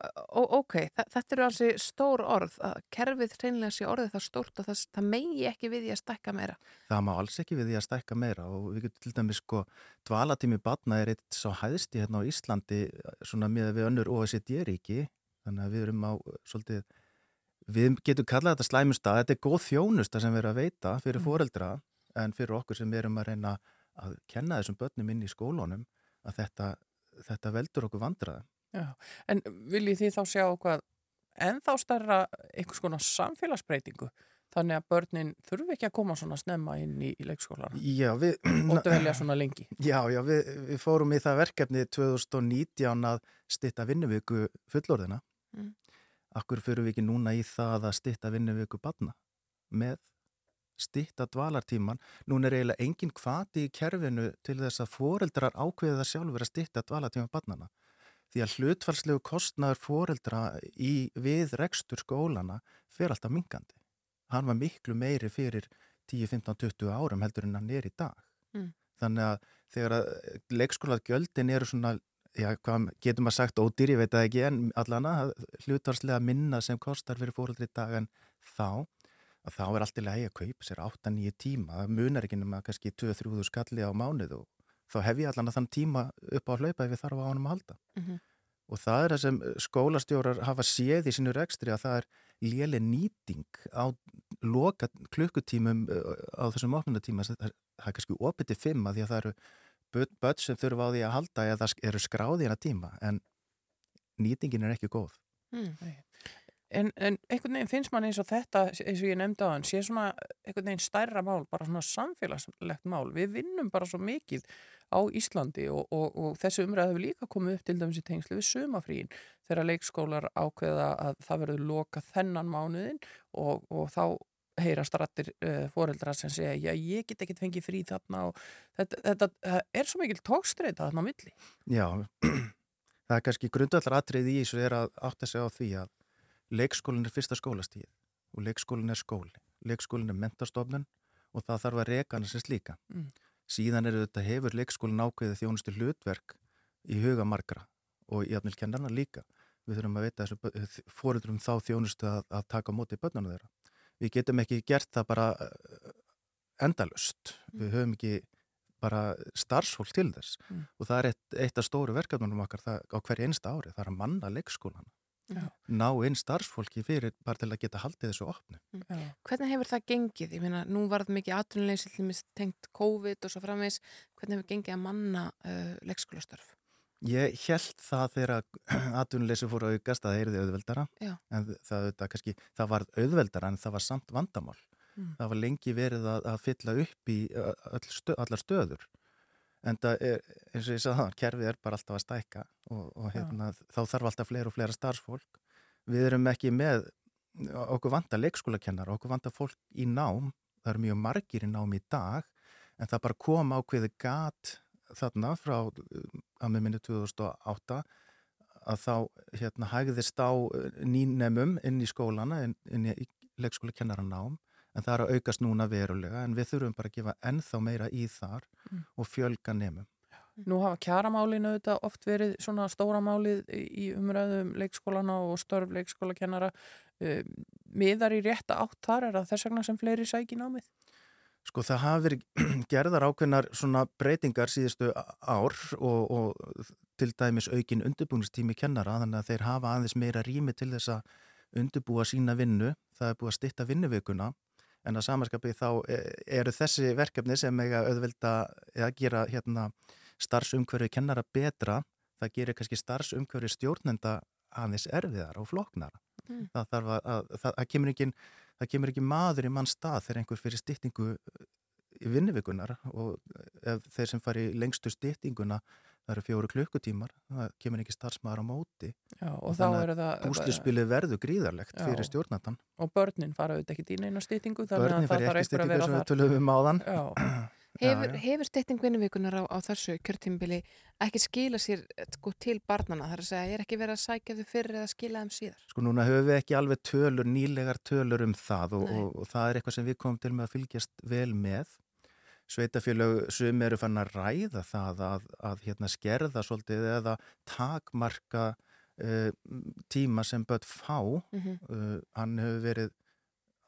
Ó, 0.00 0.40
ok, 0.60 0.76
Þa, 0.96 1.04
þetta 1.12 1.34
eru 1.34 1.44
alveg 1.44 1.80
stór 1.82 2.22
orð, 2.24 2.54
að 2.64 2.78
kerfið 2.94 3.34
hreinlega 3.36 3.74
sé 3.74 3.86
orðið 3.88 4.14
það 4.14 4.22
stórt 4.24 4.60
að 4.62 4.68
það, 4.70 4.82
það 4.96 5.08
megi 5.12 5.46
ekki 5.50 5.70
við 5.72 5.82
því 5.84 5.90
að 5.92 6.00
stækka 6.00 6.34
meira. 6.36 6.54
Það 6.88 7.02
má 7.04 7.10
alls 7.20 7.36
ekki 7.42 7.58
við 7.58 7.68
því 7.68 7.76
að 7.76 7.84
stækka 7.86 8.18
meira 8.22 8.46
og 8.48 8.68
við 8.70 8.86
getum 8.86 9.04
til 9.04 9.12
dæmis 9.18 9.40
sko, 9.42 9.62
dvalatími 10.08 10.60
batna 10.64 11.00
er 11.02 11.12
eitt 11.12 11.36
svo 11.36 11.52
hæðsti 11.60 12.00
hérna 12.00 12.22
á 12.24 12.28
Íslandi 12.30 12.80
svona 13.20 13.50
með 13.52 13.74
við 13.76 13.88
önnur 13.90 14.12
OECD-ríki 14.14 15.02
þannig 15.44 15.66
að 15.66 15.76
við 15.76 15.86
erum 15.88 16.06
á 16.08 16.12
svolítið, 16.48 16.84
við 17.74 17.98
getum 18.06 18.28
kallað 18.28 18.56
þetta 18.56 18.68
slæmusta, 18.68 19.16
þetta 19.20 19.36
er 19.36 19.42
góð 19.46 19.60
þjónusta 19.66 20.22
sem 20.22 20.34
við 20.34 20.42
erum 20.42 20.54
að 20.54 20.62
veita 20.62 20.94
fyrir 21.04 21.20
Mm. 21.20 21.26
foreldra 21.26 21.70
en 22.16 22.32
fyrir 22.32 22.56
okkur 22.58 22.76
sem 22.76 22.90
við 22.90 23.02
erum 23.04 23.18
að 23.18 23.28
reyna 23.30 23.58
að 24.00 24.16
kenna 24.28 24.60
þessum 24.60 24.78
börnum 24.80 25.10
inn 25.10 25.22
í 25.22 25.28
skólunum 25.28 25.84
að 26.24 26.40
þetta, 26.40 26.70
þetta 27.28 27.52
veldur 27.52 27.86
okkur 27.88 28.00
vandraði. 28.00 28.42
Já, 28.74 28.94
en 29.28 29.42
viljið 29.70 29.98
þið 30.04 30.16
þá 30.16 30.22
sjá 30.30 30.44
hvað 30.56 30.82
ennþá 31.40 31.76
stærra 31.78 32.18
einhvers 32.54 32.82
konar 32.82 33.02
samfélagsbreytingu 33.02 34.10
þannig 34.54 34.80
að 34.80 34.86
börnin 34.90 35.32
þurfi 35.46 35.74
ekki 35.76 35.88
að 35.88 35.94
koma 36.00 36.16
svona 36.18 36.38
snemma 36.40 36.76
inn 36.82 36.96
í, 37.02 37.12
í 37.14 37.26
við... 38.18 38.38
og 38.70 38.80
dvelja 38.86 39.14
svona 39.14 39.36
lengi. 39.38 39.66
Já, 39.78 40.00
já, 40.10 40.20
við, 40.26 40.50
við 40.72 40.80
fórum 40.82 41.14
í 41.14 41.20
það 41.22 41.42
verkefni 41.44 41.84
2019 41.86 43.06
að 43.12 43.20
stitta 43.50 43.86
vinnuviku 43.86 44.48
fullorðina. 44.70 45.20
Mm. 45.56 45.70
Akkur 46.38 46.62
fyrir 46.62 46.84
við 46.84 46.94
ekki 46.94 47.06
núna 47.06 47.34
í 47.34 47.42
það 47.46 47.88
að 47.88 47.96
stitta 47.98 48.30
vinnuviku 48.30 48.78
badna 48.82 49.16
með 49.70 49.98
stitta 50.80 51.26
dvalartíman. 51.26 52.00
Nún 52.30 52.46
er 52.46 52.56
eiginlega 52.56 52.84
engin 52.84 53.12
kvati 53.14 53.66
í 53.66 53.72
kerfinu 53.74 54.30
til 54.46 54.58
þess 54.62 54.84
að 54.84 54.94
foreldrar 54.94 55.56
ákveða 55.56 56.00
það 56.00 56.10
sjálfur 56.12 56.44
að 56.46 56.50
stitta 56.52 56.84
dvalartíman 56.88 57.32
badnana. 57.32 57.68
Því 58.30 58.44
að 58.44 58.56
hlutfalslegu 58.56 59.22
kostnaður 59.26 59.80
foreldra 59.82 60.42
í 60.78 61.10
við 61.18 61.56
rekstur 61.58 62.00
skólana 62.00 62.60
fer 62.88 63.10
alltaf 63.10 63.32
minkandi. 63.34 63.74
Hann 64.30 64.46
var 64.46 64.58
miklu 64.58 64.94
meiri 64.94 65.30
fyrir 65.32 65.66
10, 66.10 66.28
15, 66.30 66.54
20 66.62 66.92
árum 66.94 67.24
heldur 67.26 67.48
en 67.48 67.58
hann 67.58 67.72
er 67.74 67.88
í 67.88 67.92
dag. 67.98 68.14
Mm. 68.54 68.70
Þannig 69.02 69.26
að 69.26 69.48
þegar 69.74 69.96
að 69.96 70.06
leikskólað 70.54 71.02
gjöldin 71.08 71.50
eru 71.50 71.66
svona, 71.66 71.92
já, 72.38 72.54
hvað 72.60 72.90
getur 73.02 73.26
maður 73.26 73.36
sagt 73.38 73.60
ódýr, 73.62 73.94
ég 73.94 74.00
veit 74.00 74.14
það 74.14 74.26
ekki 74.28 74.44
en 74.46 74.62
allana, 74.78 75.14
hlutvarslega 75.64 76.20
minna 76.22 76.60
sem 76.64 76.78
kostar 76.78 77.18
fyrir 77.20 77.34
fóröldri 77.36 77.68
í 77.68 77.74
dag 77.74 77.96
en 78.00 78.08
þá, 78.56 78.86
að 79.46 79.56
þá 79.56 79.64
er 79.66 79.84
allt 79.86 80.00
í 80.00 80.06
lagi 80.06 80.28
að 80.28 80.36
kaupa 80.42 80.68
sér 80.68 80.82
8-9 80.86 81.36
tíma, 81.40 81.82
það 81.82 81.94
munar 81.98 82.26
ekki 82.28 82.40
nema 82.40 82.62
kannski 82.66 82.94
2-3 82.94 83.46
skalli 83.48 83.86
á 83.86 83.90
mánuð 83.90 84.40
og 84.40 84.48
þá 84.90 84.98
hef 85.06 85.22
ég 85.22 85.30
allan 85.30 85.50
að 85.50 85.58
þann 85.58 85.70
tíma 85.76 86.04
upp 86.10 86.50
á 86.50 86.52
að 86.54 86.64
hlaupa 86.64 86.86
ef 86.86 86.94
ég 86.94 87.02
þarf 87.02 87.22
á 87.22 87.28
ánum 87.30 87.46
að 87.46 87.54
halda. 87.54 87.78
Mhm. 88.00 88.20
Og 88.70 88.78
það 88.78 89.04
er 89.04 89.10
það 89.10 89.20
sem 89.20 89.38
skólastjórar 89.58 90.40
hafa 90.46 90.62
séð 90.62 91.08
í 91.10 91.14
sínu 91.14 91.32
rekstri 91.34 91.72
að 91.74 91.82
það 91.82 91.96
er 91.98 92.04
léli 92.40 92.78
nýting 92.78 93.58
á 93.74 93.90
loka 94.46 94.86
klukkutímum 95.10 95.88
uh, 95.90 96.14
á 96.38 96.46
þessum 96.54 96.76
opnunatíma. 96.78 97.26
Það 97.26 97.50
er, 97.50 97.56
kannski 97.82 98.14
opið 98.20 98.52
til 98.52 98.58
fimm 98.62 98.86
að 98.86 98.94
því 98.94 99.02
að 99.02 99.10
það 99.10 99.20
eru 99.24 99.32
börn, 99.94 100.12
börn 100.22 100.42
sem 100.42 100.58
þurfa 100.60 100.90
á 100.90 100.92
því 100.94 101.02
að 101.06 101.16
halda 101.16 101.48
eða 101.54 101.70
eru 101.90 102.02
skráði 102.02 102.46
hérna 102.46 102.60
tíma 102.60 102.92
en 103.02 103.20
nýtingin 104.20 104.66
er 104.66 104.76
ekki 104.76 104.90
góð. 104.92 105.16
Mm. 105.54 105.74
En, 106.70 106.92
en 106.94 107.16
einhvern 107.26 107.56
veginn 107.56 107.70
finnst 107.70 107.90
mann 107.90 108.04
eins 108.06 108.20
og 108.22 108.28
þetta, 108.28 108.68
eins 108.70 109.00
og 109.02 109.08
ég 109.08 109.16
nefndi 109.18 109.42
á 109.42 109.50
hann, 109.50 109.64
sé 109.66 109.80
svona 109.82 110.12
einhvern 110.46 110.68
veginn 110.68 110.84
stærra 110.84 111.22
mál, 111.26 111.42
bara 111.50 111.66
svona 111.66 111.82
samfélagslegt 111.82 112.86
mál. 112.86 113.10
Við 113.16 113.32
vinnum 113.40 113.72
bara 113.74 113.88
svo 113.90 113.98
mikið 113.98 114.44
á 114.94 115.00
Íslandi 115.10 115.66
og, 115.72 115.82
og, 115.90 116.14
og 116.14 116.38
þessu 116.38 116.68
umræðu 116.68 116.92
hefur 116.92 117.04
líka 117.04 117.30
komið 117.30 117.58
upp 117.58 117.66
til 117.66 117.76
dæmis 117.80 117.98
í 117.98 118.04
tengslu 118.06 118.38
við 118.38 118.46
sumafríin 118.46 119.10
þegar 119.50 119.66
leikskólar 119.66 120.28
ákveða 120.38 120.88
að 121.08 121.20
það 121.26 121.42
verður 121.44 121.66
loka 121.72 122.02
þennan 122.12 122.50
mánuðin 122.50 123.02
og, 123.34 123.66
og 123.66 123.90
þá 123.90 124.04
heyrast 124.64 124.96
rættir 125.00 125.32
uh, 125.32 125.66
foreldra 125.72 126.14
sem 126.16 126.32
segja 126.32 126.74
ég 126.74 127.06
get 127.08 127.24
ekkert 127.24 127.42
fengið 127.42 127.66
frí 127.66 127.82
þarna 127.88 128.26
og 128.30 128.40
þetta, 128.78 129.00
þetta 129.08 129.30
það 129.44 129.80
er 129.82 129.90
svo 129.90 130.02
mikil 130.02 130.20
tókstreita 130.26 130.86
þarna 130.86 131.04
á 131.04 131.08
milli. 131.08 131.34
Já, 131.70 131.86
það 133.08 133.16
er 133.16 133.26
kannski 133.28 133.52
grundallar 133.52 133.98
atrið 134.00 134.30
í 134.32 134.36
þessu 134.42 134.62
er 134.64 134.76
að 134.82 134.92
átta 135.10 135.30
sig 135.30 135.42
á 135.42 135.48
því 135.50 135.70
að 135.84 135.90
leikskólinn 136.60 137.06
er 137.06 137.14
fyrsta 137.14 137.38
skólastíð 137.38 137.88
og 138.36 138.46
leikskólinn 138.46 138.92
er 138.92 138.98
skóli. 138.98 139.34
Leikskólinn 139.66 140.12
er 140.12 140.18
mentastofnun 140.18 140.86
og 141.34 141.44
það 141.46 141.64
þarf 141.64 141.82
að 141.82 141.90
reka 141.90 142.16
hann 142.16 142.28
sem 142.28 142.42
slíka. 142.42 142.76
Mm. 142.92 143.10
Síðan 143.50 143.88
er 143.90 143.98
þetta 144.04 144.24
hefur 144.24 144.54
leikskólinn 144.56 145.02
ákveðið 145.02 145.42
þjónustu 145.42 145.74
hlutverk 145.74 146.36
í 146.90 147.00
huga 147.02 147.26
margra 147.26 147.66
og 148.10 148.26
í 148.26 148.36
afnil 148.38 148.56
kennarna 148.58 148.90
líka. 148.90 149.24
Við 149.66 149.78
þurfum 149.78 149.98
að 150.00 150.06
veita 150.06 150.26
þessu 150.26 150.84
fóruðrum 150.90 151.40
þá 151.42 151.52
þjónustu 151.66 152.08
að, 152.10 152.22
að 152.30 152.46
taka 152.50 152.74
móti 152.74 152.98
börnunum 152.98 153.34
þeirra. 153.34 153.50
Við 154.00 154.10
getum 154.18 154.40
ekki 154.42 154.62
gert 154.66 154.88
það 154.96 155.06
bara 155.12 155.26
eh, 155.40 155.90
endalust. 156.64 157.34
Við 157.56 157.74
höfum 157.74 157.96
ekki 157.96 158.14
bara 158.80 159.02
starfsfólk 159.36 159.92
til 159.92 160.08
þess 160.14 160.38
Mm. 160.48 160.62
og 160.80 160.86
það 160.88 160.98
er 160.98 161.06
eitt, 161.10 161.34
eitt 161.36 161.58
af 161.60 161.66
stóru 161.66 161.92
verkefnunum 161.92 162.40
okkar 162.46 162.62
það, 162.64 162.78
á 162.88 162.98
hverju 163.04 163.26
einsta 163.28 163.52
ári, 163.52 163.72
það 163.76 163.82
er 163.84 163.90
að 163.92 163.96
manna 164.00 164.30
leikskólana 164.32 164.88
Já. 165.30 165.42
ná 165.68 165.88
inn 166.06 166.16
starfsfólki 166.16 166.82
fyrir 166.82 167.12
bara 167.22 167.36
til 167.38 167.50
að 167.52 167.60
geta 167.60 167.78
haldið 167.84 168.08
þessu 168.10 168.26
opnu 168.32 168.56
Mm. 168.72 169.12
Hvernig 169.28 169.50
hefur 169.52 169.68
það 169.68 169.84
gengið? 169.86 170.32
Ég 170.32 170.40
meina, 170.40 170.64
nú 170.64 170.88
var 170.88 171.04
það 171.04 171.20
mikið 171.20 171.44
dæmis 171.98 172.24
tengt 172.34 172.70
COVID 172.72 173.24
og 173.24 173.30
svo 173.30 173.40
framvegs. 173.44 173.80
Hvernig 174.16 174.38
hefur 174.40 174.48
gengið 174.48 174.74
að 174.74 174.82
manna 174.82 175.32
uh, 175.44 175.76
leikskólastörf? 175.84 176.56
Ég 177.08 177.36
held 177.46 177.80
það 177.80 178.16
þegar 178.16 178.32
atvinnuleysi 179.02 179.48
fór 179.48 179.68
að 179.68 179.78
aukast 179.78 180.04
að 180.04 180.12
það 180.12 180.22
eyrði 180.22 180.42
auðveldara. 180.42 180.86
Já. 181.00 181.14
en 181.30 181.46
það, 181.64 181.86
það, 181.96 182.08
kannski, 182.14 182.34
það 182.58 182.72
var 182.74 182.86
auðveldara 182.96 183.50
en 183.52 183.60
það 183.60 183.76
var 183.78 183.86
samt 183.86 184.14
vandamál. 184.16 184.58
Mm. 184.98 185.12
það 185.20 185.28
var 185.30 185.38
lengi 185.38 185.72
verið 185.72 186.06
að, 186.10 186.24
að 186.26 186.40
fylla 186.44 186.72
upp 186.82 187.12
í 187.12 187.18
öll 187.32 187.84
stö, 187.94 188.16
allar 188.18 188.40
stöður. 188.42 188.88
En 189.70 189.76
það 189.80 190.02
er, 190.06 190.22
eins 190.50 190.66
og 190.66 190.74
ég 190.74 190.82
sagði 190.82 190.98
það 190.98 191.18
kerfið 191.20 191.50
er 191.50 191.58
bara 191.62 191.78
alltaf 191.78 191.96
að 191.96 192.02
stækka 192.04 192.44
og, 192.72 192.86
og 192.96 193.10
hérna, 193.14 193.50
þá 193.70 193.80
þarf 193.92 194.08
alltaf 194.10 194.30
fleira 194.30 194.50
og 194.50 194.56
fleira 194.56 194.76
starfsfólk. 194.76 195.40
Við 195.90 196.06
erum 196.08 196.28
ekki 196.30 196.52
með 196.54 196.88
okkur 197.76 197.94
vanta 197.94 198.18
leikskólakennar 198.20 198.90
okkur 198.96 199.12
vanta 199.12 199.32
fólk 199.32 199.56
í 199.76 199.86
nám. 199.88 200.32
Það 200.60 200.72
eru 200.74 200.84
mjög 200.84 201.00
margir 201.04 201.46
í 201.46 201.50
nám 201.50 201.76
í 201.76 201.80
dag 201.92 202.26
en 202.80 202.88
það 202.90 203.04
bara 203.06 203.20
kom 203.26 203.54
ákveði 203.56 203.92
gat 204.00 204.56
þarna 204.98 205.34
frá 205.38 205.56
að 205.60 206.48
með 206.50 206.60
minni 206.66 206.80
2008 206.86 207.82
að 208.70 208.82
þá 208.82 208.94
hérna 209.40 209.68
hægðist 209.72 210.20
á 210.20 210.30
nýnemum 210.84 211.56
inn 211.64 211.80
í 211.80 211.88
skólana, 211.88 212.42
inn, 212.44 212.54
inn 212.70 212.90
í 212.92 213.06
leikskóla 213.40 213.72
kennaranám 213.72 214.36
en 214.76 214.84
það 214.84 214.92
er 214.94 215.02
að 215.04 215.14
aukast 215.16 215.40
núna 215.42 215.66
verulega 215.70 216.24
en 216.24 216.36
við 216.36 216.52
þurfum 216.52 216.76
bara 216.76 216.90
að 216.90 216.98
gefa 216.98 217.14
ennþá 217.30 217.60
meira 217.64 217.88
í 217.90 218.04
þar 218.10 218.44
Mm. 218.70 218.84
og 218.96 219.06
fjölga 219.08 219.52
nefnum. 219.56 219.86
Nú 220.46 220.60
hafa 220.62 220.76
kjaramálinu 220.76 221.56
þetta 221.56 221.78
oft 221.82 222.04
verið 222.06 222.36
svona 222.38 222.68
stóra 222.70 223.00
málið 223.02 223.40
í 223.50 223.90
umræðum 223.96 224.52
leikskólana 224.60 225.16
og 225.26 225.40
störf 225.42 225.72
leikskólakennara. 225.74 226.52
Um, 227.00 227.32
miðar 227.74 228.12
í 228.12 228.20
rétta 228.22 228.60
átt 228.62 228.78
þar 228.84 229.08
er 229.08 229.16
það 229.18 229.28
þess 229.32 229.46
vegna 229.48 229.64
sem 229.66 229.78
fleiri 229.80 230.06
sæki 230.06 230.36
námið? 230.38 230.68
Sko 231.50 231.64
það 231.66 231.80
hafa 231.82 232.02
verið 232.04 232.20
gerðar 232.72 233.08
ákveðnar 233.08 233.48
svona 233.58 233.82
breytingar 233.98 234.52
síðustu 234.52 234.92
ár 234.94 235.56
og, 235.80 236.12
og 236.14 236.68
til 237.00 237.10
dæmis 237.18 237.48
aukin 237.50 237.82
undirbúinistími 237.88 238.54
kennara 238.54 239.00
þannig 239.02 239.18
að 239.18 239.32
þeir 239.32 239.44
hafa 239.48 239.72
aðeins 239.74 239.96
meira 239.98 240.22
rými 240.22 240.54
til 240.54 240.70
þess 240.76 240.92
að 240.94 241.10
undirbúa 241.58 242.04
sína 242.06 242.36
vinnu. 242.38 242.70
Það 242.94 243.10
er 243.10 243.18
búið 243.18 243.32
að 243.32 243.38
stytta 243.38 243.66
vinnuvikuna 243.66 244.30
en 244.86 244.96
að 244.96 245.06
samanskapi 245.08 245.56
þá 245.58 245.68
e- 245.90 246.02
eru 246.38 246.54
þessi 246.54 246.92
verkefni 246.96 247.36
sem 247.40 247.64
eiga 247.64 247.82
auðvelda 247.88 248.34
eða 248.76 248.92
gera 249.02 249.24
hérna 249.32 249.66
starfsumhverfi 250.22 250.92
kennara 251.00 251.26
betra. 251.34 251.80
Það 252.20 252.34
gerir 252.36 252.58
kannski 252.60 252.78
starfsumhverfi 252.78 253.50
stjórnenda 253.56 254.20
aðeins 254.54 254.86
erfiðar 254.86 255.40
og 255.40 255.50
floknara. 255.50 255.98
Mm. 256.28 256.48
Það, 256.54 256.68
þarf 256.74 256.92
að, 256.96 257.00
að, 257.14 257.30
það, 257.42 257.54
það, 257.58 257.68
kemur 257.74 257.92
ekki, 257.94 258.08
það 258.60 258.70
kemur 258.74 258.92
ekki 258.94 259.06
maður 259.14 259.48
í 259.48 259.52
mann 259.58 259.70
stað 259.70 260.02
þegar 260.06 260.22
einhver 260.22 260.42
fyrir 260.44 260.62
styttingu 260.62 261.12
í 262.00 262.08
vinnuvikunar 262.14 262.76
og 262.94 263.16
ef 263.66 263.86
þeir 263.92 264.08
sem 264.14 264.20
fari 264.24 264.50
lengstu 264.56 264.90
styttinguna 264.92 265.58
það 266.06 266.14
eru 266.14 266.22
fjóru 266.24 266.48
klukkutímar 266.50 267.10
það 267.28 267.50
kemur 267.60 267.82
ekki 267.82 267.92
starfsmaður 267.94 268.40
á 268.40 268.44
móti 268.48 268.88
Já, 269.20 269.30
og 269.36 269.52
þá 269.58 269.64
eru 269.82 269.96
það- 269.98 270.22
Búsluspilið 270.24 270.88
verður 270.90 271.20
gríðarlegt 271.22 271.74
Já. 271.76 271.84
fyrir 271.84 272.08
stjórnandan 272.08 272.56
Og 272.80 272.92
börnin 272.96 273.34
fara 273.36 273.58
auðvitað 273.58 273.76
ekki 273.84 273.98
í 273.98 274.00
neina 274.00 274.22
stýtingu 274.24 274.64
þannig 274.64 274.86
Börnin 274.86 275.04
að 275.04 275.12
það 275.12 275.26
þarf 275.28 275.42
ekki 275.42 275.54
einhver 275.54 275.64
að 275.66 275.72
vera 275.74 275.84
sem 275.84 275.98
við 275.98 276.06
tölum 276.10 276.36
um 276.40 276.52
áðan 276.56 276.80
Já. 276.86 277.02
Hefur, 277.80 278.16
hefur 278.18 278.48
stytting 278.48 278.80
vinnuvíkunar 278.82 279.36
á, 279.40 279.42
á 279.46 279.56
þessu 279.62 279.94
kjörtímbili 280.04 280.58
ekki 281.00 281.20
skila 281.22 281.60
sér 281.62 281.84
sko, 282.16 282.32
til 282.36 282.58
barnana? 282.66 283.06
Það 283.06 283.14
er 283.14 283.22
að 283.22 283.28
segja, 283.28 283.52
er 283.54 283.62
ekki 283.64 283.78
verið 283.80 283.94
að 283.94 284.02
sækja 284.02 284.36
þau 284.36 284.48
fyrir 284.50 284.78
eða 284.80 284.90
skila 284.90 285.22
þeim 285.22 285.30
síðar? 285.36 285.60
Sko 285.70 285.84
núna 285.86 286.06
höfum 286.08 286.26
við 286.26 286.40
ekki 286.40 286.56
alveg 286.58 286.82
tölur, 286.90 287.30
nýlegar 287.30 287.80
tölur 287.86 288.24
um 288.26 288.34
það 288.36 288.74
og, 288.80 288.90
og, 288.90 289.06
og 289.22 289.30
það 289.30 289.46
er 289.46 289.60
eitthvað 289.60 289.76
sem 289.78 289.86
við 289.86 290.00
komum 290.02 290.18
til 290.20 290.32
með 290.34 290.48
að 290.48 290.56
fylgjast 290.56 291.06
vel 291.14 291.30
með. 291.46 291.76
Sveitafélög 292.50 293.20
sem 293.32 293.62
eru 293.62 293.78
fann 293.78 294.00
að 294.02 294.12
ræða 294.16 294.64
það 294.66 295.04
að, 295.06 295.28
að 295.52 295.66
hérna, 295.68 295.90
skerða 295.92 296.42
svolítið 296.42 296.88
eða 296.96 297.14
takmarka 297.48 298.48
uh, 298.50 299.30
tíma 299.88 300.26
sem 300.26 300.44
börn 300.44 300.66
fá. 300.66 300.98
Mhm. 301.30 301.60
uh, 301.70 302.00
hann 302.18 302.40
hefur 302.42 302.64
verið 302.66 302.96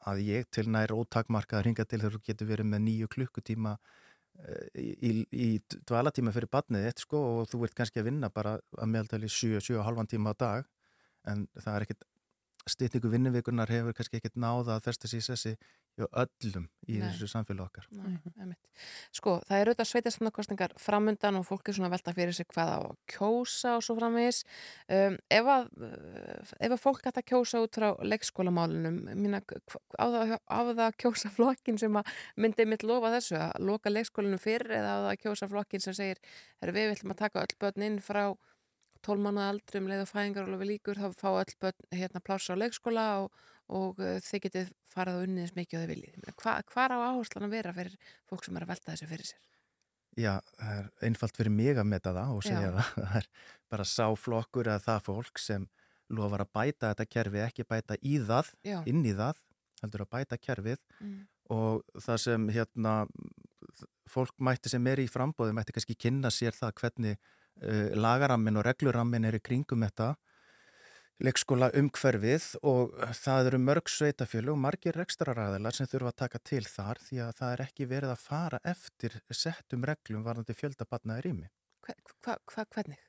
að 0.09 0.23
ég 0.27 0.47
til 0.53 0.67
nær 0.71 0.93
ótakmarka 0.95 1.59
að 1.59 1.67
ringa 1.67 1.85
til 1.85 2.01
þegar 2.01 2.17
þú 2.17 2.23
getur 2.29 2.49
verið 2.49 2.69
með 2.71 2.83
nýju 2.87 3.09
klukkutíma 3.15 3.73
uh, 3.77 4.65
í, 4.75 4.89
í, 5.09 5.11
í 5.31 5.49
dvalatíma 5.89 6.33
fyrir 6.35 6.51
badnið 6.53 6.89
eitt 6.89 7.03
sko 7.05 7.21
og 7.33 7.51
þú 7.51 7.65
ert 7.67 7.77
kannski 7.79 8.03
að 8.03 8.09
vinna 8.11 8.31
bara 8.33 8.57
að 8.77 8.93
meðaltali 8.95 9.31
7-7,5 9.31 10.11
tíma 10.15 10.35
á 10.35 10.41
dag 10.45 10.71
en 11.31 11.45
það 11.55 11.75
er 11.75 11.87
ekkit 11.87 12.07
stytningu 12.69 13.09
vinnuvikunar 13.11 13.67
hefur 13.71 13.93
kannski 13.97 14.19
ekkit 14.21 14.37
náða 14.39 14.77
að 14.77 14.85
festa 14.85 15.09
sér 15.11 15.23
sessi 15.25 15.51
hjá 15.99 16.05
öllum 16.23 16.63
í 16.89 16.95
Nei. 16.97 17.03
þessu 17.11 17.27
samfélag 17.29 17.67
okkar. 17.67 17.85
Nei, 17.93 18.15
einmitt. 18.39 18.69
Sko, 19.13 19.35
það 19.45 19.59
er 19.59 19.69
auðvitað 19.69 19.89
sveitastandakostningar 19.91 20.71
framundan 20.81 21.37
og 21.37 21.45
fólk 21.45 21.69
er 21.69 21.75
svona 21.77 21.89
að 21.91 21.95
velta 21.97 22.13
fyrir 22.17 22.33
sig 22.33 22.47
hvað 22.49 22.71
á 22.73 22.79
að 22.79 22.95
kjósa 23.13 23.75
og 23.77 23.83
svo 23.85 23.95
framvegis. 23.99 24.39
Um, 24.89 25.17
ef, 25.29 25.49
að, 25.53 25.67
uh, 25.83 26.55
ef 26.65 26.73
að 26.77 26.81
fólk 26.81 27.03
ætti 27.11 27.21
að 27.21 27.27
kjósa 27.33 27.61
út 27.61 27.77
frá 27.77 27.89
leikskólamálunum, 28.09 28.97
mína, 29.21 29.43
hva- 29.45 29.83
á, 29.99 30.05
það, 30.15 30.33
á 30.49 30.59
það 30.71 30.81
að 30.87 30.97
kjósa 31.03 31.33
flokkin 31.35 31.77
sem 31.83 31.99
að 32.01 32.09
myndi 32.41 32.65
mitt 32.65 32.87
lofa 32.87 33.13
þessu, 33.17 33.37
að 33.37 33.67
loka 33.69 33.93
leikskólanum 33.93 34.41
fyrr 34.41 34.65
eða 34.71 34.95
á 34.95 34.97
það 35.03 35.11
að 35.11 35.21
kjósa 35.27 35.51
flokkin 35.51 35.81
sem 35.83 35.93
segir, 35.93 36.17
"Heyrðu, 36.63 36.73
við 36.79 36.89
viljum 36.95 37.11
að 37.13 37.21
taka 37.21 37.43
öll 37.45 37.55
börn 37.59 37.83
inn 37.91 37.99
frá 37.99 38.33
12 39.05 39.23
mánuða 39.25 39.47
aldri 39.53 39.79
um 39.81 39.87
leið 39.91 40.03
og 40.05 40.09
fæðingar 40.11 40.51
og 40.55 40.63
líkur, 40.69 40.99
þá 41.01 41.17
fá 41.19 41.29
öll 41.41 41.55
börn 41.63 41.87
hérna 41.93 42.21
plássa 42.23 42.55
á 42.55 42.61
leikskóla 42.61 43.05
og, 43.23 43.31
og 43.73 43.99
uh, 44.03 44.17
þið 44.23 44.43
getið 44.47 44.71
farið 44.93 45.17
og 45.19 45.25
unnið 45.27 45.43
eins 45.47 45.55
mikið 45.57 45.79
og 45.79 45.83
þið 45.83 45.91
viljið. 45.93 46.29
Hva, 46.43 46.53
hvar 46.73 46.95
á 46.95 46.97
áherslan 47.11 47.47
að 47.47 47.55
vera 47.57 47.73
fyrir 47.75 47.97
fólk 48.29 48.45
sem 48.47 48.57
er 48.59 48.65
að 48.67 48.71
velta 48.73 48.91
þessu 48.93 49.09
fyrir 49.11 49.29
sér? 49.33 49.43
Já, 50.13 50.33
það 50.59 50.79
er 50.79 50.89
einfalt 51.09 51.37
fyrir 51.39 51.55
mig 51.57 51.77
að 51.81 51.87
meta 51.89 52.11
það 52.13 52.35
og 52.37 52.43
segja 52.45 52.67
Já. 52.69 52.73
það. 52.77 52.89
Það 53.03 53.15
er 53.17 53.27
bara 53.73 53.85
sáflokkur 53.89 54.67
eða 54.69 54.83
það 54.85 54.99
fólk 55.07 55.39
sem 55.41 55.63
lofar 56.13 56.43
að 56.43 56.51
bæta 56.53 56.91
þetta 56.91 57.07
kerfi, 57.09 57.39
ekki 57.41 57.63
bæta 57.65 57.95
í 58.05 58.19
það, 58.21 58.51
Já. 58.67 58.75
inn 58.91 58.99
í 59.09 59.13
það, 59.17 59.39
heldur 59.81 60.03
að 60.05 60.11
bæta 60.17 60.37
kerfið 60.37 60.83
Mm. 61.01 61.23
og 61.51 61.81
það 62.05 62.19
sem 62.23 62.45
hérna, 62.53 62.91
fólk 64.09 64.35
mætti 64.43 64.69
sem 64.71 64.85
er 64.87 65.01
í 65.03 65.07
frambóði 65.11 65.55
mætti 65.57 65.73
kannski 65.75 65.95
kynna 65.99 66.29
sér 66.31 66.55
það 66.55 66.71
hvernig 66.79 67.17
lagarammin 67.95 68.57
og 68.59 68.65
reglurammin 68.65 69.25
er 69.29 69.37
í 69.37 69.43
kringum 69.43 69.85
þetta 69.85 70.13
leikskóla 71.23 71.69
umhverfið 71.77 72.45
og 72.67 72.93
það 73.15 73.49
eru 73.51 73.59
mörg 73.61 73.89
sveitafjölu 73.91 74.53
og 74.55 74.59
margir 74.65 74.97
rekstraræðilar 74.97 75.75
sem 75.77 75.87
þurfa 75.89 76.11
að 76.11 76.19
taka 76.23 76.41
til 76.43 76.63
þar 76.67 77.01
því 77.05 77.19
að 77.23 77.33
það 77.39 77.53
er 77.53 77.63
ekki 77.67 77.87
verið 77.91 78.13
að 78.13 78.23
fara 78.23 78.59
eftir 78.73 79.17
settum 79.29 79.85
reglum 79.87 80.25
varðandi 80.25 80.57
fjöldabatnaði 80.57 81.25
rými. 81.27 81.49
Hva, 81.83 81.95
hva, 82.25 82.37
hva, 82.51 82.65
hvernig? 82.75 83.01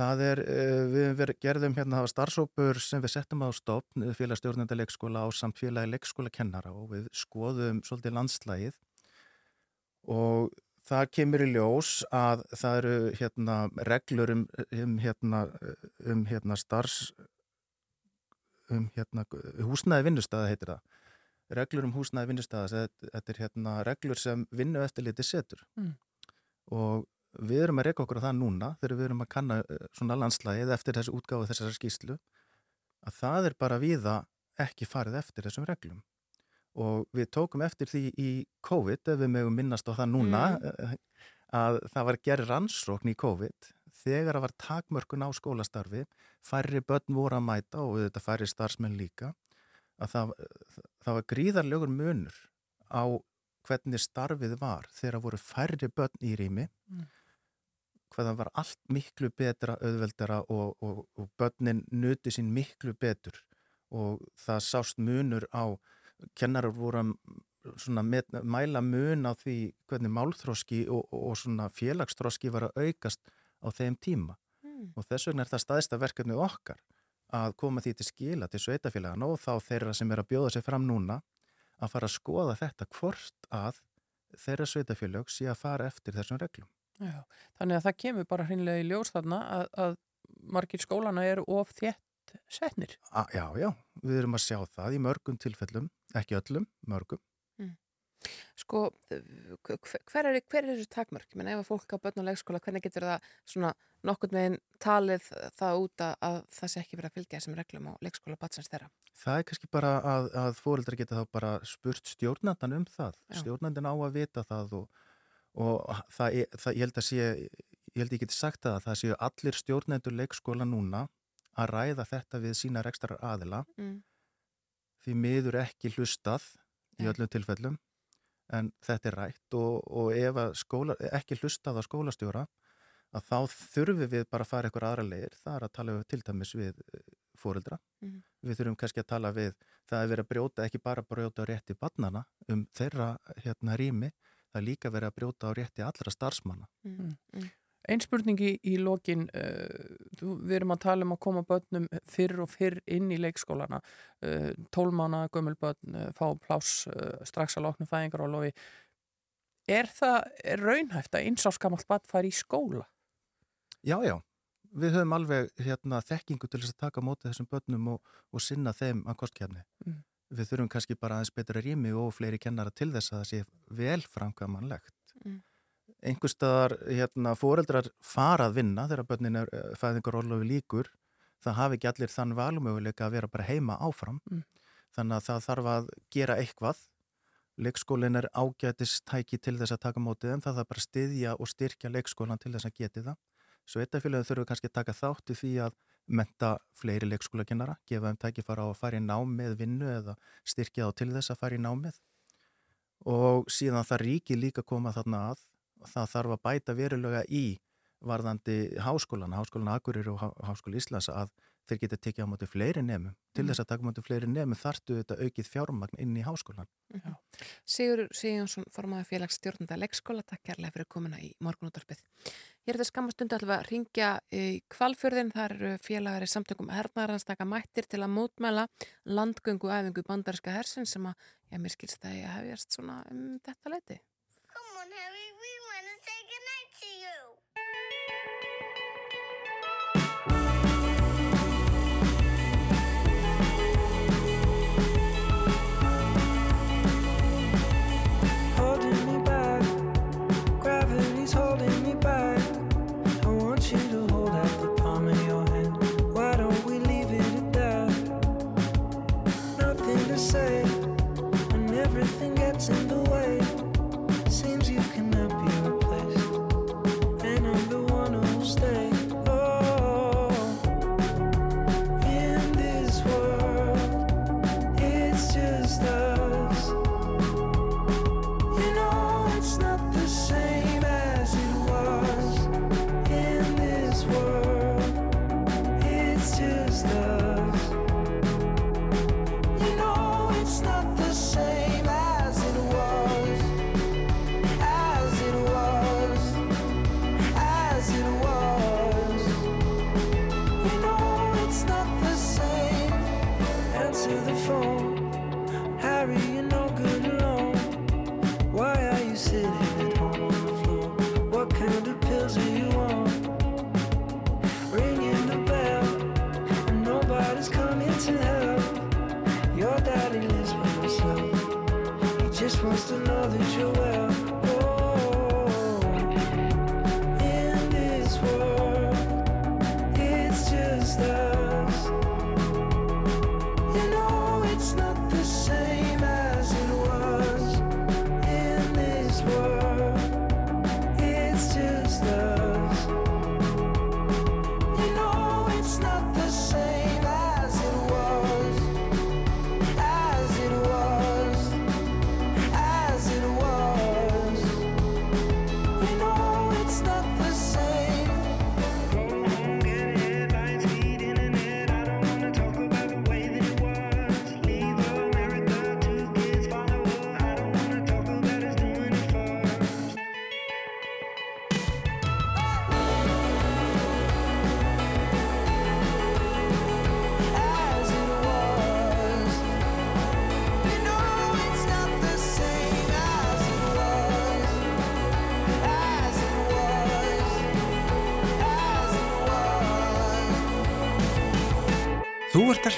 Það 0.00 0.22
er, 0.24 0.40
uh, 0.40 1.10
við 1.18 1.34
gerðum 1.42 1.76
hérna 1.76 2.00
hafa 2.00 2.12
starfsópur 2.14 2.80
sem 2.80 3.02
við 3.02 3.16
settum 3.16 3.44
á 3.44 3.50
stopn 3.52 4.06
félagstjórnenda 4.16 4.78
leikskóla 4.78 5.26
á 5.26 5.28
samt 5.34 5.60
félagi 5.60 5.90
leikskóla 5.90 6.32
kennara 6.32 6.72
og 6.72 6.94
við 6.94 7.10
skoðum 7.12 7.82
svolítið 7.84 8.16
landslægið 8.16 8.78
og 10.08 10.54
það 10.90 11.10
kemur 11.16 11.44
í 11.44 11.50
ljós 11.54 11.90
að 12.14 12.44
það 12.58 12.78
eru 12.80 12.94
hérna 13.20 13.56
reglur 13.88 14.32
um, 14.34 14.46
um 14.74 14.96
hérna, 15.02 15.42
um 16.06 16.24
hérna 16.30 16.58
starfs 16.58 17.12
um 18.70 18.88
hérna 18.96 19.24
húsnæði 19.66 20.06
vinnustæða 20.08 20.50
heitir 20.50 20.72
það. 20.74 20.82
Reglur 21.58 21.86
um 21.88 21.94
húsnæði 21.96 22.30
vinnustæða, 22.30 22.84
þetta 23.02 23.32
er 23.32 23.40
hérna 23.42 23.78
reglur 23.86 24.20
sem 24.22 24.44
vinnu 24.54 24.82
eftirliti 24.84 25.26
setur 25.26 25.64
Mm. 25.76 25.94
og 26.70 27.06
við 27.38 27.64
erum 27.64 27.78
að 27.78 27.88
reyka 27.88 28.04
okkur 28.04 28.20
á 28.22 28.26
það 28.26 28.36
núna 28.38 28.68
þegar 28.80 28.96
við 28.98 29.04
erum 29.08 29.24
að 29.24 29.28
kanna 29.34 29.56
eh, 29.62 29.86
svona 29.94 30.16
landslægið 30.18 30.72
eftir 30.74 30.96
þessu 30.98 31.14
útgáfu 31.14 31.46
þessari 31.50 31.76
skýslu 31.76 32.16
að 33.06 33.18
það 33.18 33.46
er 33.50 33.54
bara 33.58 33.78
viða 33.82 34.16
ekki 34.58 34.86
farið 34.86 35.18
eftir 35.22 35.46
þessum 35.46 35.66
reglum 35.68 36.00
og 36.74 37.06
við 37.16 37.30
tókum 37.34 37.62
eftir 37.66 37.86
því 37.90 38.02
í 38.18 38.30
COVID, 38.66 39.02
ef 39.08 39.18
við 39.18 39.32
mögum 39.34 39.56
minnast 39.58 39.88
á 39.90 39.92
það 39.96 40.10
núna 40.14 40.42
Mm. 40.60 40.96
að 41.52 41.80
það 41.90 42.04
var 42.06 42.16
gerð 42.22 42.48
rannsókn 42.48 43.10
í 43.10 43.14
COVID 43.18 43.70
þegar 44.04 44.36
það 44.38 44.44
var 44.44 44.52
takmörkun 44.64 45.24
á 45.26 45.28
skólastarfi 45.34 46.04
færri 46.46 46.80
börn 46.80 47.14
voru 47.16 47.36
að 47.40 47.42
mæta 47.48 47.82
og 47.82 47.98
þetta 47.98 48.20
færri 48.22 48.46
starfsmenn 48.46 48.96
líka 48.96 49.34
að 50.00 50.12
það, 50.14 50.30
það 51.04 51.14
var 51.18 51.26
gríðarlegur 51.32 51.90
munur 51.90 52.36
á 52.86 53.02
hvernig 53.66 54.00
starfið 54.00 54.54
var 54.60 54.86
þegar 54.94 55.20
voru 55.20 55.36
færri 55.42 55.88
börn 55.88 56.22
í 56.22 56.36
rými 56.38 56.68
Mm. 56.90 57.06
hvað 58.14 58.26
það 58.26 58.36
var 58.36 58.48
allt 58.54 58.78
miklu 58.90 59.28
betra 59.30 59.76
auðveldara 59.78 60.40
og, 60.50 60.76
og, 60.82 61.04
og 61.18 61.28
börnin 61.38 61.84
nuti 61.90 62.30
sín 62.30 62.48
miklu 62.54 62.94
betur 62.94 63.36
og 63.90 64.22
það 64.38 64.60
sást 64.66 64.98
munur 64.98 65.46
á 65.54 65.66
kennarar 66.38 66.74
voru 66.76 67.02
að 67.02 67.14
svona 67.76 68.02
met, 68.06 68.28
mæla 68.32 68.80
mun 68.80 69.28
á 69.28 69.36
því 69.36 69.56
hvernig 69.90 70.12
málþróski 70.16 70.86
og, 70.88 71.04
og, 71.12 71.26
og 71.30 71.36
svona 71.36 71.68
félagsþróski 71.76 72.52
var 72.52 72.70
að 72.70 72.86
aukast 72.86 73.20
á 73.60 73.68
þeim 73.68 73.98
tíma 74.00 74.38
Mm. 74.80 74.94
og 74.96 75.06
þess 75.08 75.28
vegna 75.28 75.44
er 75.44 75.50
það 75.50 75.62
staðista 75.64 75.98
verkefni 76.00 76.36
okkar 76.36 76.80
að 77.36 77.54
koma 77.60 77.82
því 77.84 77.92
til 77.98 78.06
skila 78.08 78.48
til 78.50 78.60
sveitafélagana 78.62 79.28
og 79.28 79.40
þá 79.42 79.52
þeirra 79.66 79.94
sem 79.96 80.10
er 80.10 80.22
að 80.22 80.30
bjóða 80.32 80.52
sér 80.54 80.66
fram 80.66 80.86
núna 80.88 81.20
að 81.80 81.92
fara 81.94 82.08
að 82.08 82.16
skoða 82.16 82.56
þetta 82.58 82.88
hvort 82.96 83.48
að 83.54 83.80
þeirra 84.40 84.68
sveitafélag 84.72 85.32
sé 85.32 85.48
að 85.50 85.60
fara 85.60 85.88
eftir 85.90 86.16
þessum 86.16 86.40
reglum. 86.40 86.68
Já, 87.00 87.22
þannig 87.58 87.78
að 87.78 87.86
það 87.86 87.98
kemur 88.04 88.28
bara 88.30 88.46
hreinlega 88.48 88.82
í 88.82 88.88
ljós 88.90 89.12
þarna 89.14 89.40
að, 89.56 89.64
að 89.84 89.96
margir 90.56 90.84
skólana 90.84 91.24
eru 91.28 91.46
of 91.48 91.72
þétt 91.76 92.34
setnir. 92.52 92.96
A, 93.10 93.24
já, 93.34 93.46
já, 93.58 93.70
við 94.04 94.20
erum 94.20 94.36
að 94.36 94.44
sjá 94.44 94.58
það 94.76 94.96
í 94.98 95.02
mörgum 95.06 95.40
tilfellum, 95.40 95.88
ekki 96.18 96.38
öllum, 96.40 96.66
mörgum. 96.90 97.20
Sko, 98.60 98.90
hver 99.08 100.26
er, 100.28 100.36
hver 100.44 100.66
er 100.66 100.74
þessu 100.74 100.88
takmörk? 100.92 101.30
Ég 101.32 101.38
meina, 101.40 101.54
ef 101.54 101.62
að 101.62 101.68
fólk 101.70 101.94
á 101.96 102.02
börn 102.02 102.20
og 102.20 102.26
leikskóla, 102.28 102.60
hvernig 102.60 102.84
getur 102.84 103.06
það 103.08 103.28
svona 103.48 103.70
nokkurn 104.04 104.36
veginn 104.36 104.58
talið 104.82 105.24
það 105.56 105.80
út 105.84 106.04
að, 106.04 106.12
að 106.28 106.36
það 106.56 106.72
sé 106.72 106.82
ekki 106.82 106.98
verið 106.98 107.08
að 107.10 107.16
fylgja 107.16 107.38
þessum 107.38 107.56
reglum 107.56 107.88
á 107.88 107.92
leikskóla 108.04 108.36
batsins 108.40 108.68
þeirra? 108.72 108.90
Það 109.22 109.40
er 109.40 109.46
kannski 109.48 109.70
bara 109.72 109.92
að, 110.12 110.28
að 110.42 110.60
fóreldrar 110.60 110.98
geta 111.00 111.22
þá 111.22 111.32
bara 111.38 111.54
spurt 111.68 112.12
stjórnandan 112.12 112.76
um 112.76 112.84
það. 112.88 113.16
Já. 113.32 113.38
Stjórnandin 113.40 113.88
á 113.88 113.94
að 113.96 114.14
vita 114.20 114.44
það 114.52 114.76
og, 114.82 115.02
og 115.64 116.04
það, 116.12 116.38
það, 116.60 116.76
ég 116.76 116.84
held 116.86 117.00
að 117.00 117.08
sé, 117.08 117.30
ég 117.96 118.04
held 118.04 118.16
ég 118.16 118.24
geti 118.26 118.36
sagt 118.36 118.62
það 118.68 118.76
að 118.78 118.86
það 118.90 119.00
séu 119.02 119.18
allir 119.30 119.60
stjórnendur 119.64 120.18
leikskóla 120.20 120.68
núna 120.68 121.06
að 121.56 121.72
ræða 121.74 122.06
þetta 122.12 122.44
við 122.44 122.56
sína 122.60 122.84
rekstrar 122.84 123.16
aðila 123.24 123.64
Mm. 123.80 123.98
Því 125.04 125.14
miður 125.16 125.60
ekki 125.64 125.92
hlustað 125.96 126.44
í 127.00 127.06
öllum 127.10 127.28
tilfellum 127.32 127.78
en 128.52 128.72
þetta 128.82 129.08
er 129.12 129.16
rætt 129.20 129.54
og, 129.54 129.84
og 129.86 130.10
ef 130.16 130.36
að 130.42 130.54
skóla, 130.58 130.96
ekki 131.14 131.38
hlustað 131.40 131.78
á 131.78 131.82
skólastjóra 131.86 132.46
að 133.14 133.24
þá 133.26 133.38
þurfum 133.74 134.08
við 134.10 134.24
bara 134.30 134.44
að 134.46 134.50
fara 134.50 134.68
eitthvað 134.70 134.88
aðra 134.90 135.04
leir, 135.06 135.32
það 135.42 135.54
er 135.56 135.64
að 135.66 135.72
tala 135.78 135.94
við 135.96 136.04
til 136.12 136.20
dæmis 136.26 136.52
við 136.58 136.82
fóreldra 137.40 137.78
Mhm. 138.02 138.18
við 138.44 138.56
þurfum 138.58 138.76
kannski 138.80 139.00
að 139.02 139.06
tala 139.12 139.30
við 139.32 139.54
það 139.90 140.02
er 140.02 140.08
verið 140.12 140.24
að 140.24 140.28
brjóta, 140.32 140.64
ekki 140.66 140.82
bara 140.82 141.02
brjóta 141.02 141.42
á 141.42 141.48
rétti 141.50 141.74
barnana 141.78 142.24
um 142.48 142.66
þeirra 142.74 143.08
hérna 143.44 143.76
rými 143.76 144.10
það 144.50 144.60
er 144.60 144.66
líka 144.66 144.90
verið 144.90 145.10
að 145.10 145.16
brjóta 145.20 145.50
á 145.50 145.52
rétti 145.56 145.82
allra 145.86 146.10
starfsmanna 146.10 146.66
Mm. 146.84 147.16
Mm. 147.34 147.50
Einn 147.88 148.02
spurningi 148.04 148.52
í 148.68 148.76
lokin, 148.76 149.24
uh, 149.32 150.20
við 150.20 150.58
erum 150.58 150.74
að 150.74 150.82
tala 150.84 151.06
um 151.06 151.14
að 151.14 151.22
koma 151.24 151.42
börnum 151.48 151.86
fyrr 152.08 152.42
og 152.44 152.50
fyrr 152.52 152.80
inn 152.92 153.08
í 153.12 153.18
leikskólana, 153.20 153.80
uh, 154.26 154.50
tólmána, 154.74 155.24
gömulbörn, 155.32 155.96
uh, 155.96 156.10
fá 156.16 156.26
pláss 156.44 156.84
uh, 156.92 157.16
strax 157.24 157.56
að 157.56 157.70
loknu 157.70 157.88
fæðingar 157.88 158.26
og 158.26 158.34
lofi. 158.34 158.52
Er 159.70 159.88
það 159.88 160.18
er 160.44 160.64
raunhæft 160.66 161.14
að 161.14 161.30
einsáskamalt 161.30 161.88
barn 161.88 162.04
fari 162.10 162.32
í 162.32 162.36
skóla? 162.36 162.84
Já, 163.86 163.96
já, 164.04 164.18
við 164.76 164.98
höfum 164.98 165.16
alveg 165.16 165.50
hérna, 165.64 166.02
þekkingu 166.04 166.48
til 166.50 166.60
þess 166.60 166.76
að 166.76 166.84
taka 166.84 167.00
á 167.00 167.06
móti 167.06 167.28
þessum 167.30 167.48
börnum 167.50 167.92
og, 167.94 168.14
og 168.34 168.44
sinna 168.44 168.74
þeim 168.76 169.06
að 169.08 169.20
kostkefni. 169.24 169.64
Mm. 169.86 170.00
Við 170.30 170.52
þurfum 170.52 170.70
kannski 170.70 170.94
bara 171.00 171.18
aðeins 171.18 171.34
betra 171.34 171.62
rými 171.64 171.92
og 171.96 172.12
fleiri 172.14 172.38
kennara 172.38 172.70
til 172.70 172.92
þess 172.94 173.10
að 173.10 173.22
það 173.22 173.30
sé 173.30 173.40
vel 173.80 174.02
framkvæmanlegt. 174.06 174.94
Mm. 176.00 176.08
Einhver 176.10 176.32
staðar, 176.32 176.76
hérna, 176.88 177.34
fóreldrar 177.36 177.90
fara 178.00 178.48
að 178.48 178.60
vinna 178.60 178.86
þegar 178.88 179.08
börnin 179.08 179.40
er 179.42 179.50
eh, 179.52 179.72
fæðingarorlofi 179.80 180.48
líkur, 180.48 180.90
það 181.44 181.58
hafi 181.58 181.78
ekki 181.78 181.90
allir 181.90 182.12
þann 182.12 182.36
valumöguleika 182.38 183.06
að 183.06 183.18
vera 183.18 183.28
bara 183.28 183.48
heima 183.48 183.76
áfram. 183.80 184.20
Mm. 184.30 184.44
Þannig 184.96 185.16
að 185.16 185.26
það 185.28 185.44
þarf 185.46 185.70
að 185.74 185.90
gera 186.10 186.38
eitthvað. 186.40 186.80
Leikskólinn 187.60 188.16
er 188.16 188.30
ágætistæki 188.32 189.38
til 189.38 189.58
þess 189.60 189.76
að 189.76 189.82
taka 189.84 190.00
á 190.00 190.06
móti 190.06 190.30
þeim, 190.30 190.40
það 190.40 190.60
þarf 190.60 190.70
bara 190.70 190.80
að 190.80 190.86
styðja 190.88 191.36
og 191.36 191.50
styrkja 191.50 191.92
leikskólan 191.92 192.40
til 192.40 192.54
þess 192.54 192.68
að 192.70 192.76
geti 192.80 193.04
það. 193.04 193.18
Sveitafélagin 193.68 194.26
þurfum 194.26 194.48
kannski 194.48 194.70
að 194.70 194.76
taka 194.80 194.94
þátt 194.96 195.30
í 195.30 195.36
því 195.36 195.50
að 195.66 195.76
menta 196.10 196.54
fleiri 196.74 197.06
leikskólakennara, 197.10 197.76
gefa 197.86 198.10
þeim 198.10 198.18
tækifara 198.24 198.64
á 198.66 198.68
að 198.72 198.78
fara 198.80 198.98
í 198.98 199.04
nám 199.04 199.34
með 199.36 199.58
vinnu 199.60 199.90
eða 199.92 200.16
styrkja 200.48 200.88
þá 200.88 200.96
til 200.98 201.10
þess 201.12 201.34
að 201.34 201.40
fara 201.42 201.58
í 201.58 201.62
námið. 201.62 202.00
Og 203.10 203.46
síðan 203.52 203.86
það 203.86 204.02
ríki 204.04 204.36
líka 204.36 204.64
koma 204.66 204.92
þarna 204.96 205.22
að, 205.30 205.44
það 205.86 206.10
þarf 206.14 206.36
að 206.36 206.42
bæta 206.42 206.74
verulega 206.74 207.22
í 207.28 207.44
varðandi 208.00 208.78
háskólan, 208.80 209.34
háskólan 209.36 209.74
Akureyri 209.74 210.08
og 210.08 210.18
Há- 210.20 210.36
háskóla 210.48 210.76
Íslands 210.80 211.08
að 211.12 211.28
þeir 211.68 211.78
geta 211.82 211.96
tekið 211.96 212.24
á 212.26 212.30
móti 212.32 212.46
fleiri 212.48 212.82
nefnum. 212.82 213.14
Til 213.34 213.44
Mm. 213.44 213.50
þess 213.50 213.60
að 213.60 213.66
taka 213.68 213.82
á 213.84 213.86
móti 213.86 214.02
fleiri 214.02 214.26
nefnum 214.26 214.56
þarftu 214.58 214.96
þetta 215.04 215.18
aukið 215.22 215.46
fjármagn 215.52 215.98
inn 216.00 216.16
í 216.16 216.24
háskólan. 216.24 216.66
Sigur 217.68 218.08
Sigjónsson, 218.16 218.64
formaður 218.74 219.06
félags 219.06 219.36
stjórnanda 219.38 219.76
leikskóla, 219.78 220.24
takk 220.26 220.42
kærlega 220.48 220.72
fyrir 220.72 220.88
komuna 220.88 221.20
í 221.20 221.30
morgunúttarpið. 221.44 222.00
Hér 222.66 222.74
er 222.74 222.78
þetta 222.80 222.88
skammastundu 222.90 223.36
alveg 223.38 223.60
að 223.60 223.68
ringja 223.70 224.08
í 224.32 224.62
kvalfjörðin, 224.72 225.30
þar 225.36 225.54
eru 225.58 225.78
félagar 225.78 226.22
í 226.26 226.30
samtökum 226.32 226.72
hernaðarannstaka 226.74 227.44
mættir 227.46 227.86
til 227.86 228.00
að 228.00 228.14
mótmæla 228.16 228.66
landgöngu 229.06 229.68
æfingu 229.70 230.02
bandarska 230.08 230.50
hersin 230.56 230.86
sem 230.86 231.04
að, 231.06 231.14
já, 231.52 231.58
mér 231.58 231.70
skilst 231.76 232.00
það 232.00 232.16
ég 232.18 232.34
hefjast 232.34 232.72
svona 232.72 233.04
um 233.12 233.38
þetta 233.44 233.70
leiti. 233.76 234.00
Come 234.50 234.82
on, 234.82 234.90
Harry, 234.90 235.26
we 235.38 235.52
Answer 303.90 304.20
the 304.20 304.36
phone, 304.46 305.78
Harry. 305.80 306.16
You're 306.32 306.44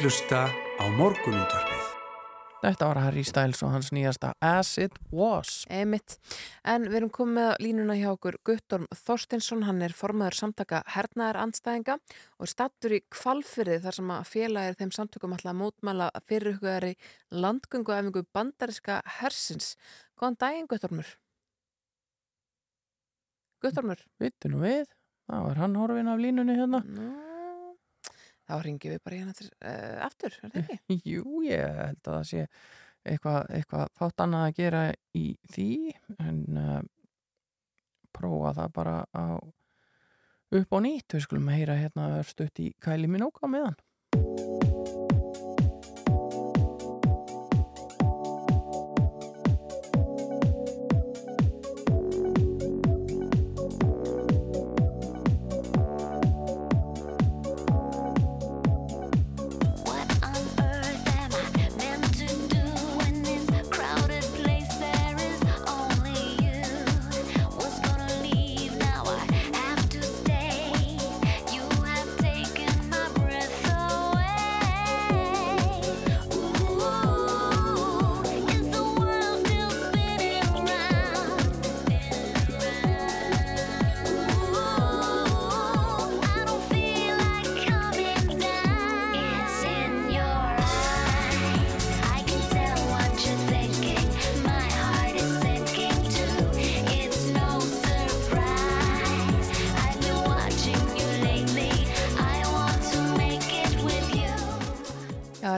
hlusta 0.02 0.48
á 0.50 0.84
morgunútvarpið. 0.98 1.82
Þetta 2.62 2.86
var 2.88 2.98
Harry 3.04 3.22
Styles 3.22 3.60
og 3.62 3.70
hans 3.70 3.92
nýjasta 3.94 4.32
As 4.42 4.72
It 4.82 4.96
Was. 5.14 5.62
Emitt. 5.70 6.16
En 6.66 6.88
við 6.88 6.96
erum 6.98 7.12
komið 7.14 7.36
með 7.36 7.62
línuna 7.62 7.96
hjá 8.00 8.08
okkur 8.10 8.40
Guttorm 8.42 8.88
Þorstinsson, 8.98 9.62
hann 9.68 9.78
er 9.86 9.94
formaður 9.94 10.40
samtaka 10.40 10.82
hernaðar 10.96 11.38
andstæðinga 11.44 11.98
og 12.00 12.46
er 12.48 12.50
stattur 12.50 12.96
í 12.98 13.00
kvalfyrði 13.14 13.78
þar 13.86 13.98
sem 14.00 14.12
að 14.16 14.28
félagir 14.32 14.78
þeim 14.82 14.94
samtökum 14.98 15.36
alltaf 15.36 15.58
mótmæla 15.60 16.10
fyrirhugari 16.26 16.94
landgöngu 17.30 17.94
efingu 17.94 18.26
bandariska 18.34 19.00
hersins. 19.20 19.76
Góðan 20.18 20.40
daginn 20.42 20.70
Guttormur. 20.70 21.18
Guttormur. 23.62 24.02
Vittu 24.18 24.50
nú 24.50 24.64
við, 24.66 24.88
það 25.30 25.50
var 25.50 25.62
hann 25.62 25.78
horfin 25.78 26.10
af 26.10 26.24
línunni 26.26 26.58
hérna. 26.58 26.82
Nú, 26.90 27.12
Þá 28.52 28.56
ringjum 28.66 28.92
við 28.92 29.04
bara 29.06 29.18
hérna 29.18 29.34
til, 29.38 29.46
uh, 29.64 29.98
aftur, 30.04 30.34
er 30.36 30.50
það 30.52 30.58
ekki? 30.62 30.96
Jú, 31.14 31.38
ég 31.46 31.78
held 31.78 32.00
að 32.02 32.16
það 32.18 32.26
sé 32.28 32.42
eitthvað, 33.08 33.38
eitthvað 33.56 33.86
fátt 33.96 34.24
annað 34.26 34.44
að 34.48 34.58
gera 34.58 34.82
í 35.16 35.24
því 35.54 35.70
en 36.20 36.42
uh, 36.60 36.82
prófa 38.12 38.52
það 38.60 38.74
bara 38.76 38.96
á 39.16 39.24
upp 40.52 40.76
á 40.76 40.78
nýtt, 40.84 41.16
við 41.16 41.24
skulum 41.24 41.48
heyra 41.48 41.78
hérna 41.80 42.10
stutt 42.28 42.60
í 42.60 42.68
kæli 42.84 43.08
minn 43.08 43.24
á 43.24 43.46
meðan 43.48 43.78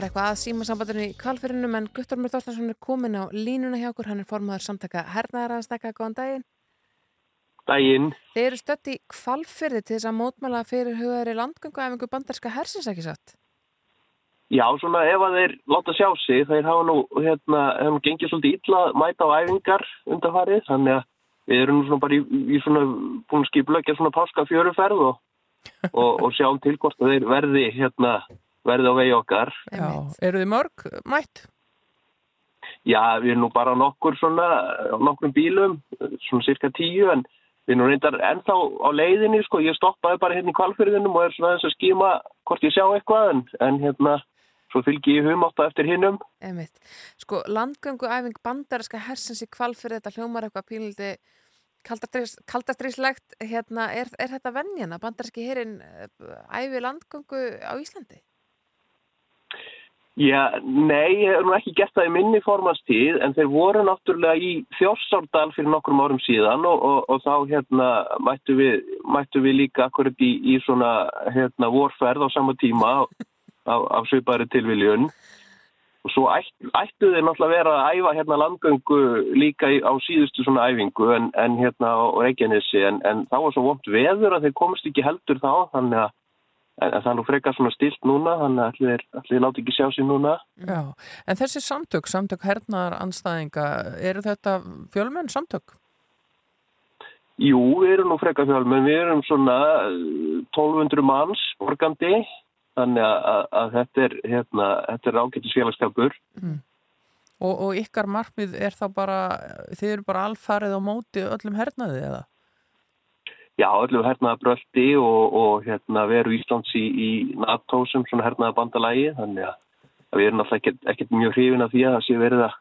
Er 0.05 0.11
eitthvað 0.11 0.27
að 0.29 0.35
síma 0.37 0.65
sambandinu 0.67 1.01
í 1.01 1.13
kvalfyrinum 1.17 1.75
en 1.79 1.85
Guttormur 1.89 2.29
Þorstensson 2.29 2.69
er 2.69 2.75
komin 2.77 3.15
á 3.17 3.25
línuna 3.33 3.79
hjá 3.81 3.87
okkur, 3.89 4.11
hann 4.11 4.19
er 4.21 4.27
formaður 4.29 4.61
samtaka 4.61 5.01
hernaðaraðstækka, 5.15 5.91
góðan 5.97 6.15
daginn. 6.19 6.43
Daginn. 7.65 8.11
Þeir 8.35 8.45
eru 8.51 8.59
stött 8.59 8.91
í 8.93 8.99
kvalfyrði 9.09 9.81
til 9.81 9.95
þess 9.95 10.09
að 10.11 10.15
mótmæla 10.19 10.61
fyrir 10.69 10.99
hugaðri 10.99 11.33
landgönguæfingu 11.39 12.11
bandarska 12.11 12.53
hersins 12.53 12.91
ekki 12.93 13.07
satt. 13.07 13.33
Já, 14.53 14.67
svona 14.77 15.01
ef 15.09 15.25
að 15.25 15.39
þeir 15.39 15.57
láta 15.73 15.97
sjá 15.97 16.07
sig, 16.27 16.45
þeir 16.53 16.69
hafa 16.69 16.85
nú, 16.85 16.99
hérna, 17.17 17.65
hefum 17.81 17.99
gengið 18.05 18.35
svolítið 18.35 18.61
illa 18.61 18.85
að 18.85 19.01
mæta 19.01 19.25
á 19.25 19.37
æfingar 19.41 19.89
undarfarið, 20.05 20.65
þannig 20.69 20.99
að 20.99 21.05
við 21.49 21.65
erum 21.65 21.83
svona 21.89 22.03
bara 22.05 22.19
í, 22.21 22.23
í 22.53 22.61
svona 22.61 22.87
búin 23.25 23.41
að 23.41 23.49
skipleggja 23.49 23.97
svona 23.97 24.13
páska 24.13 24.45
fjöruferð 24.53 25.05
og, 25.09 25.21
og, 25.89 26.11
og 26.21 26.33
sjáum 26.37 26.61
til 26.61 26.77
hvort 26.77 27.01
að 27.01 27.15
þeir 27.15 27.31
verði, 27.33 27.69
hérna, 27.81 28.19
verði 28.65 28.91
á 28.91 28.93
vegi 28.97 29.13
okkar. 29.15 29.51
Já, 29.71 29.89
eru 30.25 30.41
þið 30.41 30.51
mörg 30.51 30.85
mætt? 31.07 31.45
Já, 32.85 33.17
við 33.21 33.33
erum 33.33 33.47
nú 33.47 33.49
bara 33.53 33.73
nokkur 33.77 34.17
svona, 34.19 34.45
á 34.93 34.97
nokkrum 35.01 35.33
bílum, 35.33 35.79
svona 36.27 36.45
cirka 36.45 36.69
tíu, 36.77 37.09
en 37.13 37.23
við 37.65 37.75
erum 37.75 37.89
reyndar 37.89 38.17
ennþá 38.29 38.55
á 38.55 38.89
leiðinni, 38.93 39.41
sko, 39.45 39.61
ég 39.65 39.77
stoppaði 39.77 40.21
bara 40.21 40.37
hérna 40.37 40.53
í 40.53 40.57
kvalfyrðinum 40.57 41.17
og 41.17 41.25
er 41.25 41.35
svona 41.35 41.53
aðeins 41.53 41.67
að 41.69 41.75
skíma 41.77 42.09
hvort 42.45 42.65
ég 42.65 42.75
sjá 42.75 42.85
eitthvað, 42.85 43.31
en, 43.31 43.41
en 43.67 43.79
hérna, 43.81 44.17
svo 44.73 44.83
fylgi 44.85 45.17
ég 45.17 45.29
humátt 45.29 45.63
eftir 45.65 45.89
hinnum. 45.89 46.19
Einmitt. 46.45 46.77
Sko, 47.21 47.41
landgönguæfing 47.49 48.37
bandarska 48.45 49.01
hersins 49.07 49.41
í 49.45 49.49
kvalfyrði, 49.49 50.01
þetta 50.01 50.19
hljómar 50.19 50.49
eitthvað 50.49 50.69
pínliti 50.69 51.15
kaldastríslegt, 51.85 53.35
hérna, 53.41 53.89
er, 53.93 54.09
er 54.21 54.31
þetta 54.37 54.53
venjana? 54.55 55.01
Bandarski 55.01 55.45
herin 55.45 55.77
æfi 56.49 56.81
landgöngu 56.81 57.43
á 57.61 57.73
Íslandi? 57.81 58.21
Já, 60.15 60.47
nei, 60.63 61.25
ég 61.25 61.33
hef 61.33 61.41
nú 61.43 61.51
ekki 61.57 61.73
gert 61.75 61.91
það 61.91 62.05
í 62.07 62.11
minni 62.15 62.39
formanstíð 62.39 63.17
en 63.25 63.33
þeir 63.35 63.49
voru 63.51 63.81
náttúrulega 63.83 64.39
í 64.39 64.51
Þjórsárdal 64.77 65.49
fyrir 65.51 65.67
nokkrum 65.73 65.99
árum 65.99 66.21
síðan 66.23 66.63
og, 66.69 66.85
og, 66.87 67.01
og 67.11 67.19
þá 67.25 67.33
hérna 67.49 67.87
mættu 68.23 68.55
við, 68.55 68.77
mættu 69.11 69.43
við 69.43 69.57
líka 69.59 69.89
akkurat 69.89 70.23
í, 70.23 70.31
í 70.39 70.55
svona 70.63 71.09
hérna 71.35 71.67
vorferð 71.73 72.23
á 72.23 72.29
sama 72.31 72.55
tíma 72.63 72.93
af, 73.03 73.11
af 73.67 74.07
svipari 74.07 74.47
tilviljun. 74.55 75.09
Og 76.07 76.13
svo 76.13 76.29
ætt, 76.31 76.47
ættu 76.71 77.11
þeir 77.11 77.27
náttúrulega 77.27 77.57
vera 77.57 77.77
að 77.81 77.99
æfa 77.99 78.15
hérna 78.15 78.39
landgöngu 78.39 79.01
líka 79.35 79.67
á 79.67 79.93
síðustu 80.07 80.47
svona 80.47 80.69
æfingu 80.71 81.11
en, 81.17 81.27
en 81.35 81.59
hérna 81.59 81.91
á 81.91 82.03
Reykjanesi 82.23 82.87
en, 82.87 83.03
en 83.03 83.27
þá 83.27 83.41
var 83.41 83.57
svo 83.57 83.67
vond 83.67 83.91
veður 83.91 84.39
að 84.39 84.47
þeir 84.47 84.61
komast 84.63 84.87
ekki 84.87 85.03
heldur 85.03 85.43
þá 85.43 85.75
þannig 85.75 86.05
að 86.05 86.15
En, 86.75 86.91
það 86.91 87.07
er 87.07 87.15
nú 87.15 87.23
frekar 87.23 87.55
svona 87.55 87.71
stilt 87.71 88.07
núna, 88.07 88.33
þannig 88.41 88.61
að 88.65 88.73
allir, 88.73 89.03
allir 89.21 89.43
láti 89.45 89.63
ekki 89.63 89.75
sjá 89.77 89.85
sér 89.95 90.07
núna. 90.09 90.35
Já, 90.59 90.81
en 91.23 91.39
þessi 91.39 91.61
samtök, 91.63 92.09
samtök 92.11 92.43
hernaðar 92.43 92.97
anstæðinga, 92.99 93.67
eru 94.11 94.23
þetta 94.25 94.57
fjölmenn 94.91 95.31
samtök? 95.31 95.77
Jú, 97.39 97.61
við 97.83 97.97
erum 97.97 98.11
nú 98.11 98.19
frekar 98.19 98.47
fjölmenn, 98.47 98.87
við 98.87 99.01
erum 99.05 99.23
svona 99.27 99.55
eh, 99.87 100.43
1200 100.51 101.03
manns 101.03 101.41
borgandi, 101.59 102.21
þannig 102.75 103.07
að, 103.07 103.17
að, 103.31 103.41
að 103.61 103.73
þetta 103.79 104.05
er, 104.05 104.15
hérna, 104.35 104.69
þetta 104.91 105.11
er 105.11 105.19
ágættis 105.23 105.55
félagskapur. 105.55 106.15
Mm. 106.43 106.61
Og, 107.43 107.51
og 107.55 107.79
ykkar 107.79 108.07
markmið 108.07 108.55
er 108.55 108.75
þá 108.75 108.85
bara, 108.95 109.19
þið 109.75 109.97
eru 109.97 110.07
bara 110.07 110.27
alfarið 110.29 110.75
á 110.75 110.81
móti 110.83 111.23
öllum 111.23 111.59
hernaði 111.59 112.03
eða? 112.07 112.23
Já, 113.55 113.69
öllum 113.71 114.03
hernaða 114.03 114.39
bröldi 114.41 114.89
og, 114.99 115.35
og 115.39 115.63
hérna, 115.63 116.03
veru 116.11 116.33
Íslands 116.35 116.73
í, 116.75 116.83
í 116.83 117.09
NATO 117.39 117.85
sem 117.87 118.03
svona 118.09 118.25
hernaða 118.27 118.57
bandalagi 118.57 119.13
þannig 119.15 119.47
að 119.47 120.19
við 120.19 120.27
erum 120.27 120.43
alltaf 120.43 120.59
ekkert, 120.59 120.81
ekkert 120.91 121.13
mjög 121.15 121.37
hrifin 121.37 121.63
af 121.63 121.71
því 121.71 121.85
að 121.87 121.95
það 121.95 122.03
sé 122.07 122.17
verið 122.19 122.43
að, 122.45 122.57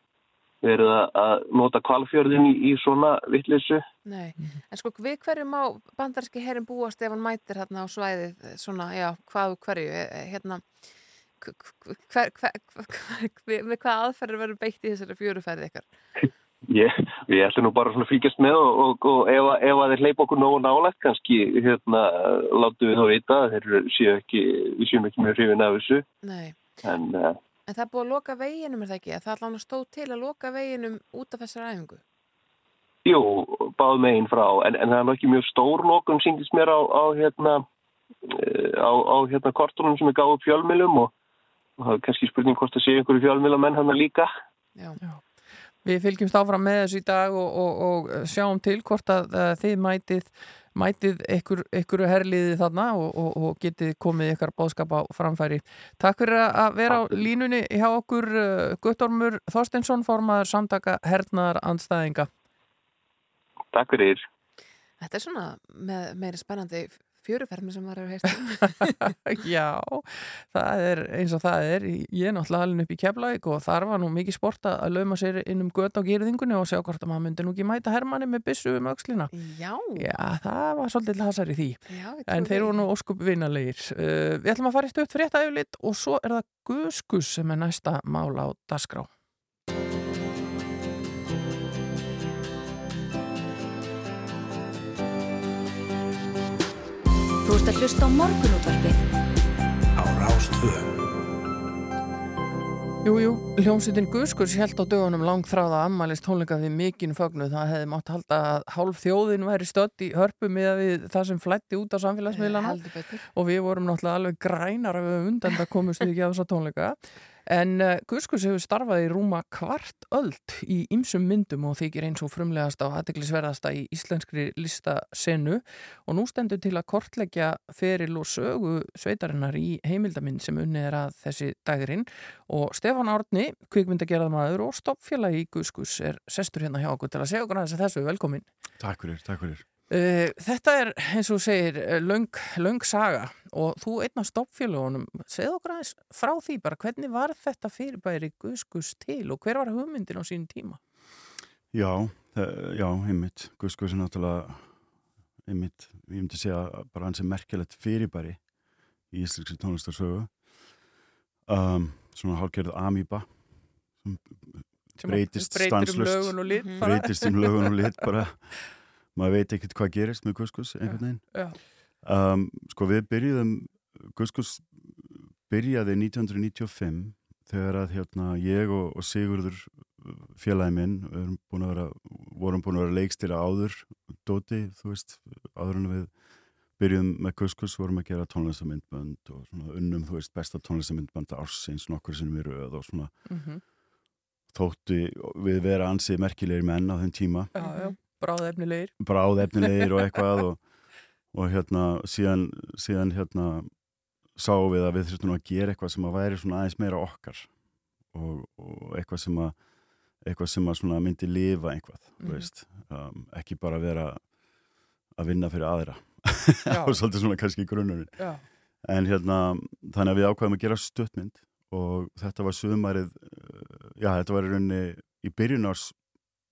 verið 0.69 0.93
að 0.95 1.35
nota 1.63 1.83
kvalfjörðin 1.89 2.47
í, 2.47 2.53
í 2.71 2.75
svona 2.83 3.11
vittleysu. 3.35 3.81
Nei, 4.11 4.31
en 4.71 4.81
sko 4.81 4.95
við 5.03 5.19
hverju 5.27 5.49
má 5.51 5.61
bandarski 5.99 6.43
herin 6.47 6.69
búast 6.69 7.03
ef 7.03 7.11
hann 7.11 7.27
mætir 7.27 7.59
hérna 7.63 7.87
á 7.87 7.87
svæðið 7.91 8.47
svona, 8.63 8.89
já, 8.95 9.09
hvað 9.33 9.57
og 9.57 9.67
hverju, 9.67 9.91
eh, 9.99 10.31
hérna 10.31 10.61
hver, 11.43 12.31
hver, 12.39 12.63
hver, 12.79 13.67
með 13.67 13.83
hvað 13.83 14.07
aðferður 14.07 14.45
verður 14.45 14.63
beitt 14.63 14.81
í 14.81 14.95
þessari 14.95 15.19
fjöruferði 15.19 15.73
ykkar? 15.73 15.91
Ég, 16.73 16.95
við 17.29 17.43
ætlum 17.45 17.67
nú 17.67 17.71
bara 17.77 17.91
svona 17.93 18.07
að 18.07 18.13
fylgjast 18.15 18.39
með 18.41 18.55
og, 18.57 18.79
og, 18.85 19.07
og 19.11 19.29
ef, 19.29 19.43
að- 19.53 19.65
ef 19.69 19.81
að 19.85 19.91
þeir 19.93 20.03
hleypa 20.05 20.23
okkur 20.25 20.39
nógu 20.41 20.61
nálægt 20.65 21.01
kannski 21.05 21.39
hérna 21.61 22.03
látum 22.63 22.89
við 22.89 22.97
þá 23.01 23.05
vita 23.11 23.39
að 23.45 23.51
þeir 23.57 23.89
séu 23.97 24.15
ekki, 24.17 24.43
við 24.79 24.89
séum 24.91 25.09
ekki 25.11 25.25
mjög 25.27 25.37
hrifin 25.41 25.65
af 25.67 25.75
þessu. 25.77 25.99
Nei, 26.31 26.47
en 26.89 27.05
uh, 27.15 27.35
en 27.69 27.75
það 27.77 27.85
er 27.85 27.91
búið 27.93 28.05
að 28.07 28.13
loka 28.15 28.37
veginum 28.41 28.83
er 28.85 28.91
það 28.93 28.99
ekki, 29.01 29.19
það 29.25 29.35
allan 29.37 29.61
stóð 29.63 29.85
til 29.99 30.09
að 30.09 30.23
loka 30.25 30.51
veginum 30.57 30.97
út 31.21 31.37
af 31.37 31.45
þessari 31.45 31.71
æfingu. 31.75 32.01
Jú, 33.05 33.21
báð 33.77 33.99
megin 34.01 34.31
frá 34.33 34.47
en, 34.65 34.77
en 34.81 34.89
það 34.89 34.99
er 35.03 35.05
nú 35.11 35.13
ekki 35.19 35.29
mjög 35.29 35.45
stór 35.51 35.85
lokun 35.85 36.23
síndist 36.25 36.55
mér 36.57 36.73
á, 36.73 36.81
á 36.81 37.05
hérna 37.19 37.55
eh, 38.41 38.73
á, 38.81 38.89
á 38.89 39.17
hérna 39.29 39.53
kortunum 39.53 39.99
sem 40.01 40.09
er 40.09 40.17
gáð 40.17 40.33
upp 40.39 40.45
fjölmilum 40.49 40.97
og, 41.03 41.11
og 41.77 41.85
það 41.91 41.99
er 41.99 42.03
kannski 42.09 42.29
spurning 42.33 42.57
hvort 42.57 42.73
það 42.73 42.87
séu 42.87 42.97
einhverju 43.03 43.25
fjölmilamenn 43.27 43.77
hann 43.77 43.93
líka. 43.99 44.25
Já. 44.81 44.89
Já. 45.05 45.13
Við 45.85 46.01
fylgjumst 46.01 46.37
áfram 46.39 46.63
með 46.65 46.79
þessu 46.83 47.01
í 47.01 47.07
dag 47.07 47.35
og, 47.37 47.57
og, 47.61 47.81
og 47.87 48.29
sjáum 48.31 48.61
til 48.65 48.79
hvort 48.87 49.11
að, 49.13 49.35
að 49.37 49.51
þið 49.61 49.75
mætið, 49.85 50.29
mætið 50.81 51.25
ykkur, 51.37 51.63
ykkur 51.81 52.05
herliði 52.09 52.55
þarna 52.61 52.87
og, 52.97 53.11
og, 53.21 53.31
og 53.37 53.59
getið 53.61 53.93
komið 54.01 54.33
ykkar 54.35 54.55
bóðskap 54.57 54.95
á 54.97 55.01
framfæri. 55.13 55.61
Takk 56.01 56.25
fyrir 56.25 56.41
að 56.47 56.79
vera 56.81 57.01
á 57.01 57.03
línunni 57.13 57.65
hjá 57.69 57.89
okkur 57.91 58.31
uh, 58.33 58.47
Guttormur 58.81 59.41
Þorsteinsson, 59.53 60.07
formaður 60.09 60.53
samtaka 60.55 60.97
hernaðar 61.05 61.61
andstæðinga. 61.63 62.31
Takk 63.75 63.93
fyrir. 63.93 64.25
Þetta 65.03 65.19
er 65.19 65.27
svona 65.27 65.49
með 65.69 66.15
meiri 66.17 66.41
spennandi 66.41 66.87
fjörufermi 67.25 67.73
sem 67.75 67.85
var 67.87 68.01
að 68.03 68.13
heyrst 68.15 68.29
Já, 69.55 69.81
það 70.55 70.83
er 70.89 71.03
eins 71.19 71.35
og 71.37 71.43
það 71.45 71.69
er. 71.75 71.87
Ég 72.15 72.31
er 72.31 72.37
náttúrulega 72.37 72.69
alveg 72.69 72.87
upp 72.87 72.95
í 72.95 72.99
Keflavík 73.01 73.49
og 73.51 73.63
þar 73.65 73.89
var 73.91 74.03
nú 74.03 74.11
mikið 74.15 74.39
sport 74.39 74.69
að 74.71 74.97
lauma 74.99 75.19
sér 75.21 75.41
inn 75.45 75.65
um 75.65 75.73
göt 75.75 75.99
á 75.99 76.03
gýrðingunni 76.05 76.59
og 76.59 76.69
sjá 76.71 76.81
hvort 76.81 77.03
að 77.03 77.13
maður 77.13 77.25
myndi 77.29 77.47
nú 77.47 77.55
ekki 77.55 77.69
mæta 77.69 77.95
hermanni 77.95 78.29
með 78.31 78.47
byssu 78.51 78.77
um 78.79 78.91
öxlina. 78.93 79.29
Já. 79.61 79.73
Já, 80.01 80.19
það 80.45 80.71
var 80.81 80.95
svolítið 80.95 81.25
hasar 81.25 81.53
í 81.53 81.59
því. 81.61 81.71
Já, 81.99 82.09
en 82.37 82.49
þeir 82.51 82.67
voru 82.69 82.79
nú 82.81 82.89
óskup 82.93 83.25
vinnalegir. 83.25 83.81
Uh, 83.97 84.37
við 84.39 84.55
ætlum 84.55 84.71
að 84.71 84.79
fara 84.79 84.91
í 84.91 84.95
stöðt 84.95 85.19
frétta 85.19 85.45
yfirlit 85.45 85.81
og 85.83 85.99
svo 85.99 86.21
er 86.23 86.39
það 86.39 86.51
Guskus 86.65 87.35
sem 87.37 87.51
er 87.53 87.61
næsta 87.61 87.99
mál 88.09 88.33
á 88.41 88.49
dasgrá. 88.71 89.05
Ert 97.65 97.79
að 97.79 97.79
hlusta 97.81 98.05
á 98.05 98.11
morgunútvarpið 98.13 98.97
á 99.97 100.05
Rás 100.21 100.49
Rástvö. 100.53 100.73
Jú, 103.07 103.15
jú, 103.23 103.31
hljómsveitin 103.57 104.09
Guðskurs 104.13 104.57
held 104.61 104.77
á 104.77 104.85
dögunum 104.85 105.25
langþráða 105.25 105.79
ammælist 105.87 106.27
tónleika 106.27 106.59
við 106.61 106.75
mikinn 106.77 107.17
fögnu. 107.17 107.49
Það 107.49 107.73
hefði 107.73 107.89
mátt 107.89 108.13
halda 108.13 108.41
að 108.51 108.69
hálf 108.77 109.01
þjóðin 109.01 109.49
væri 109.49 109.69
stödd 109.71 110.05
í 110.05 110.11
hörpu 110.13 110.51
með 110.53 110.73
við 110.83 111.09
það 111.15 111.29
sem 111.31 111.41
flætti 111.41 111.81
út 111.81 111.97
á 111.97 112.05
samfélagsmiðlana. 112.05 112.75
Og 113.33 113.49
við 113.49 113.63
vorum 113.65 113.89
náttúrulega 113.89 114.21
alveg 114.21 114.41
grænar 114.45 115.01
af 115.01 115.09
undan 115.23 115.57
það 115.57 115.73
komust 115.73 116.05
við 116.05 116.13
ekki 116.13 116.27
á 116.29 116.33
þessa 116.35 116.51
tónleika. 116.53 116.93
En 117.53 117.77
uh, 117.85 117.97
Guðskurs 118.09 118.47
hefur 118.49 118.63
starfað 118.63 119.05
í 119.05 119.09
rúma 119.13 119.43
kvart 119.53 120.07
öld 120.15 120.55
í 120.65 120.85
ymsum 120.95 121.27
myndum 121.29 121.67
og 121.69 121.77
þykir 121.81 122.07
eins 122.09 122.23
og 122.25 122.33
frumlegasta 122.33 122.89
og 122.89 122.97
aðteglisverðasta 123.01 123.75
í 123.77 123.85
íslenskri 123.93 124.47
listasenu 124.57 125.59
og 125.61 126.17
nú 126.17 126.25
stendur 126.31 126.63
til 126.65 126.73
að 126.79 126.87
kortleggja 126.95 127.51
feril 127.77 128.17
og 128.21 128.29
sögu 128.31 128.79
sveitarinnar 128.97 129.59
í 129.61 129.77
heimildamind 129.85 130.41
sem 130.45 130.61
unnið 130.61 130.89
er 130.89 130.99
að 131.03 131.21
þessi 131.27 131.53
dagirinn 131.69 132.07
og 132.49 132.73
Stefán 132.77 133.13
Árni, 133.13 133.51
kvikmyndagerðamaður 133.75 134.69
og 134.71 134.75
stoppfélagi 134.81 135.45
í 135.45 135.51
Guðskurs 135.53 136.01
er 136.01 136.21
sestur 136.31 136.65
hérna 136.65 136.81
hjá 136.81 136.95
okkur 136.95 137.13
til 137.13 137.25
að 137.25 137.31
segja 137.35 137.45
okkur 137.45 137.65
að 137.65 137.79
þessu 137.85 138.09
velkomin. 138.09 138.45
Takk 138.81 139.05
fyrir, 139.05 139.21
takk 139.27 139.45
fyrir. 139.45 139.65
Uh, 139.95 140.33
þetta 140.43 140.73
er, 140.81 140.89
eins 141.15 141.29
og 141.31 141.39
þú 141.39 141.45
segir, 141.45 141.77
eh, 141.79 142.01
löng, 142.03 142.27
löng 142.59 142.83
saga 142.83 143.29
og 143.55 143.77
þú 143.79 144.01
einn 144.03 144.19
af 144.19 144.27
stoppfélagunum, 144.27 145.05
segð 145.31 145.53
okkur 145.55 145.75
aðeins 145.77 145.93
frá 146.11 146.33
því 146.43 146.57
bara, 146.65 146.79
hvernig 146.83 147.13
var 147.15 147.35
þetta 147.39 147.71
fyrirbæri 147.71 148.33
Guðskus 148.43 148.97
til 148.99 149.31
og 149.31 149.47
hver 149.47 149.61
var 149.61 149.71
hugmyndin 149.71 150.19
á 150.19 150.25
sínum 150.27 150.49
tíma? 150.51 150.81
Já, 151.71 152.11
það, 152.35 152.51
já, 152.81 152.89
einmitt. 152.91 153.47
Guðskus 153.63 153.95
er 153.95 154.03
náttúrulega, 154.03 154.59
einmitt, 155.47 155.87
ég 156.09 156.19
myndi 156.19 156.43
segja 156.43 156.65
bara 156.91 157.13
hans 157.13 157.23
er 157.23 157.31
merkilegt 157.31 157.79
fyrirbæri 157.79 158.35
í 159.15 159.23
íslenski 159.23 159.61
tónlistarsögu. 159.63 160.25
Um, 161.47 161.93
svona 162.17 162.41
hálfgerð 162.41 162.75
amíba 162.75 163.23
sem 164.99 165.11
breytist 165.11 165.55
um 165.55 165.69
stanslust. 165.69 166.33
Breytist 166.83 167.27
um 167.29 167.39
lögun 167.39 167.71
og 167.71 167.77
lit 167.79 168.01
bara. 168.03 168.27
Maður 169.17 169.37
veit 169.39 169.53
ekkert 169.57 169.75
hvað 169.79 169.93
gerist 169.95 170.25
með 170.27 170.35
Guðskus 170.41 170.75
einhvern 170.77 171.21
veginn. 171.35 171.53
Um, 172.11 172.49
sko 172.73 172.87
við 172.91 173.05
byrjuðum, 173.09 173.53
Guðskus 174.19 174.57
byrjaði 175.53 175.95
1995 176.01 177.13
þegar 177.51 177.79
að 177.85 177.93
hérna 177.95 178.33
ég 178.43 178.73
og, 178.75 178.91
og 178.99 179.05
Sigurður 179.07 179.61
félagi 180.37 180.75
minn 180.77 180.97
búin 181.49 181.65
vera, 181.65 181.87
vorum 182.37 182.61
búin 182.65 182.77
að 182.81 182.89
vera 182.89 182.97
leikstýra 182.99 183.39
áður, 183.41 183.77
Dóti, 184.29 184.65
þú 184.81 184.91
veist, 184.93 185.15
áður 185.57 185.79
en 185.81 185.87
við 185.93 186.03
byrjuðum 186.83 187.13
með 187.25 187.35
Guðskus, 187.41 187.77
vorum 187.81 188.01
að 188.03 188.09
gera 188.11 188.27
tónlistamindbönd 188.29 189.31
og 189.33 189.45
svona 189.49 189.77
unnum, 189.79 190.03
þú 190.09 190.19
veist, 190.19 190.33
besta 190.37 190.59
tónlistamindbönd 190.61 191.33
ársins 191.39 191.87
nokkur 191.89 192.19
sinnum 192.19 192.43
í 192.43 192.45
röð 192.49 192.75
og 192.81 192.85
svona 192.89 193.09
Mhm. 193.31 193.63
þóttu 194.55 194.99
við 195.47 195.61
vera 195.65 195.89
ansið 195.91 196.21
merkilegir 196.23 196.63
menn 196.67 196.91
á 196.91 196.95
þeim 197.01 197.13
tíma 197.15 197.47
Já, 197.55 197.65
já, 197.81 197.89
bráðefnilegir. 198.25 198.93
bráðefnilegir 199.11 199.95
og 199.97 200.03
eitthvað 200.05 200.45
og, 200.49 200.55
og 201.39 201.53
hérna 201.53 201.85
síðan, 202.09 202.49
síðan 202.81 203.15
hérna 203.17 203.49
sáum 204.35 204.73
við 204.73 204.87
að 204.89 204.97
við 204.99 205.11
þurftum 205.11 205.37
að 205.37 205.45
gera 205.51 205.75
eitthvað 205.75 205.95
sem 205.95 206.09
að 206.09 206.17
væri 206.19 206.41
svona 206.41 206.63
aðeins 206.63 206.81
meira 206.83 207.03
okkar 207.03 207.45
og, 208.19 208.43
og 208.59 208.99
eitthvað 208.99 209.23
sem 209.27 209.39
að 209.45 209.55
eitthvað 210.25 210.51
sem 210.51 210.69
að 210.71 210.79
svona 210.81 211.01
myndi 211.05 211.29
lifa 211.29 211.73
einhvað 211.75 212.01
mm. 212.01 212.33
veist, 212.33 212.65
um, 212.89 213.25
ekki 213.37 213.59
bara 213.61 213.81
vera 213.83 214.09
að 215.21 215.31
vinna 215.31 215.51
fyrir 215.53 215.69
aðra 215.69 215.97
og 216.85 216.95
svolítið 216.99 217.21
svona 217.23 217.39
kannski 217.41 217.67
grunnurinn 217.69 218.09
Já. 218.19 218.35
en 218.91 219.09
hérna 219.11 219.41
þannig 219.95 220.15
að 220.15 220.21
við 220.21 220.31
ákvæðum 220.31 220.57
að 220.57 220.65
gera 220.65 220.81
stuttmynd 220.81 221.43
og 221.75 222.09
þetta 222.21 222.47
var 222.47 222.57
sumarið 222.57 223.13
já 224.01 224.11
þetta 224.17 224.37
var 224.37 224.49
í 224.49 224.55
rauninni 224.55 224.83
í 225.25 225.33
byrjun 225.35 225.69
árs 225.71 225.91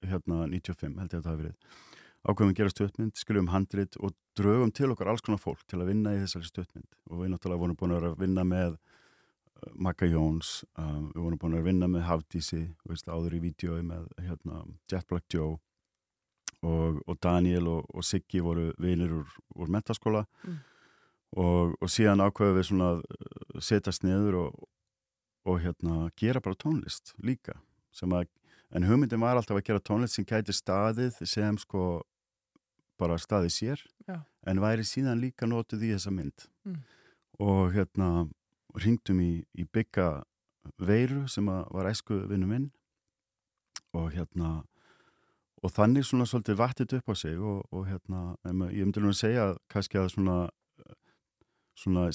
hérna 0.09 0.47
95 0.51 0.99
held 1.01 1.12
ég 1.12 1.20
að 1.20 1.27
það 1.27 1.33
hafi 1.33 1.43
verið. 1.43 1.77
Ákveðum 2.23 2.53
að 2.53 2.59
gera 2.61 2.70
stuttmynd, 2.70 3.16
skrifum 3.19 3.51
handrit 3.51 3.97
og 3.99 4.15
drögum 4.39 4.70
til 4.74 4.93
okkar 4.95 5.11
alls 5.11 5.24
konar 5.27 5.41
fólk 5.43 5.65
til 5.66 5.81
að 5.83 5.89
vinna 5.91 6.12
í 6.15 6.20
þessari 6.23 6.47
stuttmynd. 6.47 6.99
Og 7.11 7.23
við 7.23 7.33
náttúrulega 7.33 7.62
vorum 7.65 7.79
búin 7.81 7.95
að 7.97 8.07
vinna 8.20 8.45
með 8.47 8.77
uh, 8.77 9.73
Magga 9.74 10.07
Jóns, 10.07 10.53
um, 10.79 11.09
við 11.11 11.24
vorum 11.24 11.41
búin 11.43 11.59
að 11.59 11.66
vinna 11.66 11.89
með 11.91 12.07
veist, 12.87 13.11
áður 13.11 13.39
í 13.39 13.43
vídjói 13.49 13.83
með 13.83 14.07
hérna, 14.23 14.62
Jet 14.91 15.09
Black 15.11 15.27
Joe. 15.35 15.59
Og, 16.62 17.01
og 17.11 17.16
Daniel 17.19 17.66
og, 17.66 17.89
og 17.91 18.05
Siggi 18.07 18.39
voru 18.39 18.69
vinir 18.79 19.11
úr, 19.11 19.31
úr 19.59 19.73
mentaskóla 19.74 20.27
Mm. 20.47 20.61
og, 21.43 21.74
og 21.81 21.91
síðan 21.91 22.23
ákveðum 22.23 22.59
við 22.59 22.66
svona 22.69 22.89
að 22.93 23.03
uh, 23.03 23.59
setjast 23.59 24.05
niður 24.07 24.39
og, 24.45 24.69
og 25.49 25.59
hérna 25.65 26.11
gera 26.19 26.43
bara 26.45 26.59
tónlist 26.59 27.15
líka 27.19 27.57
sem 27.91 28.12
að, 28.15 28.29
en 28.73 28.86
hugmyndin 28.89 29.20
var 29.20 29.36
alltaf 29.36 29.59
að 29.59 29.66
gera 29.69 29.81
tónlist 29.85 30.16
sem 30.16 30.24
gæti 30.28 30.55
staðið 30.57 31.20
sem 31.28 31.59
sko 31.61 32.03
bara 33.01 33.19
staðið 33.19 33.53
sér 33.55 33.81
Já. 34.09 34.20
en 34.47 34.61
væri 34.62 34.85
síðan 34.86 35.20
líka 35.23 35.47
notuð 35.49 35.89
í 35.89 35.94
þessa 35.94 36.12
mynd 36.15 36.49
Mm. 36.65 36.77
og 37.43 37.73
hérna 37.74 38.28
ringdum 38.78 39.19
í, 39.20 39.43
í 39.59 39.65
bygga 39.66 40.23
veiru 40.78 41.24
sem 41.28 41.47
var 41.47 41.89
æsku 41.90 42.20
vinnu 42.31 42.47
minn 42.47 42.69
og 43.93 44.12
hérna 44.15 44.62
og 45.62 45.70
þannig 45.74 46.07
svona 46.07 46.27
svolítið 46.31 46.61
vattið 46.61 46.94
upp 47.01 47.11
á 47.11 47.15
sig 47.19 47.39
og, 47.39 47.65
og 47.74 47.86
hérna, 47.90 48.36
ég 48.70 48.86
myndi 48.86 49.03
nú 49.03 49.11
að 49.11 49.19
segja 49.19 49.49
kannski 49.69 49.99
að 49.99 50.12
svona 50.15 50.36
svona 51.74 52.07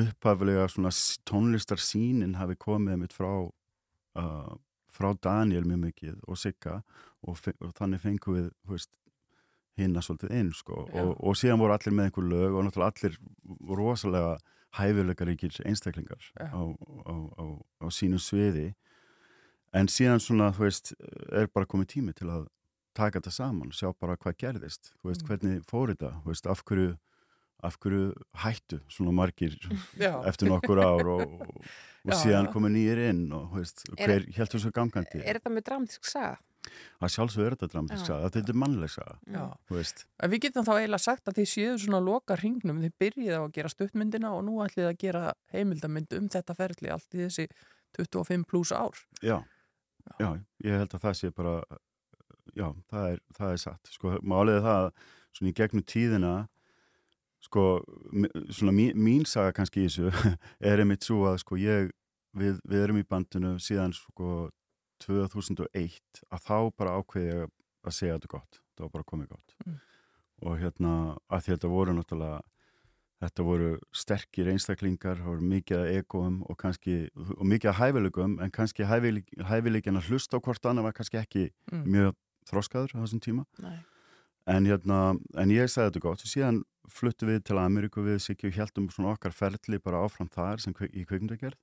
upphaflega 0.00 0.68
svona 0.70 0.92
tónlistarsýnin 1.28 2.36
hafi 2.38 2.56
komið 2.56 3.00
mitt 3.02 3.12
frá 3.12 3.28
uh, 3.44 4.54
frá 4.94 5.10
Daniel 5.22 5.64
mjög 5.66 5.80
mikið 5.88 6.20
og 6.28 6.38
Sigga 6.38 6.76
og, 7.26 7.38
og 7.60 7.72
þannig 7.78 8.00
fengum 8.04 8.36
við 8.38 8.50
veist, 8.70 8.90
hinna 9.80 10.02
svolítið 10.06 10.34
inn 10.38 10.52
sko. 10.54 10.84
Og, 10.94 11.14
og 11.18 11.34
síðan 11.38 11.58
voru 11.58 11.74
allir 11.74 11.94
með 11.96 12.08
einhver 12.10 12.28
lög 12.30 12.54
og 12.60 12.66
náttúrulega 12.68 12.92
allir 12.94 13.16
rosalega 13.74 14.36
hæfileikaríkir 14.78 15.56
einstaklingar 15.66 16.22
á, 16.38 16.62
á, 16.62 17.14
á, 17.38 17.44
á 17.82 17.86
sínu 17.94 18.18
sviði. 18.22 18.72
En 19.74 19.88
síðan 19.90 20.22
svona 20.22 20.52
þú 20.54 20.66
veist 20.68 20.92
er 21.34 21.48
bara 21.50 21.66
komið 21.66 21.90
tími 21.96 22.14
til 22.14 22.30
að 22.30 22.46
taka 22.94 23.18
þetta 23.18 23.32
saman, 23.34 23.72
sjá 23.74 23.90
bara 23.98 24.14
hvað 24.16 24.36
gerðist. 24.38 24.92
Þú 25.02 25.10
veist 25.10 25.22
Mm. 25.24 25.28
hvernig 25.28 25.64
fór 25.66 25.90
þetta? 25.90 26.10
Þú 26.22 26.30
veist, 26.30 26.46
af 26.46 26.62
hverju 26.64 26.92
af 27.64 27.76
hverju 27.82 28.12
hættu 28.44 28.78
svona 28.92 29.12
margir 29.16 29.54
Já. 30.00 30.12
eftir 30.28 30.50
nokkur 30.50 30.80
ár 30.84 31.06
og, 31.16 31.36
og, 31.48 31.60
Já, 32.04 32.16
síðan 32.20 32.48
já. 32.48 32.52
komu 32.52 32.68
nýjir 32.68 32.98
inn 33.10 33.22
og 33.32 33.54
veist, 33.56 33.84
Er- 33.96 34.08
hver 34.08 34.26
heldur 34.36 34.60
svo 34.60 34.72
gangandi 34.76 35.22
Er 35.24 35.38
þetta 35.38 35.52
með 35.54 35.64
dramatísk 35.70 36.04
saga? 36.10 36.36
að 37.04 37.10
sjálfsögur 37.12 37.46
er 37.52 37.54
þetta 37.58 37.68
dramatísk 37.74 38.04
Já. 38.04 38.08
saga, 38.08 38.28
þetta 38.32 38.52
er 38.54 38.58
mannleg 38.62 38.90
saga 38.92 39.16
við 40.32 40.38
getum 40.46 40.64
þá 40.64 40.72
eiginlega 40.78 41.02
sagt 41.04 41.28
að 41.28 41.38
þið 41.40 41.48
séu 41.52 41.74
svona 41.82 42.00
loka 42.00 42.36
hringnum, 42.40 42.78
þið 42.80 42.94
byrjið 43.02 43.34
á 43.36 43.40
að 43.44 43.52
gera 43.58 43.68
stuttmyndina 43.72 44.30
og 44.32 44.44
nú 44.46 44.54
ætlið 44.64 44.88
að 44.90 44.98
gera 45.02 45.24
heimildamynd 45.52 46.16
um 46.16 46.28
þetta 46.32 46.56
ferli 46.56 46.88
allt 46.94 47.14
í 47.18 47.24
þessi 47.26 47.48
25 47.98 48.46
pluss 48.48 48.72
ár. 48.72 48.96
já, 49.22 49.44
já 50.18 50.30
ég 50.64 50.78
held 50.80 50.94
að 50.96 51.04
það 51.04 51.14
sé 51.20 51.30
bara 51.36 51.60
já, 52.56 52.68
það 52.90 53.10
er, 53.12 53.20
það 53.36 53.52
er 53.52 53.60
satt 53.66 53.92
sko, 53.92 54.16
málið 54.24 54.56
er 54.60 54.64
það 54.64 54.80
að 54.80 54.90
svona 55.34 55.50
í 55.52 55.56
gegnum 55.60 55.84
tíðina 55.84 56.32
sko, 57.44 57.64
svona 58.50 58.72
mín, 58.74 58.94
mín 58.96 59.24
saga 59.28 59.52
kannski 59.56 59.84
í 59.84 59.88
þessu 59.90 60.10
er 60.70 60.80
einmitt 60.82 61.04
svo 61.06 61.24
að 61.28 61.38
sko 61.44 61.58
ég 61.60 61.90
við, 62.34 62.58
við 62.64 62.80
erum 62.86 62.98
í 63.02 63.06
bandinu 63.08 63.54
síðan 63.62 63.92
sko 63.94 64.48
2001 65.04 66.24
að 66.32 66.42
þá 66.46 66.56
bara 66.78 66.96
ákveði 67.00 67.28
ég 67.30 67.52
að 67.84 67.92
segja 67.98 68.16
þetta 68.16 68.32
gott, 68.34 68.60
það 68.76 68.86
var 68.86 68.94
bara 68.98 69.10
komið 69.12 69.30
gott 69.34 69.56
Mm. 69.64 69.78
og 70.44 70.58
hérna 70.60 70.90
að 71.32 71.44
þetta 71.46 71.68
voru 71.72 71.92
náttúrulega 71.96 72.40
þetta 73.24 73.44
voru 73.46 73.68
sterkir 73.96 74.48
einstaklingar 74.52 75.20
það 75.20 75.28
voru 75.30 75.46
mikið 75.52 75.78
að 75.78 75.92
egoum 76.00 76.34
og 76.50 76.58
kannski 76.60 76.96
og 77.16 77.44
mikið 77.48 77.70
að 77.70 77.78
hæfileikum 77.78 78.34
en 78.44 78.50
kannski 78.52 78.84
hæfileikin 78.90 79.96
að 80.00 80.08
hlusta 80.10 80.36
á 80.36 80.44
hvort 80.44 80.66
annað 80.68 80.88
var 80.90 80.96
kannski 80.98 81.20
ekki 81.22 81.44
Mm. 81.72 81.84
mjög 81.94 82.14
þroskaður 82.50 82.92
á 82.92 82.98
þessum 83.04 83.22
tíma 83.24 83.44
Nei. 83.62 83.78
En, 84.50 84.68
hérna, 84.68 85.00
en 85.40 85.54
ég 85.54 85.70
sagði 85.70 85.92
þetta 85.92 86.04
gott. 86.04 86.24
Og 86.24 86.30
síðan 86.30 86.62
fluttu 86.92 87.28
við 87.28 87.42
til 87.48 87.58
Ameríku 87.60 88.04
við 88.04 88.20
Siggi 88.22 88.50
og 88.50 88.58
heldum 88.58 88.90
svona 88.92 89.14
okkar 89.14 89.34
ferli 89.34 89.80
bara 89.82 90.02
áfram 90.04 90.28
þar 90.32 90.62
sem 90.62 90.74
í 90.90 91.04
kveikmyndagerð 91.08 91.58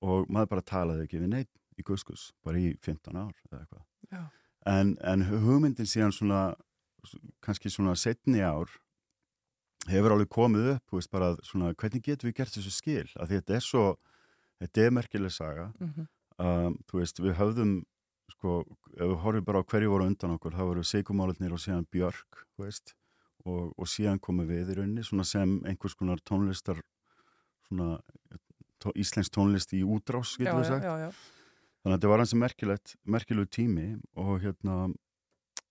og 0.00 0.30
maður 0.32 0.54
bara 0.54 0.66
talaði 0.66 1.06
ekki 1.06 1.20
við 1.20 1.32
neitt 1.34 1.50
í 1.78 1.84
Guskus, 1.86 2.30
bara 2.44 2.60
í 2.60 2.72
15 2.82 3.16
ár 3.16 3.34
eða 3.50 3.60
eitthvað. 3.62 3.84
En, 4.68 4.94
en 5.06 5.24
hugmyndin 5.30 5.88
síðan 5.88 6.12
svona 6.12 6.40
kannski 7.44 7.70
svona 7.72 7.94
setni 7.96 8.42
ár 8.44 8.68
hefur 9.88 10.14
alveg 10.14 10.28
komið 10.32 10.74
upp 10.74 10.96
veist, 10.96 11.10
bara, 11.12 11.32
svona, 11.46 11.72
hvernig 11.78 12.04
getum 12.04 12.28
við 12.28 12.40
gert 12.40 12.56
þessu 12.56 12.72
skil? 12.74 13.06
Að 13.16 13.36
þetta 13.36 13.56
er 13.56 13.64
svo, 13.64 13.84
þetta 14.60 14.84
er 14.84 14.96
merkileg 14.98 15.32
saga. 15.32 15.70
Mhm. 15.80 16.08
um, 16.40 16.76
þú 16.88 17.00
veist, 17.00 17.20
við 17.20 17.36
höfðum 17.38 17.72
sko, 18.34 18.54
ef 18.96 19.02
við 19.04 19.18
horfum 19.24 19.44
bara 19.48 19.60
á 19.62 19.68
hverju 19.72 19.90
voru 19.92 20.06
undan 20.10 20.36
okkur 20.36 20.56
þá 20.56 20.62
voru 20.68 20.84
Sigumálutnir 20.86 21.52
og 21.56 21.60
síðan 21.62 21.86
Björk 21.92 22.40
þú 22.56 22.64
veist, 22.66 22.94
og, 23.44 23.70
og 23.76 23.88
síðan 23.90 24.20
komum 24.22 24.48
við 24.48 24.72
í 24.74 24.78
rauninni 24.80 25.04
svona 25.06 25.26
sem 25.28 25.58
einhvers 25.68 25.96
konar 25.98 26.20
tónlistar 26.26 26.80
svona 27.68 27.98
tó, 28.80 28.90
íslensk 28.96 29.32
tónlist 29.36 29.74
í 29.76 29.82
útrás, 29.84 30.34
Já, 30.38 30.44
getur 30.50 30.60
við 30.60 30.66
já, 30.66 30.72
sagt 30.74 30.88
já, 30.88 30.96
já. 31.06 31.10
þannig 31.84 31.94
að 31.94 31.98
þetta 31.98 32.12
var 32.14 32.24
hans 32.24 32.34
merkilegt 32.46 32.96
merkilegu 33.16 33.50
tími 33.56 33.86
og 34.20 34.34
hérna 34.44 34.76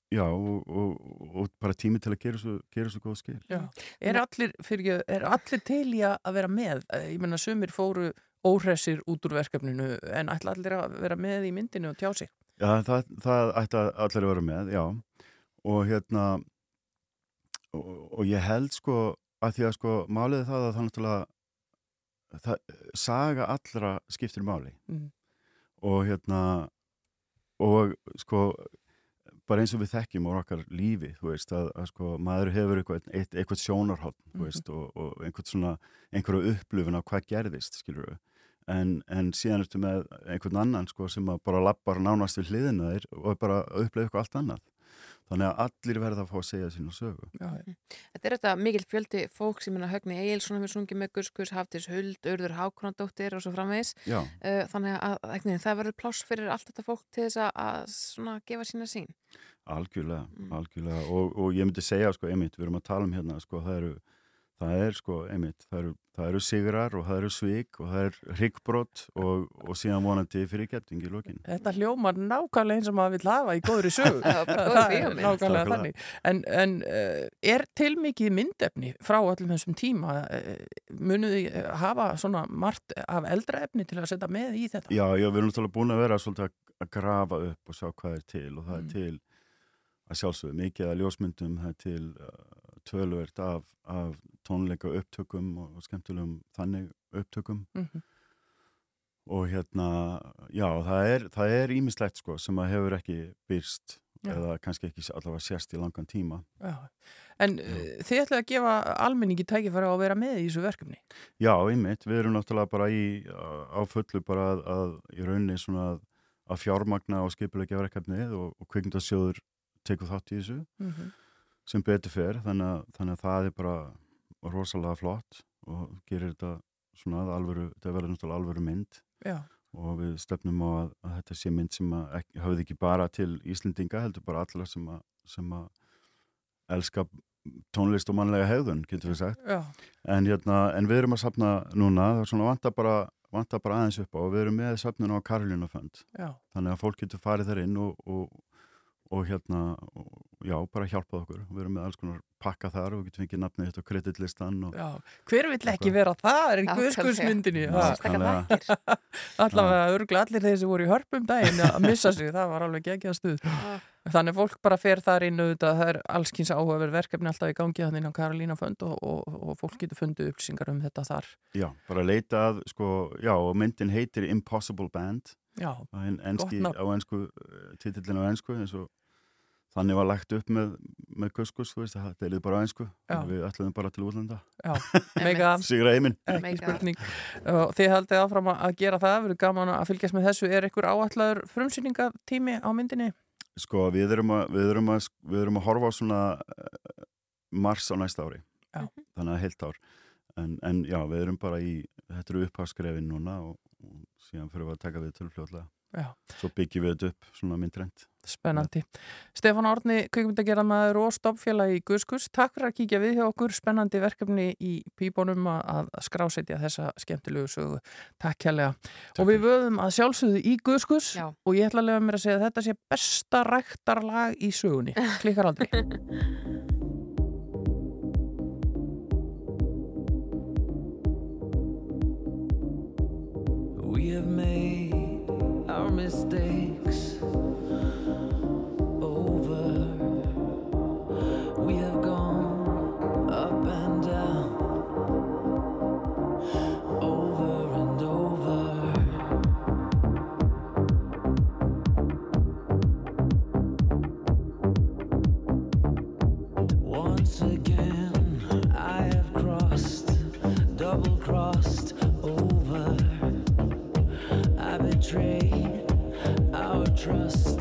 já, 0.09 0.23
og, 0.25 0.63
og, 0.65 0.95
og 1.43 1.51
bara 1.61 1.75
tími 1.77 1.99
til 2.01 2.13
að 2.15 2.21
gera 2.23 2.41
svo, 2.41 2.55
gera 2.73 2.89
svo 2.89 3.03
góð 3.03 3.19
skil 3.21 3.37
Já. 3.51 3.61
Er 4.01 4.17
allir, 4.23 4.55
fyrir, 4.65 5.03
er 5.05 5.25
allir 5.29 5.61
til 5.67 5.85
í 5.93 6.01
að 6.07 6.33
vera 6.39 6.49
með? 6.49 6.81
Eh, 6.97 7.11
Ég 7.13 7.21
menna, 7.21 7.37
sumir 7.37 7.69
fóru 7.73 8.09
óhressir 8.47 9.01
út 9.11 9.25
úr 9.27 9.35
verkefninu 9.35 9.97
en 10.15 10.29
ætla 10.31 10.53
allir 10.55 10.77
að 10.79 10.93
vera 11.03 11.17
með 11.19 11.49
í 11.49 11.53
myndinu 11.53 11.91
og 11.91 11.97
tjá 11.99 12.09
sig. 12.15 12.29
Já, 12.59 12.81
það, 12.83 13.11
það 13.23 13.51
ætti 13.61 13.79
allir 13.79 14.25
að 14.25 14.31
vera 14.33 14.43
með, 14.43 14.71
já. 14.75 14.83
Og 15.69 15.79
hérna, 15.87 16.23
og, 17.75 17.91
og 18.19 18.27
ég 18.27 18.43
held 18.43 18.73
sko 18.75 18.97
að 19.39 19.55
því 19.55 19.67
að 19.67 19.75
sko 19.77 19.93
málið 20.11 20.41
er 20.41 20.49
það 20.49 20.65
að 20.65 20.73
það 20.75 20.87
náttúrulega, 20.87 21.21
það, 22.43 22.75
saga 22.99 23.47
allra 23.55 23.93
skiptir 24.11 24.45
máli. 24.47 24.73
Mm. 24.91 25.07
Og 25.87 26.03
hérna, 26.09 26.41
og 27.63 27.95
sko, 28.19 28.43
bara 29.47 29.63
eins 29.63 29.73
og 29.75 29.83
við 29.85 29.93
þekkjum 29.93 30.27
á 30.27 30.31
okkar 30.41 30.65
lífi, 30.67 31.13
þú 31.21 31.31
veist, 31.31 31.53
að, 31.55 31.71
að 31.79 31.91
sko 31.93 32.15
maður 32.27 32.51
hefur 32.57 32.81
eitthvað, 32.81 33.07
eitt, 33.15 33.35
eitthvað 33.39 33.63
sjónarhótt, 33.63 34.19
þú 34.33 34.49
veist, 34.49 34.73
og, 34.75 34.89
og 34.99 35.23
einhvern 35.23 35.51
svona, 35.53 35.77
einhverju 36.11 36.57
upplifun 36.57 36.99
á 36.99 37.01
hvað 37.01 37.31
gerðist, 37.31 37.79
skilur 37.79 38.11
við. 38.11 38.19
En, 38.69 38.99
en 39.09 39.31
síðan 39.33 39.63
ertu 39.63 39.81
með 39.81 40.03
einhvern 40.29 40.59
annan 40.63 40.89
sko, 40.89 41.07
sem 41.09 41.25
bara 41.25 41.63
lappar 41.63 42.01
nánast 42.03 42.37
við 42.37 42.51
hliðina 42.53 42.91
þér 42.93 43.07
og 43.17 43.39
bara 43.41 43.63
upplega 43.65 44.07
eitthvað 44.07 44.25
allt 44.25 44.37
annað. 44.43 44.67
Þannig 45.29 45.45
að 45.45 45.59
allir 45.61 45.99
verða 46.01 46.23
að 46.23 46.31
fá 46.31 46.37
að 46.39 46.45
segja 46.47 46.67
sína 46.73 46.93
sögu. 46.93 47.27
Já, 47.37 47.49
Þetta 48.15 48.29
er 48.29 48.33
þetta 48.33 48.53
mikil 48.57 48.81
fjöldi 48.89 49.19
fólk 49.29 49.61
sem 49.61 49.75
er 49.77 49.91
Högni 49.91 50.17
Egilson 50.17 50.57
hefur 50.57 50.71
sungið 50.73 50.99
með 51.03 51.11
Guskus, 51.19 51.51
Haftis 51.53 51.85
Huld, 51.91 52.17
Urður 52.31 52.55
Hákonadóttir 52.57 53.35
og 53.37 53.43
svo 53.45 53.53
framvegis. 53.53 53.93
Já. 54.09 54.23
Uh, 54.41 54.63
þannig 54.71 54.97
að 54.97 55.27
ekki, 55.35 55.59
það 55.61 55.77
verður 55.83 55.97
pláss 56.01 56.25
fyrir 56.25 56.49
allt 56.49 56.71
þetta 56.71 56.87
fólk 56.87 57.05
til 57.13 57.27
þess 57.27 57.41
að, 57.45 57.51
að 57.65 57.93
svona, 57.93 58.35
gefa 58.49 58.65
sína 58.71 58.89
sín. 58.89 59.09
Algjörlega, 59.69 60.25
algjörlega. 60.57 61.03
Og, 61.13 61.37
og 61.37 61.53
ég 61.53 61.69
myndi 61.69 61.85
segja, 61.85 62.09
sko, 62.15 62.31
einmitt, 62.31 62.57
við 62.57 62.65
erum 62.65 62.79
að 62.81 62.87
tala 62.89 63.05
um 63.05 63.13
hérna, 63.13 63.37
sko, 63.43 63.61
það 63.67 63.81
eru, 63.83 63.93
það 64.59 64.81
er, 64.85 64.93
sko, 64.97 65.17
einmitt, 65.31 65.65
það 65.71 65.79
eru, 65.79 65.91
það 66.19 66.27
eru 66.33 66.39
sigrar 66.43 66.95
og 66.99 67.05
það 67.07 67.17
eru 67.21 67.29
svik 67.31 67.77
og 67.79 67.91
það 67.93 68.05
er 68.09 68.17
hryggbrott 68.39 69.03
og, 69.15 69.45
og 69.63 69.77
síðan 69.79 70.03
vonandi 70.03 70.41
fyrir 70.51 70.67
getting 70.67 71.03
í 71.07 71.11
lokin. 71.13 71.37
Þetta 71.47 71.71
hljómar 71.77 72.17
nákvæmlega 72.19 72.81
eins 72.81 72.89
og 72.91 72.97
maður 72.99 73.15
vil 73.15 73.29
hafa 73.31 73.55
í 73.55 73.61
góðri 73.63 73.91
sögu. 73.95 74.19
Já, 74.19 74.41
bara 74.49 74.65
góð 74.67 74.75
það 74.75 74.95
er 74.97 75.05
nákvæmlega 75.05 75.29
Nákvæmlega. 75.29 75.69
þannig. 75.71 76.03
En, 76.33 76.41
en 76.63 76.75
uh, 76.83 77.23
er 77.55 77.65
til 77.79 77.91
mikið 78.03 78.35
myndefni 78.41 78.91
frá 78.99 79.19
öllum 79.23 79.53
þessum 79.55 79.77
tíma? 79.79 80.17
Eh, 80.27 81.63
hafa 81.85 82.09
svona 82.19 82.43
margt 82.49 82.93
af 83.07 83.23
eldra 83.31 83.63
efni 83.69 83.87
til 83.87 84.01
að 84.03 84.09
setja 84.11 84.27
með 84.31 84.59
í 84.59 84.67
þetta? 84.75 84.91
Já, 84.91 85.05
já, 85.15 85.27
við 85.31 85.39
erum 85.41 85.51
náttúrulega 85.53 85.75
búin 85.79 85.95
að 85.95 86.03
vera 86.03 86.19
svolítið 86.19 86.49
að- 86.49 86.91
grafa 86.99 87.35
upp 87.49 87.67
og 87.71 87.75
sjá 87.75 87.89
hvað 87.91 88.13
er 88.15 88.21
til 88.31 88.57
og 88.59 88.63
það 88.67 88.77
Mm. 88.79 88.85
er 88.85 88.93
til 88.93 89.19
að 90.09 90.19
sjálfsögðu 90.19 90.55
mikið 90.59 90.85
að 90.89 90.99
ljósmyndum, 91.01 91.57
það 91.59 91.69
er 91.69 91.75
til 91.83 92.05
uh, 92.19 92.58
tölvert 92.87 93.39
af, 93.39 93.63
af 93.89 94.15
tónleika 94.47 94.91
upptökum 94.99 95.57
og, 95.57 95.81
skemmtilegum 95.83 96.39
þannig 96.57 96.91
upptökum 97.13 97.65
Mhm. 97.75 98.01
og 99.29 99.47
hérna, 99.51 99.87
já, 100.53 100.67
það 100.85 101.07
er 101.13 101.25
það 101.29 101.49
er 101.59 101.73
ímislegt 101.75 102.17
sko 102.17 102.37
sem 102.41 102.55
að 102.57 102.69
hefur 102.73 102.95
ekki 102.97 103.17
byrst 103.49 103.99
Já. 104.25 104.33
eða 104.33 104.55
kannski 104.59 104.89
ekki 104.89 105.03
allavega 105.15 105.39
sérst 105.45 105.73
í 105.73 105.79
langan 105.79 106.07
tíma 106.09 106.41
Já. 106.59 106.73
En 107.39 107.53
uh, 107.59 108.01
þið 108.03 108.23
ætlaði 108.25 108.41
að 108.41 108.47
gefa 108.51 108.73
almenningi 109.05 109.45
tækifæri 109.47 109.87
á 109.87 109.91
að 109.93 110.01
vera 110.01 110.15
með 110.19 110.39
í 110.41 110.47
þessu 110.49 110.63
verkefni? 110.65 110.97
Já, 111.39 111.53
einmitt, 111.69 112.03
við 112.09 112.19
erum 112.23 112.33
náttúrulega 112.35 112.71
bara 112.73 112.89
í, 112.91 113.03
á 113.31 113.79
fullu 113.87 114.19
bara 114.27 114.49
að, 114.57 114.63
að 114.75 114.91
í 115.15 115.23
rauninni 115.29 115.55
svona 115.61 115.85
að, 115.93 116.01
að 116.51 116.61
fjármagna 116.65 117.21
og 117.23 117.31
skipulegja 117.31 117.79
verkefnið 117.79 118.33
og, 118.35 118.49
og 118.59 118.67
kvikmyndasjóður 118.73 119.39
tekur 119.87 120.09
þátt 120.11 120.33
í 120.35 120.41
þessu 120.41 120.59
Mhm. 120.83 121.13
Sem 121.69 121.83
betur 121.85 122.13
fer, 122.13 122.41
þannig 122.45 122.73
að, 122.73 122.81
þannig 122.97 123.17
að 123.17 123.23
það 123.25 123.49
er 123.49 123.55
bara 123.59 123.75
rosalega 124.55 124.97
flott 124.97 125.41
og 125.69 125.93
gerir 126.09 126.33
þetta 126.33 126.55
svona 126.99 127.23
að 127.23 127.31
alvöru, 127.35 127.69
þetta 127.77 127.95
verður 127.95 128.13
náttúrulega 128.13 128.39
alvöru 128.41 128.63
mynd 128.65 129.01
Já. 129.25 129.37
og 129.77 129.99
við 130.01 130.15
stefnum 130.23 130.63
á 130.65 130.69
að, 130.69 130.91
að 131.05 131.15
þetta 131.19 131.37
sé 131.41 131.53
mynd 131.55 131.75
sem 131.75 131.93
ekki, 131.99 132.41
hafði 132.43 132.65
ekki 132.65 132.77
bara 132.79 133.07
til 133.13 133.29
Íslendinga, 133.45 134.03
heldur 134.07 134.25
bara 134.25 134.45
alla 134.47 134.67
sem 134.69 134.89
að, 134.89 135.03
sem 135.29 135.53
að 135.55 135.67
elska 136.75 137.05
tónlist 137.73 138.09
og 138.11 138.17
mannlega 138.19 138.49
hegðun, 138.49 138.83
getur 138.89 139.13
við 139.13 139.21
sagt. 139.23 139.47
En, 140.05 140.27
hérna, 140.27 140.59
en 140.75 140.89
við 140.89 141.03
erum 141.03 141.15
að 141.15 141.23
sapna 141.23 141.53
núna, 141.77 142.11
það 142.17 142.25
er 142.25 142.29
svona 142.33 142.49
vantar 142.49 142.75
bara, 142.75 142.97
vantar 143.33 143.63
bara 143.63 143.79
aðeins 143.79 144.01
upp 144.03 144.17
á 144.17 144.19
og 144.21 144.33
við 144.33 144.43
erum 144.43 144.59
með 144.59 144.77
sapnun 144.83 145.15
á 145.15 145.19
Karolina 145.25 145.69
Fund. 145.71 146.03
Þannig 146.53 146.75
að 146.75 146.81
fólk 146.83 146.99
getur 147.03 147.23
farið 147.23 147.49
þar 147.51 147.63
inn 147.63 147.79
og, 147.79 148.03
og, 148.05 148.27
og 149.09 149.25
hérna, 149.25 149.59
já, 150.45 150.55
bara 150.69 150.85
hjálpað 150.85 151.23
okkur. 151.23 151.45
Við 151.49 151.61
erum 151.63 151.73
með 151.77 151.85
alls 151.87 151.97
konar 151.97 152.19
pakka 152.39 152.69
þar 152.71 152.95
og 152.95 152.99
við 153.01 153.09
getum 153.09 153.23
fengið 153.25 153.41
nafnið 153.43 153.69
þetta 153.69 153.81
á 153.81 153.89
kreditlistan. 153.89 154.59
Hver 155.29 155.49
vill 155.49 155.71
ekki 155.73 155.93
vera 155.95 156.13
þar 156.19 156.61
í 156.61 156.65
Nákvæmlega. 156.67 156.77
guðskuðsmyndinni? 156.79 157.63
Allavega 159.43 159.87
örgla 159.95 160.21
allir 160.25 160.45
þeir 160.45 160.59
sem 160.61 160.69
voru 160.71 160.85
í 160.85 160.91
hörpum 160.91 161.25
daginn 161.29 161.63
að 161.65 161.79
missa 161.87 162.13
sig, 162.15 162.29
það 162.35 162.53
var 162.53 162.67
alveg 162.67 162.85
geggjað 162.85 163.17
stuð. 163.17 163.41
Þannig 164.09 164.31
að 164.33 164.39
fólk 164.39 164.61
bara 164.63 164.77
fer 164.79 165.01
þar 165.03 165.25
inn 165.27 165.41
auðvitað, 165.41 165.81
það 165.81 165.91
er 165.91 165.99
allskins 166.15 166.51
áhugaverð 166.53 166.95
verkefni 166.95 167.29
alltaf 167.33 167.51
í 167.51 167.57
gangi 167.57 167.83
þannig 167.83 168.07
á 168.07 168.11
Karolína 168.15 168.55
Fönd 168.57 168.85
og, 168.87 168.95
og, 169.03 169.25
og 169.51 169.59
fólk 169.59 169.75
getur 169.81 169.99
fundið 169.99 170.31
upplýsingar 170.31 170.71
um 170.71 170.79
þetta 170.85 171.03
þar. 171.09 171.27
Já, 171.57 171.67
bara 171.89 172.05
leita 172.07 172.45
að, 172.51 172.63
sko, 172.71 172.93
já, 173.19 173.33
og 173.35 173.51
myndin 173.59 173.91
heitir 173.93 174.29
Impossible 174.29 174.87
Band. 174.93 175.35
Já, 175.59 175.73
en, 175.91 176.15
enski, 176.23 176.61
gott 176.63 176.71
nafn. 176.71 176.79
á 176.79 176.85
ensku, 176.95 177.21
titillin 177.83 178.21
á 178.23 178.31
ensku, 178.31 178.55
eins 178.55 178.73
og 178.79 178.87
þannig 179.75 179.97
var 179.99 180.07
lagt 180.09 180.33
upp 180.33 180.49
með, 180.53 180.71
með 181.21 181.31
Guskus, 181.37 181.71
þú 181.75 181.83
veist, 181.83 181.95
það 181.97 182.15
deilið 182.23 182.41
bara 182.45 182.59
á 182.59 182.63
ensku. 182.65 182.87
Já. 183.09 183.17
Við 183.29 183.45
ætlaðum 183.47 183.73
bara 183.77 183.91
til 183.93 184.05
útlanda. 184.07 184.39
Já, 184.65 184.73
mega 185.27 185.51
Sigra 185.65 185.93
heiminn. 185.95 186.17
ekki 186.25 186.43
Mega. 186.45 186.61
spurning. 186.63 186.99
Og 187.53 187.73
þið 187.77 187.93
haldið 187.93 188.21
áfram 188.23 188.51
að 188.55 188.75
gera 188.81 189.01
það, 189.03 189.17
verður 189.27 189.41
gaman 189.45 189.73
að 189.75 189.87
fylgjast 189.91 190.17
með 190.17 190.29
þessu. 190.29 190.49
Er 190.57 190.69
ykkur 190.69 190.89
áætlaður 190.89 191.43
frumsýningatími 191.53 192.57
á 192.65 192.69
myndinni? 192.73 193.11
Sko, 193.59 193.87
við 193.93 194.13
erum 194.15 194.33
að, 194.37 194.45
við 194.55 194.69
erum 194.73 194.91
að, 194.95 195.09
við 195.29 195.41
erum 195.45 195.59
að 195.59 195.65
horfa 195.67 195.89
á 195.89 195.97
svona 195.99 196.19
uh, 196.39 197.07
mars 197.51 197.89
á 197.91 197.95
næsta 197.99 198.25
ári. 198.25 198.43
Já. 198.73 198.85
Þannig 199.17 199.33
að 199.35 199.41
heilt 199.43 199.65
ár. 199.69 199.79
En, 200.39 200.53
en 200.63 200.83
já, 200.87 200.99
við 201.09 201.25
erum 201.25 201.37
bara 201.41 201.59
í, 201.61 201.73
þetta 202.07 202.33
eru 202.33 202.45
upphafskrefin 202.47 203.09
núna 203.09 203.39
og, 203.43 203.57
og 203.83 203.97
síðan 204.29 204.49
fyrir 204.53 204.69
við 204.69 204.77
að 204.77 204.83
taka 204.85 205.01
við 205.03 205.15
til 205.17 205.27
fljóðlega. 205.33 205.67
Já. 205.95 206.11
Svo 206.37 206.51
byggjum 206.53 206.85
við 206.85 206.95
þetta 206.95 207.11
upp 207.13 207.35
svona 207.39 207.57
myndrænt. 207.59 208.05
Spennandi. 208.29 208.83
Stefán 209.33 209.65
Árni, 209.65 210.03
kvikmyndagerðamaður 210.13 210.99
og 211.01 211.15
stopfélag 211.15 211.71
í 211.73 211.79
Guðskus. 211.87 212.27
Takk 212.35 212.53
fyrir 212.53 212.69
að 212.69 212.75
kíkja 212.77 212.99
við 213.01 213.15
hjá 213.17 213.23
okkur. 213.25 213.55
Spennandi 213.55 214.01
verkefni 214.03 214.47
í 214.59 214.73
pípunum 214.99 215.47
að 215.49 215.89
að 215.89 216.05
skrásetja 216.05 216.59
þessa 216.61 216.91
skemmtilegu 216.99 217.49
sögu. 217.49 217.81
Takk 218.21 218.43
kærlega. 218.45 218.93
Og 219.17 219.31
við 219.31 219.43
vöðum 219.47 219.81
að 219.81 219.95
sjálfsögðu 219.97 220.43
í 220.43 220.55
Guðskus 220.67 221.11
Já. 221.17 221.27
og 221.31 221.57
ég 221.57 221.71
ætla 221.71 221.85
að 221.85 221.91
lefa 221.91 222.05
mér 222.05 222.19
að 222.19 222.25
segja 222.27 222.37
að 222.37 222.47
þetta 222.47 222.67
sé 222.67 222.77
besta 222.93 223.43
ræktarlag 223.49 224.37
í 224.37 224.53
sögunni. 224.53 224.97
Klikkar 225.23 225.53
aldrei. 225.53 225.69
mistakes 235.99 237.19
trust, 267.09 267.58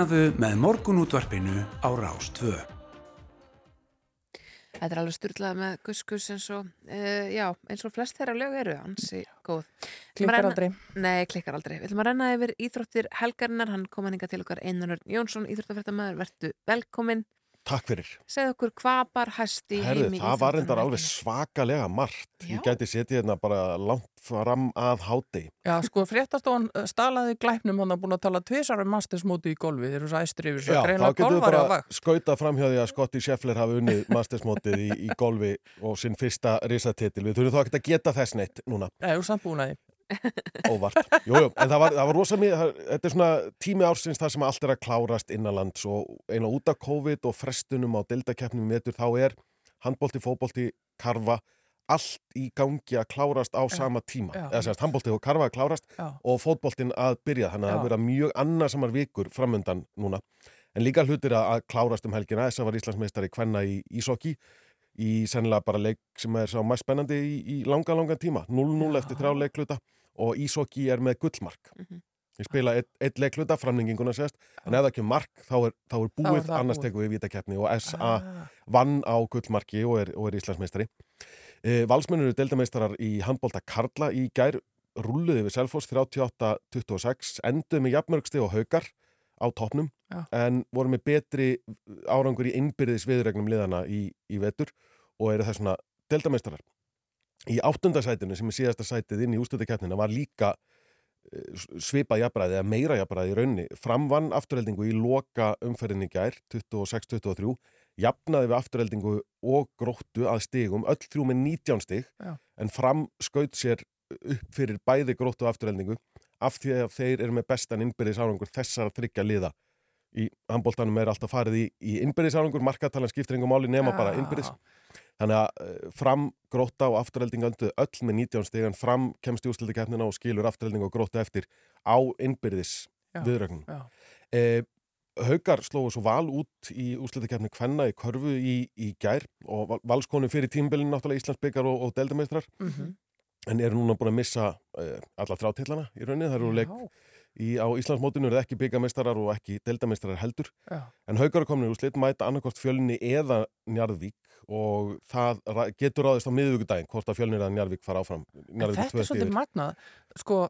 Vaknaðu 0.00 0.32
með 0.40 0.54
morgunútvarpinu 0.56 1.54
á 1.84 1.88
Rástvö. 1.92 2.54
Þetta 4.78 4.88
er 4.88 5.00
alveg 5.02 5.12
styrlað 5.12 5.58
með 5.58 5.74
guskus 5.84 6.28
eins 6.32 6.46
og, 6.56 6.70
uh, 6.88 7.26
já, 7.28 7.50
eins 7.68 7.84
og 7.84 7.92
flest 7.92 8.16
þeirra 8.16 8.32
lög 8.32 8.56
eru 8.62 8.78
ansi 8.80 9.20
góð. 9.44 9.66
Að 9.68 9.90
Klikkar 10.16 10.32
renna- 10.38 10.52
aldrei. 10.54 10.68
Nei, 10.96 11.26
klikkar 11.26 11.58
aldrei. 11.58 11.76
Við 11.82 11.90
ætlum 11.90 12.00
að 12.00 12.08
renna 12.08 12.30
yfir 12.32 12.54
íþróttir 12.56 13.10
helgarinnar, 13.12 13.68
hann 13.68 13.84
kom 13.92 14.08
hann 14.08 14.16
til 14.18 14.40
okkar 14.40 14.64
Einar 14.64 14.96
Örn 14.96 15.04
Jónsson, 15.04 15.44
íþróttafrættamæður, 15.52 16.16
vertu 16.16 16.52
velkomin. 16.66 17.26
Takk 17.68 17.90
fyrir. 17.90 18.08
Segð 18.30 18.54
okkur 18.54 18.70
hvað 18.80 19.10
bar 19.14 19.30
hæst 19.36 19.74
í 19.74 19.80
Herðu, 19.84 20.06
heimi 20.08 20.18
það 20.22 20.38
var 20.40 20.56
reyndar 20.56 20.80
alveg 20.82 21.02
svakalega 21.04 21.88
margt. 21.92 22.30
Já. 22.40 22.54
Ég 22.54 22.62
gæti 22.64 22.88
setið 22.88 23.18
hérna 23.20 23.36
bara 23.38 23.76
langt 23.78 24.08
fram 24.24 24.70
að 24.76 25.04
hádegi. 25.06 25.50
Já, 25.68 25.74
sko, 25.84 26.04
fréttastofan 26.08 26.66
uh, 26.72 26.86
stalaði 26.88 27.36
glæpnum 27.40 27.82
hann 27.84 27.94
að 27.94 28.00
búin 28.02 28.16
að 28.16 28.22
tala 28.26 28.40
tvisar 28.44 28.82
um 28.82 28.90
mastersmóti 28.94 29.52
í 29.54 29.58
golfi, 29.60 29.92
eru 30.00 30.08
svo 30.10 30.22
æstri 30.24 30.54
yfir 30.54 30.64
Já, 30.64 30.66
svo 30.66 30.80
þá 30.80 30.88
greinlega 30.88 31.14
getur 31.20 31.28
við 31.28 31.36
golfari 31.36 31.60
á 31.60 31.60
bara 31.60 31.70
vakt. 31.76 31.94
skautað 32.00 32.40
fram 32.42 32.60
hjá 32.60 32.66
því 32.66 32.80
að 32.82 32.90
Scotty 32.94 33.24
Scheffler 33.26 33.60
hafi 33.60 33.78
unnið 33.80 34.02
mastersmótið 34.16 34.76
í, 34.80 34.90
í 35.06 35.10
golfi 35.20 35.54
og 35.84 36.00
sinn 36.00 36.18
fyrsta 36.20 36.58
risatitil. 36.72 37.28
Við 37.28 37.38
þurfum 37.38 37.56
þá 37.56 37.62
ekki 37.66 37.80
að 37.80 37.88
geta 37.92 38.16
þess 38.16 38.36
neitt 38.40 38.64
núna. 38.68 38.90
Nei, 39.04 39.12
þú 39.14 39.24
samt 39.30 39.44
búin 39.46 39.64
að 39.64 39.72
því. 39.74 39.80
Óvart. 40.70 40.98
Jú, 41.26 41.34
jú, 41.36 41.46
en 41.54 41.70
það 41.70 41.78
var, 41.84 41.94
það 41.98 42.10
var 42.10 42.16
rosa 42.16 42.38
mjög, 42.40 42.64
þetta 42.88 43.08
er 43.08 43.14
svona 43.14 43.30
tími 43.62 43.86
ársins 43.86 44.20
þar 44.20 44.34
sem 44.34 44.44
allt 44.48 44.66
er 44.66 44.74
að 44.74 44.82
klárast 44.86 45.32
innanlands 45.34 45.86
og 45.88 46.10
eiginlega 46.30 46.58
út 46.58 46.72
af 46.72 46.80
COVID 46.86 47.30
og 47.30 47.36
frestunum 47.38 47.96
á 47.98 48.00
deltakeppnum 48.10 48.74
vetur 48.74 48.96
þá 48.96 49.06
er 49.26 49.36
handbólti, 49.86 50.20
fótbólti, 50.22 50.70
karfa, 51.00 51.38
allt 51.90 52.38
í 52.38 52.48
gangi 52.56 52.98
að 53.00 53.08
klárast 53.10 53.56
á 53.56 53.62
sama 53.72 54.00
tíma. 54.00 54.34
já. 54.34 54.46
Eða 54.50 54.62
semst 54.68 54.82
handbólti 54.84 55.10
og 55.10 55.20
karfa 55.24 55.48
að 55.48 55.54
klárast 55.56 55.86
Já. 55.96 56.06
og 56.22 56.40
fótbóltin 56.42 56.92
að 56.94 57.18
byrja. 57.26 57.50
Þannig 57.54 57.68
að 57.70 57.74
það 57.74 57.86
vera 57.88 58.00
mjög 58.04 58.34
annarsamar 58.44 58.94
vikur 58.94 59.30
framundan 59.34 59.84
núna. 59.98 60.20
En 60.74 60.84
líka 60.86 61.02
hlutir 61.02 61.34
að, 61.34 61.64
klárast 61.66 62.06
um 62.06 62.14
helgina. 62.14 62.46
Þess 62.46 62.62
að 62.62 62.68
var 62.68 62.78
Íslandsmeistari 62.78 63.30
kvenna 63.32 63.64
í 63.66 63.80
Ísokki 63.90 64.36
í 65.00 65.26
sennilega 65.30 65.66
bara 65.66 65.80
leik 65.82 65.98
sem 66.18 66.36
er 66.36 66.50
sá 66.50 66.60
mest 66.62 66.84
spennandi 66.84 67.16
í, 67.16 67.34
í 67.42 67.56
langa, 67.66 67.96
langan 67.96 68.20
tíma. 68.20 68.44
0-0 68.48 69.00
eftir 69.00 69.18
þrjá 69.18 69.34
leikluta 69.40 69.80
og 70.20 70.38
Ísokki 70.40 70.88
er 70.92 71.02
með 71.02 71.18
gullmark. 71.24 71.72
Ég 72.40 72.46
spila 72.48 72.72
eitt, 72.78 72.88
eitt 73.04 73.18
leikluta, 73.20 73.56
framlenginguna 73.60 74.14
sést, 74.16 74.36
en 74.64 74.72
ef 74.72 74.80
það 74.80 74.88
ekki 74.92 75.02
mark, 75.04 75.28
þá 75.44 75.56
er, 75.66 75.74
þá 75.92 75.96
er 75.98 76.06
Þá 76.08 76.14
búið, 76.20 76.38
það 76.46 76.54
annars 76.62 76.78
tekum 76.80 77.02
við 77.02 77.10
vítakeppni 77.16 77.58
og 77.60 77.66
SA 77.84 77.98
Ah. 78.00 78.46
vann 78.66 79.02
á 79.04 79.16
gullmarki 79.28 79.82
og 79.84 79.98
er, 80.00 80.12
og 80.16 80.30
er 80.30 80.38
Íslandsmeistari. 80.38 80.86
E, 81.62 81.84
Valsmennur 81.84 82.30
eru 82.30 82.36
deildameistarar 82.38 82.94
í 82.96 83.20
handbólta 83.20 83.60
Karla 83.66 84.08
í 84.16 84.30
gær, 84.32 84.56
rulluði 84.96 85.44
við 85.44 85.52
Selfoss 85.58 85.86
38-26, 85.92 87.40
enduð 87.44 87.84
með 87.84 87.94
jafnmörgsti 87.98 88.40
og 88.40 88.52
haukar 88.54 88.88
á 89.40 89.46
topnum, 89.56 89.90
Já. 90.12 90.24
en 90.32 90.64
voru 90.72 90.88
með 90.92 91.04
betri 91.04 91.46
árangur 92.08 92.48
í 92.48 92.54
innbyrðis 92.56 93.06
viðregnum 93.08 93.48
liðana 93.48 93.84
í, 93.88 94.10
í 94.28 94.40
vetur 94.40 94.72
og 95.20 95.34
eru 95.34 95.44
þessuna 95.44 95.76
deildameistarar. 96.10 96.60
Í 97.50 97.58
áttundasætinu 97.66 98.36
sem 98.38 98.50
er 98.50 98.56
síðasta 98.56 98.86
sætið 98.86 99.24
inn 99.26 99.34
í 99.34 99.40
ústöðukeppnina 99.42 99.98
var 99.98 100.12
líka 100.12 100.52
eh, 100.54 101.50
svipað 101.82 102.24
jafnbræði 102.24 102.58
eða 102.58 102.68
meira 102.74 102.98
jafnbræði 103.00 103.32
í 103.32 103.38
raunni 103.38 103.66
framvann 103.80 104.30
afturheldingu 104.36 104.86
í 104.86 104.94
loka 104.94 105.52
umferðinni 105.66 106.10
gær 106.12 106.36
26-23 106.54 107.54
jafnaði 108.00 108.50
við 108.50 108.58
afturheldingu 108.60 109.14
og 109.56 109.70
gróttu 109.80 110.28
að 110.30 110.44
stigum 110.46 110.86
öll 110.88 111.00
þrjú 111.02 111.26
með 111.30 111.42
19 111.42 111.84
stig 111.86 112.06
Já. 112.22 112.36
en 112.60 112.72
fram 112.72 113.08
skaut 113.22 113.58
sér 113.58 113.82
upp 114.10 114.54
fyrir 114.54 114.78
bæði 114.86 115.16
gróttu 115.18 115.48
afturheldingu 115.50 115.98
af 116.40 116.56
því 116.58 116.76
að 116.84 116.94
þeir 116.94 117.24
eru 117.26 117.34
með 117.36 117.48
bestan 117.52 117.82
innbyrðis 117.84 118.20
árangur 118.20 118.50
þessara 118.50 118.94
þryggja 118.94 119.26
liða 119.26 119.50
í 120.18 120.28
handbóltanum 120.50 120.98
er 120.98 121.08
alltaf 121.12 121.30
farið 121.30 121.54
í, 121.60 121.64
í 121.80 121.98
innbyrðis 122.02 122.34
árangur 122.40 122.62
markatalan 122.66 123.08
skiptir 123.12 123.36
engum 123.38 123.52
máli 123.52 123.68
nema 123.70 123.92
bara 123.96 124.14
Já. 124.14 124.18
innbyrðis 124.22 124.50
Þannig 125.20 125.36
að 125.36 125.48
eh, 125.60 125.90
fram 125.92 126.22
gróta 126.50 126.86
og 126.88 126.96
afturhelding 127.02 127.42
öndu 127.44 127.68
öll 127.76 127.98
með 128.08 128.14
19 128.22 128.44
stig 128.48 128.64
en 128.64 128.72
fram 128.74 129.10
kemst 129.22 129.44
í 129.44 129.50
úrslutikefnina 129.52 130.06
og 130.08 130.14
skilur 130.16 130.46
afturhelding 130.48 130.82
og 130.86 130.90
gróta 130.94 131.20
eftir 131.20 131.44
á 131.84 132.00
innbyrðis 132.18 132.86
viðrögnum. 133.26 133.64
Eh, 134.32 134.62
Haukar 135.20 135.60
slóðu 135.66 135.90
svo 135.92 136.00
val 136.06 136.24
út 136.32 136.70
í 136.72 136.94
úrslutikefni 136.96 137.50
Kvenna 137.52 137.88
í 137.90 137.92
körfu 137.92 138.32
í, 138.32 138.54
í 138.80 138.94
gær 139.02 139.26
og 139.44 139.68
val- 139.68 139.80
valskonu 139.84 140.30
fyrir 140.32 140.48
tímbilin 140.48 140.88
náttúrulega 140.88 141.20
Íslandsbyggar 141.20 141.66
og, 141.68 141.82
og 141.82 141.94
deldameistrar 141.98 142.46
Mhm. 142.62 142.94
en 143.50 143.60
eru 143.60 143.76
núna 143.76 143.98
búin 143.98 144.08
að 144.14 144.18
missa 144.22 144.46
eh, 144.78 145.00
alla 145.18 145.36
þrjátillana 145.36 145.90
í 146.00 146.06
rauninni. 146.06 146.30
Það 146.32 146.38
eru 146.40 146.52
leik 146.56 146.68
í, 147.38 147.54
á 147.60 147.66
Íslandsmótinu 147.78 148.30
eru 148.30 148.40
ekki 148.40 148.58
byggameistarar 148.60 149.18
og 149.20 149.30
ekki 149.34 149.60
deldameistrar 149.66 150.18
heldur. 150.20 150.50
Já. 150.70 150.82
En 151.10 151.20
haukar 151.20 151.44
er 151.44 151.48
komin 151.48 151.68
í 151.68 151.72
úrslit, 151.74 151.98
mæta 152.00 152.28
annarkvort 152.28 152.60
fjölni 152.60 152.98
eða 152.98 153.44
Njarðvík 153.70 154.16
og 154.50 154.96
það 155.10 155.40
getur 155.78 156.08
ráðist 156.08 156.26
á 156.26 156.34
miðvíkudaginn 156.34 156.90
hvort 156.90 157.10
að 157.10 157.20
fjölnir 157.20 157.38
eða 157.38 157.52
Njarðvík 157.54 157.84
fara 157.86 158.02
áfram. 158.02 158.24
En 158.34 158.62
Njarðvík 158.62 158.90
þetta 158.90 159.02
er 159.04 159.10
svolítið 159.10 159.34
magnað. 159.36 159.88
Sko, 160.18 160.40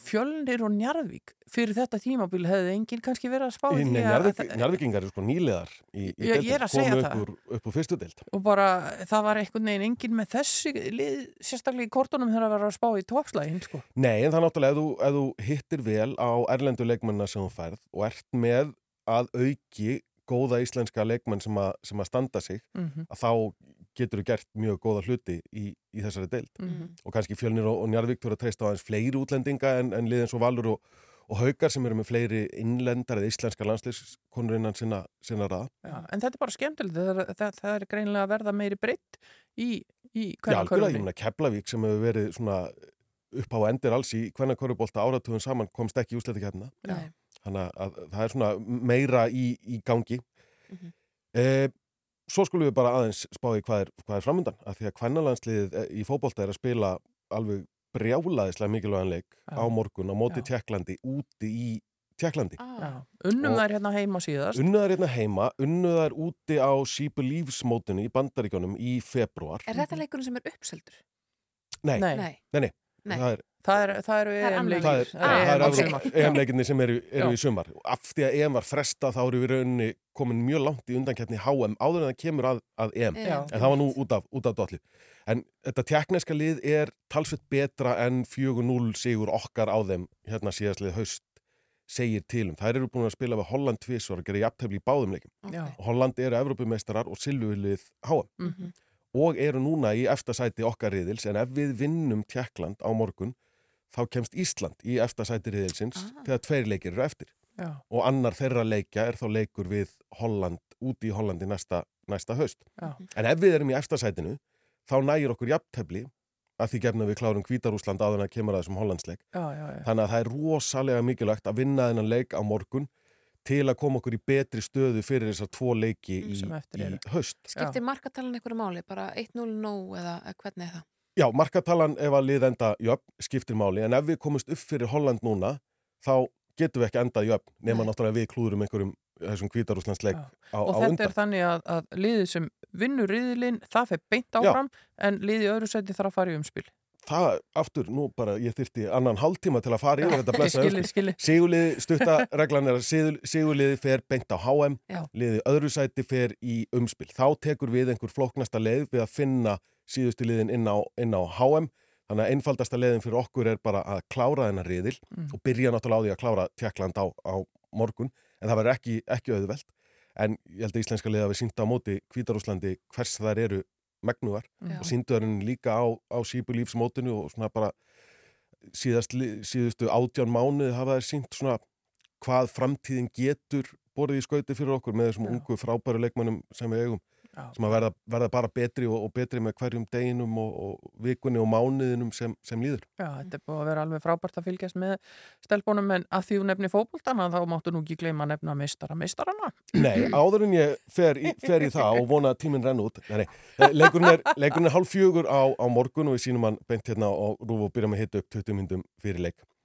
fjölnir 0.00 0.62
og 0.66 0.70
Njarðvík 0.74 1.32
fyrir 1.50 1.76
þetta 1.76 1.98
tímabil 2.02 2.42
hefði 2.48 2.72
enginn 2.74 3.02
kannski 3.04 3.28
verið 3.30 3.46
að 3.48 3.54
spá 3.54 3.68
Nei, 3.70 3.84
því 3.84 4.00
að- 4.02 4.08
Njarðvík- 4.10 4.56
Njarðvíkingar 4.60 5.02
eru 5.04 5.10
sko 5.12 5.22
nýlegar 5.22 5.70
í, 5.94 6.08
í 6.10 6.30
segja 6.32 6.66
komu 6.66 7.02
það. 7.02 7.04
upp 7.06 7.20
úr, 7.22 7.30
upp 7.56 7.66
úr 7.70 7.76
fyrstu 7.76 7.98
deild 8.00 8.22
og 8.32 8.42
bara 8.42 8.66
það 9.06 9.22
var 9.28 9.36
einhvern 9.42 9.64
veginn 9.70 9.86
enginn 9.90 10.16
með 10.18 10.28
þessi 10.36 10.72
lið, 10.96 11.20
sérstaklega 11.40 11.86
í 11.86 11.92
kortunum 11.96 12.32
þegar 12.34 12.48
að 12.48 12.56
vera 12.56 12.70
að 12.70 12.76
spá 12.78 12.88
í 12.98 13.06
toppslægin 13.06 13.62
sko. 13.62 13.82
Nei, 13.94 14.24
en 14.24 14.32
það 14.32 14.40
er 14.40 14.46
náttúrulega 14.48 14.72
ef 14.72 14.80
þú, 14.80 14.88
ef 15.06 15.14
þú 15.16 15.46
hittir 15.50 15.82
vel 15.86 16.10
á 16.18 16.30
erlendu 16.56 16.84
leikmennina 16.88 17.28
sem 17.30 17.42
þú 17.42 17.50
færð 17.54 17.78
og 17.94 18.04
ert 18.10 18.26
með 18.34 18.74
að 19.06 19.28
auki 19.38 20.00
góða 20.28 20.60
íslenska 20.64 21.04
leikmenn 21.06 21.40
sem, 21.42 21.54
að- 21.54 21.74
sem 21.84 21.98
að 21.98 22.06
standa 22.10 22.40
sig 22.40 22.60
Mhm. 22.76 23.06
að 23.10 23.18
þá 23.22 23.54
getur 23.96 24.20
þú 24.20 24.24
gert 24.28 24.46
mjög 24.56 24.78
góða 24.84 25.02
hluti 25.06 25.40
í, 25.54 25.74
í 25.94 26.02
þessari 26.04 26.28
deild 26.28 26.50
Mhm. 26.60 26.88
og 27.04 27.12
kannski 27.14 27.34
fjölnir 27.36 27.64
og, 27.66 27.82
og 27.82 27.88
Njarðvík 27.88 28.20
þú 28.20 28.26
eru 28.26 28.36
að 28.36 28.42
treysta 28.44 28.64
á 28.64 28.68
aðeins 28.68 28.84
fleiri 28.84 29.16
útlendinga 29.16 29.78
en, 29.80 29.92
en 29.94 30.08
liðin 30.08 30.28
svo 30.28 30.38
Valur 30.38 30.66
og, 30.74 30.80
og 31.28 31.38
Haukar 31.40 31.70
sem 31.72 31.86
eru 31.86 31.94
með 31.96 32.06
fleiri 32.10 32.42
innlendar 32.60 33.18
eða 33.18 33.26
íslenska 33.32 33.64
landsliðskonur 33.66 34.56
innan 34.60 34.74
sinna, 34.74 35.06
sinna 35.22 35.48
raða 35.48 35.70
Já, 35.84 36.04
en 36.12 36.20
þetta 36.20 36.34
er 36.34 36.42
bara 36.44 36.50
skemmtilegt 36.54 36.94
það, 36.94 37.34
það, 37.36 37.54
það 37.62 37.74
er 37.80 37.86
greinilega 37.86 38.26
að 38.26 38.34
verða 38.36 38.52
meiri 38.54 38.76
breytt 38.76 39.16
í, 39.58 39.82
í 40.14 40.34
Já, 40.36 40.60
algjörlega, 40.60 40.60
ég 40.60 40.68
kvennakörfunni. 40.68 41.02
meina 41.02 41.12
Keflavík 41.12 41.68
sem 41.68 41.82
hefur 41.82 42.04
verið 42.12 42.28
svona 42.36 42.58
upp 43.36 43.52
á 43.52 43.58
endir 43.68 43.92
alls 43.92 44.12
í 44.14 44.30
hvernig 44.32 44.56
körubólta 44.60 45.02
áratugum 45.02 45.40
saman 45.42 45.68
komst 45.74 45.96
ekki 45.98 46.14
í 46.14 46.20
úsleitikefna 46.20 46.70
Nei. 46.86 47.10
Þannig 47.44 47.70
að 47.76 47.98
það 48.12 48.22
er 48.24 48.28
svona 48.34 48.50
meira 48.92 49.26
í, 49.30 49.56
í 49.66 49.80
gangi 49.84 50.20
Mhm. 50.70 50.92
eh, 51.34 51.68
Svo 52.28 52.42
skulum 52.42 52.66
við 52.66 52.74
bara 52.74 52.90
aðeins 52.98 53.20
spá 53.30 53.52
í 53.54 53.60
hvað 53.62 53.80
er, 53.84 53.90
hvað 54.02 54.16
er 54.16 54.24
framöndan 54.24 54.56
af 54.66 54.74
því 54.80 54.86
að 54.88 54.94
kvennalandsliðið 54.98 55.74
í 55.94 56.02
fótbolta 56.08 56.42
er 56.42 56.48
að 56.50 56.56
spila 56.58 56.88
alveg 57.30 57.60
brjálaðislega 57.94 58.70
mikilvægan 58.72 59.10
leik 59.12 59.26
Já. 59.46 59.54
á 59.54 59.64
morgun 59.70 60.10
á 60.10 60.14
móti 60.18 60.42
Já. 60.42 60.46
Tjekklandi 60.58 60.96
úti 61.06 61.46
í 61.46 61.68
Tjekklandi 62.18 62.56
Og- 62.58 63.06
þær 63.22 63.70
hérna 63.76 63.92
heima 63.94 64.18
síðast 64.18 64.58
Unnuðar 64.58 64.90
hérna 64.96 65.06
heima, 65.06 65.50
unnuðar 65.62 66.10
úti 66.18 66.58
á 66.58 66.72
Sípu 66.82 67.22
lífsmótinu 67.22 68.02
í 68.02 68.10
Bandaríkjónum 68.10 68.74
í 68.80 68.98
februar 69.00 69.60
Er 69.68 69.74
þetta 69.78 69.96
leikurinn 69.96 70.24
sem 70.24 70.36
er 70.36 70.50
uppseldur? 70.50 70.98
Nei. 71.84 72.00
nei, 72.00 72.16
nei, 72.16 72.38
Nei. 72.58 72.70
Það 73.06 73.32
er, 73.36 73.42
Það, 73.66 73.80
er, 73.82 73.90
það 74.06 74.20
eru 74.20 74.32
Það 74.36 74.46
er 74.46 74.82
það 74.82 74.98
er, 75.00 75.08
Ah, 75.18 75.38
það 75.46 75.54
er 75.54 75.62
ok. 75.66 75.78
Evróp- 75.82 76.16
EM-leikinni 76.22 76.64
sem 76.68 76.80
eru, 76.84 76.96
eru 77.10 77.30
í 77.34 77.38
sumar 77.40 77.66
af 77.84 78.00
því 78.06 78.22
að 78.28 78.34
EM 78.38 78.52
var 78.58 78.62
fresta 78.62 79.10
þá 79.10 79.20
eru 79.26 79.40
við 79.42 79.50
rauninni 79.50 79.88
komin 80.14 80.44
mjög 80.46 80.62
langt 80.68 80.86
í 80.92 80.96
undankeppni 81.00 81.40
HM 81.42 81.74
áður 81.82 82.04
en 82.04 82.10
það 82.12 82.20
kemur 82.22 82.44
að, 82.52 82.60
að 82.78 82.94
EM 82.94 83.14
Já. 83.18 83.38
en 83.42 83.58
það 83.60 83.68
var 83.72 83.76
nú 83.80 83.88
út 84.04 84.12
af, 84.14 84.22
út 84.30 84.46
af 84.46 84.54
dolli 84.60 84.78
en 85.26 85.42
þetta 85.66 85.82
tjekkneska 85.90 86.34
lið 86.38 86.60
er 86.62 86.92
talsveit 87.10 87.42
betra 87.50 87.96
en 88.06 88.22
4-0 88.24 88.94
sigur 89.02 89.34
okkar 89.34 89.66
á 89.66 89.78
þeim 89.82 90.06
hérna 90.30 90.54
síðastlið 90.54 90.94
haust 91.00 91.22
segir 91.90 92.22
til 92.26 92.48
um. 92.50 92.56
Þær 92.58 92.76
eru 92.80 92.88
búin 92.90 93.06
að 93.06 93.12
spila 93.18 93.36
við 93.38 93.46
Holland 93.50 93.78
tvisvar 93.82 94.18
og 94.22 94.24
gera 94.26 94.40
jafntefli 94.46 94.78
í 94.78 94.82
báðum 94.86 95.12
leikim 95.14 95.30
Já. 95.54 95.66
Holland 95.82 96.18
eru 96.18 96.34
Evrópumeistarar 96.38 97.06
og 97.10 97.18
Silvulið 97.18 97.82
HM 98.06 98.26
Mhm. 98.38 98.72
Og 99.16 99.40
eru 99.40 99.62
núna 99.62 99.94
í 99.96 100.04
efstasæti 100.12 100.64
okkar 100.66 100.94
riðils 100.94 101.26
en 101.30 101.38
ef 101.40 101.52
við 101.56 101.74
vinnum 101.80 102.22
Tjekkland 102.28 102.82
á 102.84 102.90
morgun 102.92 103.34
þá 103.94 104.02
kemst 104.12 104.36
Ísland 104.36 104.84
í 104.84 104.98
efstasæti 105.02 105.54
riðilsins 105.54 106.02
þegar 106.24 106.42
tveir 106.44 106.70
leikir 106.70 106.92
eru 106.92 107.04
eftir 107.06 107.30
Já. 107.56 107.70
og 107.88 108.04
annar 108.04 108.36
þeirra 108.36 108.64
leikja 108.66 109.06
er 109.08 109.16
þá 109.16 109.26
leikur 109.32 109.70
við 109.70 109.94
Holland, 110.20 110.60
úti 110.84 111.08
í 111.08 111.14
Hollandi 111.16 111.48
næsta, 111.48 111.84
næsta 112.10 112.36
haust. 112.36 112.58
Já. 112.76 112.92
En 113.16 113.28
ef 113.30 113.40
við 113.40 113.56
erum 113.56 113.72
í 113.72 113.76
efstasætinu 113.78 114.36
þá 114.90 114.96
nægir 115.06 115.32
okkur 115.32 115.54
jafntefli 115.54 116.04
að 116.60 116.72
því 116.72 116.82
gefna 116.84 117.06
við 117.08 117.18
klárum 117.20 117.44
Hvítarúsland 117.44 118.00
áður 118.00 118.20
en 118.20 118.26
að 118.26 118.34
kemur 118.36 118.56
að 118.56 118.62
þessum 118.64 118.78
Hollandsleik. 118.80 119.22
Já, 119.32 119.44
já, 119.56 119.64
já. 119.76 119.80
Þannig 119.88 120.04
að 120.04 120.12
það 120.12 120.20
er 120.20 120.30
rosalega 120.32 121.04
mikilvægt 121.04 121.48
að 121.50 121.58
vinna 121.62 121.88
þennan 121.90 122.12
leik 122.12 122.36
á 122.36 122.40
morgun 122.44 122.88
til 123.46 123.62
að 123.70 123.78
koma 123.80 124.00
okkur 124.00 124.16
í 124.16 124.20
betri 124.32 124.64
stöðu 124.64 125.02
fyrir 125.06 125.30
þessar 125.30 125.50
tvo 125.54 125.74
leiki 125.76 126.18
í, 126.18 126.40
eftir 126.58 126.82
í 126.82 126.86
eru. 126.88 127.00
haust. 127.14 127.38
Skiptir 127.48 127.84
markatalan 127.86 128.34
einhverju 128.36 128.58
máli? 128.58 128.82
Bara 128.86 129.08
1-0 129.14 129.46
nóg 129.62 129.96
eða 130.00 130.18
eða 130.24 130.36
hvernig 130.42 130.66
er 130.66 130.74
það? 130.74 130.84
Já, 131.16 131.26
markatalan 131.32 131.96
ef 131.96 132.18
að 132.18 132.26
lið 132.28 132.46
enda 132.50 132.74
jöfn 132.84 133.24
skiptir 133.24 133.56
máli 133.56 133.84
en 133.86 133.96
ef 133.96 134.04
við 134.04 134.18
komumst 134.20 134.50
upp 134.52 134.60
fyrir 134.60 134.90
Holland 134.92 135.22
núna 135.24 135.56
þá 136.04 136.26
getum 136.60 136.82
við 136.82 136.88
ekki 136.90 137.02
endað 137.04 137.30
jöfn 137.30 137.54
nema 137.68 137.86
náttúrulega 137.88 138.18
við 138.18 138.28
klúðurum 138.34 138.64
einhverjum 138.66 138.94
þessum 139.20 139.50
kvítarúslandsleik 139.52 140.18
á, 140.18 140.28
á 140.52 140.60
og 140.60 140.74
þetta 140.76 140.90
undan. 140.90 141.06
er 141.06 141.14
þannig 141.16 141.44
að, 141.48 141.62
að 141.72 141.86
liðið 142.04 142.26
sem 142.34 142.48
vinnur 142.76 143.08
riðilinn, 143.08 143.62
það 143.72 143.92
fer 143.92 144.02
beint 144.12 144.38
áfram 144.40 144.68
en 145.08 145.20
liðið 145.22 145.46
í 145.46 145.52
öðru 145.54 145.70
seti 145.72 145.96
þarf 145.96 146.10
að 146.10 146.18
fara 146.18 146.34
í 146.34 146.36
umspil 146.36 146.66
Það, 147.06 147.38
aftur, 147.62 147.86
nú 147.94 148.08
bara, 148.18 148.32
ég 148.42 148.54
þyrfti 148.58 148.88
annan 148.90 149.18
hálftíma 149.20 149.60
til 149.62 149.70
að 149.76 149.82
fara 149.84 150.02
yfir 150.06 150.22
þetta 150.24 150.34
blessa. 150.34 150.62
Sigurliði, 151.22 151.76
stutta 151.84 152.16
reglan 152.34 152.66
er 152.66 152.78
að 152.80 152.84
sigur- 152.88 153.20
sigurliði 153.22 153.76
fer 153.78 154.02
beint 154.10 154.26
á 154.34 154.38
HM 154.42 154.74
Já. 154.90 155.04
liði 155.14 155.40
öðru 155.46 155.70
sæti 155.70 156.02
fer 156.06 156.34
í 156.42 156.64
umspil 156.74 157.08
þá 157.14 157.26
tekur 157.46 157.70
við 157.70 157.92
einhver 157.94 158.10
flóknasta 158.10 158.58
leið 158.58 158.88
við 158.90 159.04
að 159.04 159.12
finna 159.14 159.56
síðustu 159.86 160.26
liðin 160.26 160.50
inn 160.50 160.66
á, 160.66 160.82
inn 160.98 161.14
á 161.14 161.22
HM 161.38 161.70
þannig 162.10 162.24
að 162.26 162.32
einfaldasta 162.34 162.78
leiðin 162.78 163.02
fyrir 163.06 163.20
okkur 163.22 163.52
er 163.54 163.62
bara 163.62 163.80
að 163.86 164.02
klára 164.10 164.48
þennan 164.50 164.66
riðil 164.66 164.96
Mm. 165.16 165.30
og 165.34 165.40
byrja 165.46 165.70
náttúrulega 165.74 165.98
á 165.98 166.04
því 166.04 166.12
að 166.16 166.20
klára 166.22 166.48
Tjekkland 166.58 166.98
á, 166.98 167.06
á 167.22 167.34
morgun 167.74 168.10
en 168.42 168.50
það 168.50 168.58
verður 168.60 168.74
ekki, 168.74 168.98
ekki 169.14 169.32
auðvelt 169.34 169.66
en 170.22 170.36
ég 170.50 170.62
held 170.66 170.74
að 170.76 170.82
íslenska 170.82 171.10
liða 171.12 171.30
við 171.30 171.38
sínda 171.40 171.62
á 171.62 171.70
móti 171.70 171.96
Hvítarúslandi 172.14 172.74
hvers 172.94 173.14
þær 173.22 173.40
eru 173.46 173.62
megnuðar 174.04 174.46
Já. 174.60 174.78
og 174.80 174.86
síndu 174.88 175.16
þær 175.16 175.26
líka 175.46 175.76
á, 175.76 175.84
á 176.12 176.18
sípu 176.26 176.56
lífsmótinu 176.56 177.14
og 177.22 177.32
svona 177.32 177.50
bara 177.52 177.72
síðast, 178.74 179.14
síðustu 179.46 179.90
átján 179.92 180.32
mánuði 180.32 180.74
hafa 180.76 180.98
þær 180.98 181.08
sínt 181.08 181.36
svona 181.36 181.58
hvað 182.24 182.50
framtíðin 182.54 183.10
getur 183.14 183.68
borðið 183.96 184.20
í 184.20 184.26
skauti 184.26 184.56
fyrir 184.56 184.76
okkur 184.76 184.96
með 184.96 185.10
þessum 185.10 185.28
Já. 185.28 185.32
ungu 185.36 185.58
frábæru 185.60 186.02
leikmönnum 186.02 186.40
sem 186.54 186.72
við 186.72 186.86
eigum 186.86 187.02
Já. 187.36 187.44
sem 187.52 187.66
að 187.68 187.74
verða, 187.74 187.90
verða 188.14 188.28
bara 188.32 188.48
betri 188.48 188.86
og, 188.88 188.96
og 189.06 189.12
betri 189.12 189.42
með 189.44 189.56
hverjum 189.60 189.82
deginum 189.92 190.38
og, 190.40 190.52
og 190.66 191.02
vikunni 191.04 191.40
og 191.42 191.48
mánuðinum 191.52 192.12
sem, 192.16 192.32
sem 192.46 192.62
líður. 192.64 192.86
Já, 192.96 193.10
þetta 193.18 193.36
er 193.36 193.42
búið 193.44 193.60
að 193.60 193.68
vera 193.70 193.84
alveg 193.84 194.04
frábært 194.04 194.40
að 194.40 194.46
fylgjast 194.48 194.78
með 194.80 194.94
stelpunum 195.44 195.92
en 195.98 196.06
að 196.16 196.28
því 196.28 196.38
þú 196.40 196.46
nefni 196.50 196.70
fótboltana 196.72 197.28
þá 197.34 197.38
máttu 197.50 197.74
nú 197.74 197.82
ekki 197.84 197.98
gleyma 198.00 198.24
að 198.24 198.32
nefna 198.34 198.56
meistara 198.58 198.96
meistarana 198.98 199.50
Nei, 199.76 200.08
áður 200.20 200.46
en 200.46 200.56
ég 200.56 200.76
fer 200.92 201.20
í, 201.20 201.34
fer 201.44 201.66
í 201.66 201.72
það 201.74 202.00
og 202.00 202.08
vona 202.14 202.32
að 202.32 202.40
tíminn 202.46 202.64
renn 202.64 202.80
út 202.82 203.02
nei, 203.10 203.26
nei, 203.60 203.68
leikurinn 203.74 204.14
er, 204.14 204.24
leikurinn 204.40 204.70
er 204.70 204.76
hálf 204.76 204.94
fjögur 204.94 205.28
á, 205.28 205.52
á 205.52 205.66
morgun 205.72 206.12
og 206.12 206.16
við 206.16 206.28
sínum 206.28 206.48
hann 206.48 206.60
beint 206.70 206.88
hérna 206.88 207.12
og 207.12 207.36
rúf 207.44 207.68
og 207.68 207.76
byrja 207.76 207.92
með 207.92 208.04
hitt 208.04 208.18
upp 208.22 208.32
20 208.38 208.58
myndum 208.60 208.86
fyrir 209.02 209.28
leik 209.28 209.38
að 209.38 209.55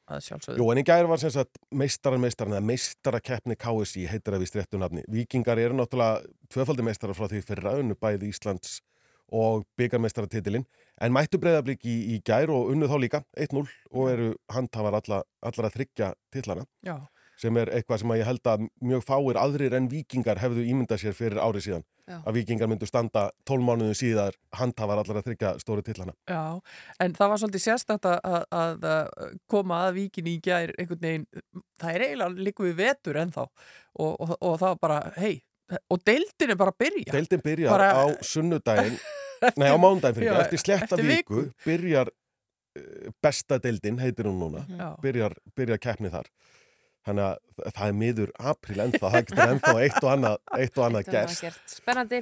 Jú, 0.58 0.68
en 0.72 0.82
í 0.82 0.86
gæri 0.88 1.10
var 1.10 1.22
sem 1.22 1.34
sagt 1.34 1.60
meistaran 1.72 2.26
eða 2.54 2.64
meistarakeppni 2.66 3.58
KSI 3.60 4.08
heitir 4.12 4.36
það 4.36 4.44
við 4.44 4.52
stréttu 4.52 4.82
nafni. 4.82 5.04
Víkingar 5.12 5.62
eru 5.62 5.78
náttúrulega 5.78 6.24
tvöfaldi 6.52 6.86
meistarar 6.88 7.18
frá 7.18 7.30
því 7.32 7.44
fyrir 7.48 7.70
raunu 7.70 7.98
bæði 8.00 8.32
Íslands 8.32 8.80
og 9.32 9.64
byggarmeistaratitilinn 9.80 10.66
en 11.02 11.16
mættu 11.16 11.40
breyðablík 11.42 11.86
í, 11.88 11.96
í 12.16 12.20
gær 12.26 12.52
og 12.52 12.74
unnu 12.74 12.90
þá 12.92 12.98
líka 13.00 13.24
1-0 13.40 13.64
og 13.64 14.12
eru 14.12 14.30
handhafar 14.52 15.00
alla, 15.00 15.22
allra 15.40 15.72
þryggja 15.72 16.12
titlana 16.34 16.68
Já, 16.86 16.98
sem 17.42 17.58
er 17.58 17.72
eitthvað 17.74 18.02
sem 18.04 18.12
að 18.14 18.20
ég 18.22 18.28
held 18.30 18.50
að 18.52 18.66
mjög 18.92 19.04
fáir 19.08 19.40
aðrir 19.42 19.74
en 19.78 19.88
vikingar 19.92 20.40
hefðu 20.44 20.66
ímyndað 20.70 21.02
sér 21.04 21.16
fyrir 21.18 21.42
árið 21.42 21.66
síðan 21.68 21.86
Já. 22.12 22.18
að 22.28 22.36
vikingar 22.38 22.68
myndu 22.70 22.88
standa 22.90 23.24
12 23.48 23.64
mánuðum 23.66 23.96
síðar 23.98 24.36
handhafar 24.58 25.00
allra 25.02 25.22
þryggja 25.24 25.52
stóri 25.62 25.84
titlana. 25.86 26.14
já, 26.28 26.60
en 27.00 27.14
það 27.16 27.30
var 27.32 27.40
svolítið 27.42 27.64
sérstætt 27.66 28.08
að, 28.10 28.18
að, 28.26 28.44
að 28.62 28.88
að 28.92 29.38
koma 29.54 29.78
að 29.88 29.94
víkinni 30.00 30.34
í 30.36 30.42
gær 30.44 30.74
einhvern 30.78 31.02
veginn, 31.06 31.26
það 31.80 31.96
er 31.96 32.06
eiginlega 32.08 32.46
líku 32.50 32.68
við 32.68 32.76
vetur 32.82 33.22
ennþá 33.22 33.46
og, 33.48 34.12
og, 34.12 34.34
og 34.42 34.58
það 34.60 34.68
var 34.74 34.82
bara, 34.84 35.00
hei, 35.22 35.34
og 35.88 36.02
deildin 36.06 36.52
er 36.56 36.60
bara 36.60 36.74
að 36.76 36.82
byrja 36.84 37.16
Deildin 37.16 37.44
byrjar 37.46 37.72
Bara- 37.78 37.94
á 37.96 38.06
sunnudaginn 38.28 38.98
Nei, 39.62 39.70
á 39.72 39.78
mándaginn 39.80 40.18
fyrir 40.20 40.34
Já. 40.34 40.42
Eftir 40.44 40.62
sletta 40.66 40.98
eftir 40.98 41.08
viku, 41.08 41.46
byrjar 41.66 42.12
uh, 42.12 43.14
besta 43.24 43.58
deildin, 43.64 44.02
heitir 44.04 44.28
hún 44.30 44.42
núna 44.42 44.66
Já. 44.68 44.90
byrjar, 45.02 45.38
byrjar 45.56 45.80
keppni 45.82 46.12
þar 46.14 46.28
Þannig 47.08 47.26
að 47.26 47.72
það 47.76 47.84
er 47.88 47.96
miður 47.98 48.32
apríl 48.52 48.82
ennþá, 48.84 49.08
það 49.08 49.16
getur 49.18 49.44
ennþá 49.48 49.72
eitt 49.82 50.00
og 50.02 50.10
annað, 50.12 50.36
eitt 50.58 50.76
og 50.78 50.86
annað 50.86 51.08
gerst. 51.16 51.42
gert. 51.48 51.74
Spennandi. 51.74 52.20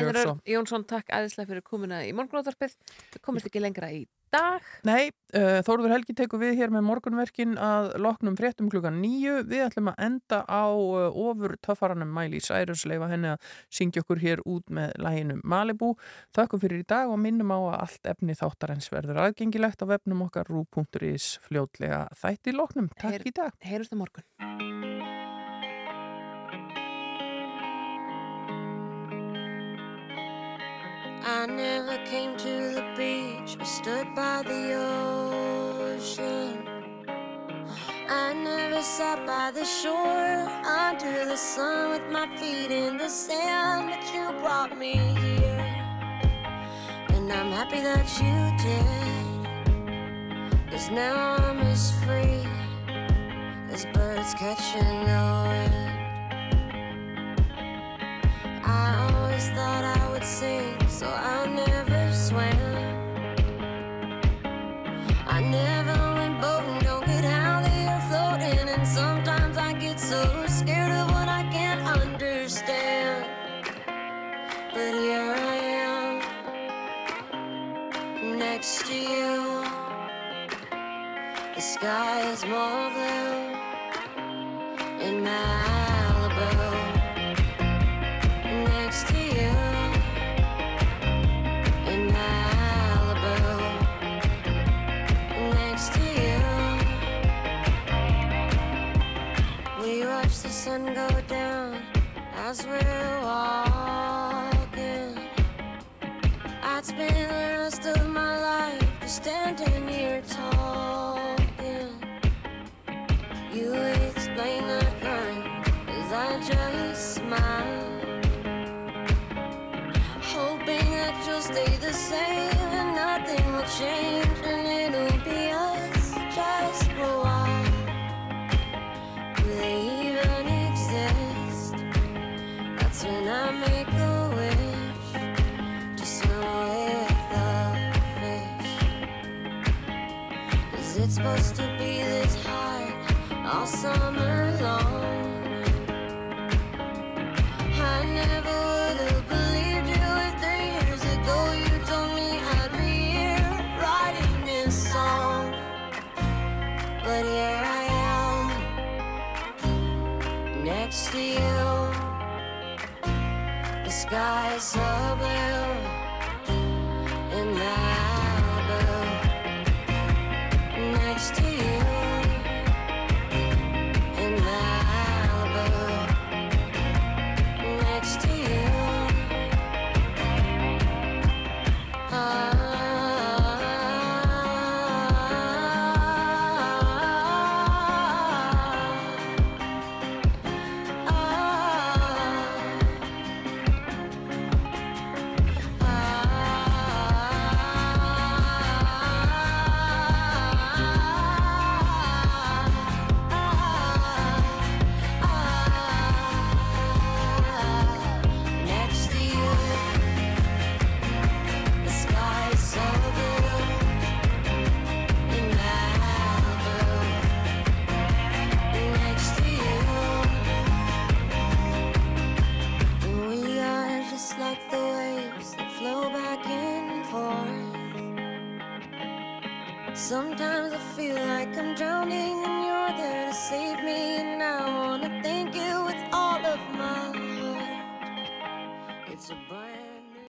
Örn 0.00 0.40
Jónsson, 0.48 0.86
takk 0.88 1.12
aðeinslega 1.12 1.50
fyrir 1.50 1.66
komuna 1.66 2.00
í 2.06 2.12
morgunóttarpið. 2.16 2.76
Við 3.12 3.24
komumst 3.24 3.50
ekki 3.50 3.60
lengra 3.60 3.90
í 3.92 4.06
dag. 4.34 4.66
Nei, 4.86 5.08
uh, 5.38 5.60
Þórður 5.66 5.94
Helgi 5.94 6.16
tekur 6.18 6.42
við 6.42 6.58
hér 6.58 6.72
með 6.74 6.84
morgunverkin 6.88 7.54
að 7.60 7.92
loknum 8.02 8.36
fréttum 8.38 8.70
klukkan 8.72 8.98
nýju. 9.02 9.40
Við 9.50 9.64
ætlum 9.68 9.92
að 9.92 10.02
enda 10.08 10.40
á 10.44 10.64
uh, 10.70 11.20
ofur 11.24 11.56
töffaranum 11.64 12.10
Mæli 12.14 12.42
Cyrus, 12.44 12.84
leifa 12.90 13.10
henni 13.12 13.32
að 13.34 13.52
syngja 13.72 14.04
okkur 14.04 14.22
hér 14.24 14.44
út 14.44 14.70
með 14.74 14.96
læginu 15.04 15.38
Malibu. 15.44 15.94
Þakkum 16.36 16.64
fyrir 16.64 16.84
í 16.84 16.88
dag 16.94 17.12
og 17.12 17.20
minnum 17.22 17.54
á 17.54 17.58
að 17.60 17.78
allt 17.80 18.10
efni 18.14 18.38
þáttarins 18.38 18.90
verður 18.92 19.22
aðgengilegt 19.28 19.84
á 19.84 19.86
vefnum 19.94 20.26
okkar 20.28 20.50
rú.is 20.50 21.34
fljótlega 21.46 22.06
þætti 22.20 22.56
loknum. 22.58 22.90
Takk 22.98 23.18
Heyr- 23.18 23.30
í 23.30 23.36
dag. 23.38 23.56
Heyrumst 23.64 23.94
á 23.94 23.98
morgun. 23.98 25.33
I 31.26 31.46
never 31.46 31.96
came 32.04 32.36
to 32.36 32.74
the 32.74 32.84
beach. 32.98 33.56
I 33.58 33.64
stood 33.64 34.14
by 34.14 34.42
the 34.42 34.74
ocean. 35.86 36.68
I 38.10 38.34
never 38.34 38.82
sat 38.82 39.24
by 39.26 39.50
the 39.50 39.64
shore 39.64 40.46
under 40.66 41.24
the 41.24 41.36
sun 41.36 41.92
with 41.92 42.02
my 42.12 42.26
feet 42.36 42.70
in 42.70 42.98
the 42.98 43.08
sand, 43.08 43.88
but 43.88 44.04
you 44.14 44.38
brought 44.42 44.76
me 44.78 44.92
here. 44.92 45.66
And 47.08 47.32
I'm 47.32 47.50
happy 47.52 47.80
that 47.80 48.06
you 48.20 48.52
did. 48.62 48.84
Cause 50.70 50.90
now 50.90 51.36
I'm 51.36 51.58
as 51.60 51.90
free 52.04 52.46
as 53.72 53.86
birds 53.94 54.34
catching 54.34 55.06
the 55.08 55.22
wind. 55.48 55.94
I 58.62 59.10
always 59.10 59.48
thought 59.50 59.84
I 59.84 60.10
would 60.10 60.24
sink, 60.24 60.83
so 60.94 61.08
I 61.08 61.46
never 61.46 62.12
swam. 62.12 62.56
I 65.26 65.40
never 65.40 65.98
went 66.14 66.40
boating, 66.40 66.78
don't 66.84 67.04
get 67.04 67.24
how 67.24 67.60
they 67.62 67.86
are 67.88 68.04
floating. 68.08 68.68
And 68.68 68.86
sometimes 68.86 69.56
I 69.56 69.72
get 69.72 69.98
so 69.98 70.22
scared 70.46 70.92
of 70.92 71.10
what 71.10 71.28
I 71.28 71.42
can't 71.50 71.82
understand. 72.00 73.26
But 74.72 74.94
here 75.02 75.34
I 75.54 75.56
am, 75.88 76.12
next 78.38 78.86
to 78.86 78.94
you. 78.94 79.64
The 81.56 81.60
sky 81.60 82.30
is 82.30 82.44
more 82.46 82.90
blue 82.94 83.52
in 85.06 85.24
Malibu. 85.24 85.73
Sun 100.74 100.86
go 100.92 101.08
down 101.28 101.80
as 102.46 102.66
we're 102.66 103.20
walking. 103.22 105.10
I'd 106.62 106.84
spend 106.84 107.14
the 107.14 107.48
rest 107.62 107.86
of 107.86 108.08
my 108.08 108.34
life 108.50 108.88
just 109.00 109.16
standing 109.22 109.86
here 109.86 110.22
talking. 110.28 111.90
You 113.52 113.72
explain 114.06 114.66
the 114.66 114.84
crime 115.00 115.44
as 115.98 116.08
I 116.26 116.30
just 116.50 117.14
smile, 117.18 117.92
hoping 120.34 120.88
that 120.98 121.14
you'll 121.26 121.46
stay 121.52 121.72
the 121.86 121.92
same 121.92 122.58
and 122.78 122.90
nothing 123.04 123.46
will 123.52 123.70
change 123.78 124.23
supposed 141.24 141.56
to 141.56 141.66
be 141.78 142.02
this 142.02 142.34
high 142.44 142.92
all 143.50 143.66
summer 143.66 144.52
long? 144.60 145.64
I 147.80 148.04
never 148.20 148.56
would 148.68 148.98
have 149.06 149.24
believed 149.34 149.88
you 149.94 150.04
if 150.26 150.34
three 150.42 150.66
years 150.76 151.02
ago 151.16 151.36
you 151.64 151.74
told 151.86 152.10
me 152.14 152.28
I'd 152.56 152.72
be 152.72 152.94
here 153.16 153.52
writing 153.80 154.36
this 154.44 154.74
song. 154.92 155.44
But 157.02 157.22
here 157.24 157.62
I 157.80 157.84
am, 158.12 158.38
next 160.62 161.00
to 161.12 161.20
you. 161.40 161.64
The 163.84 163.90
sky 163.90 164.56
is 164.56 164.62
so 164.62 165.16
blue 165.18 165.73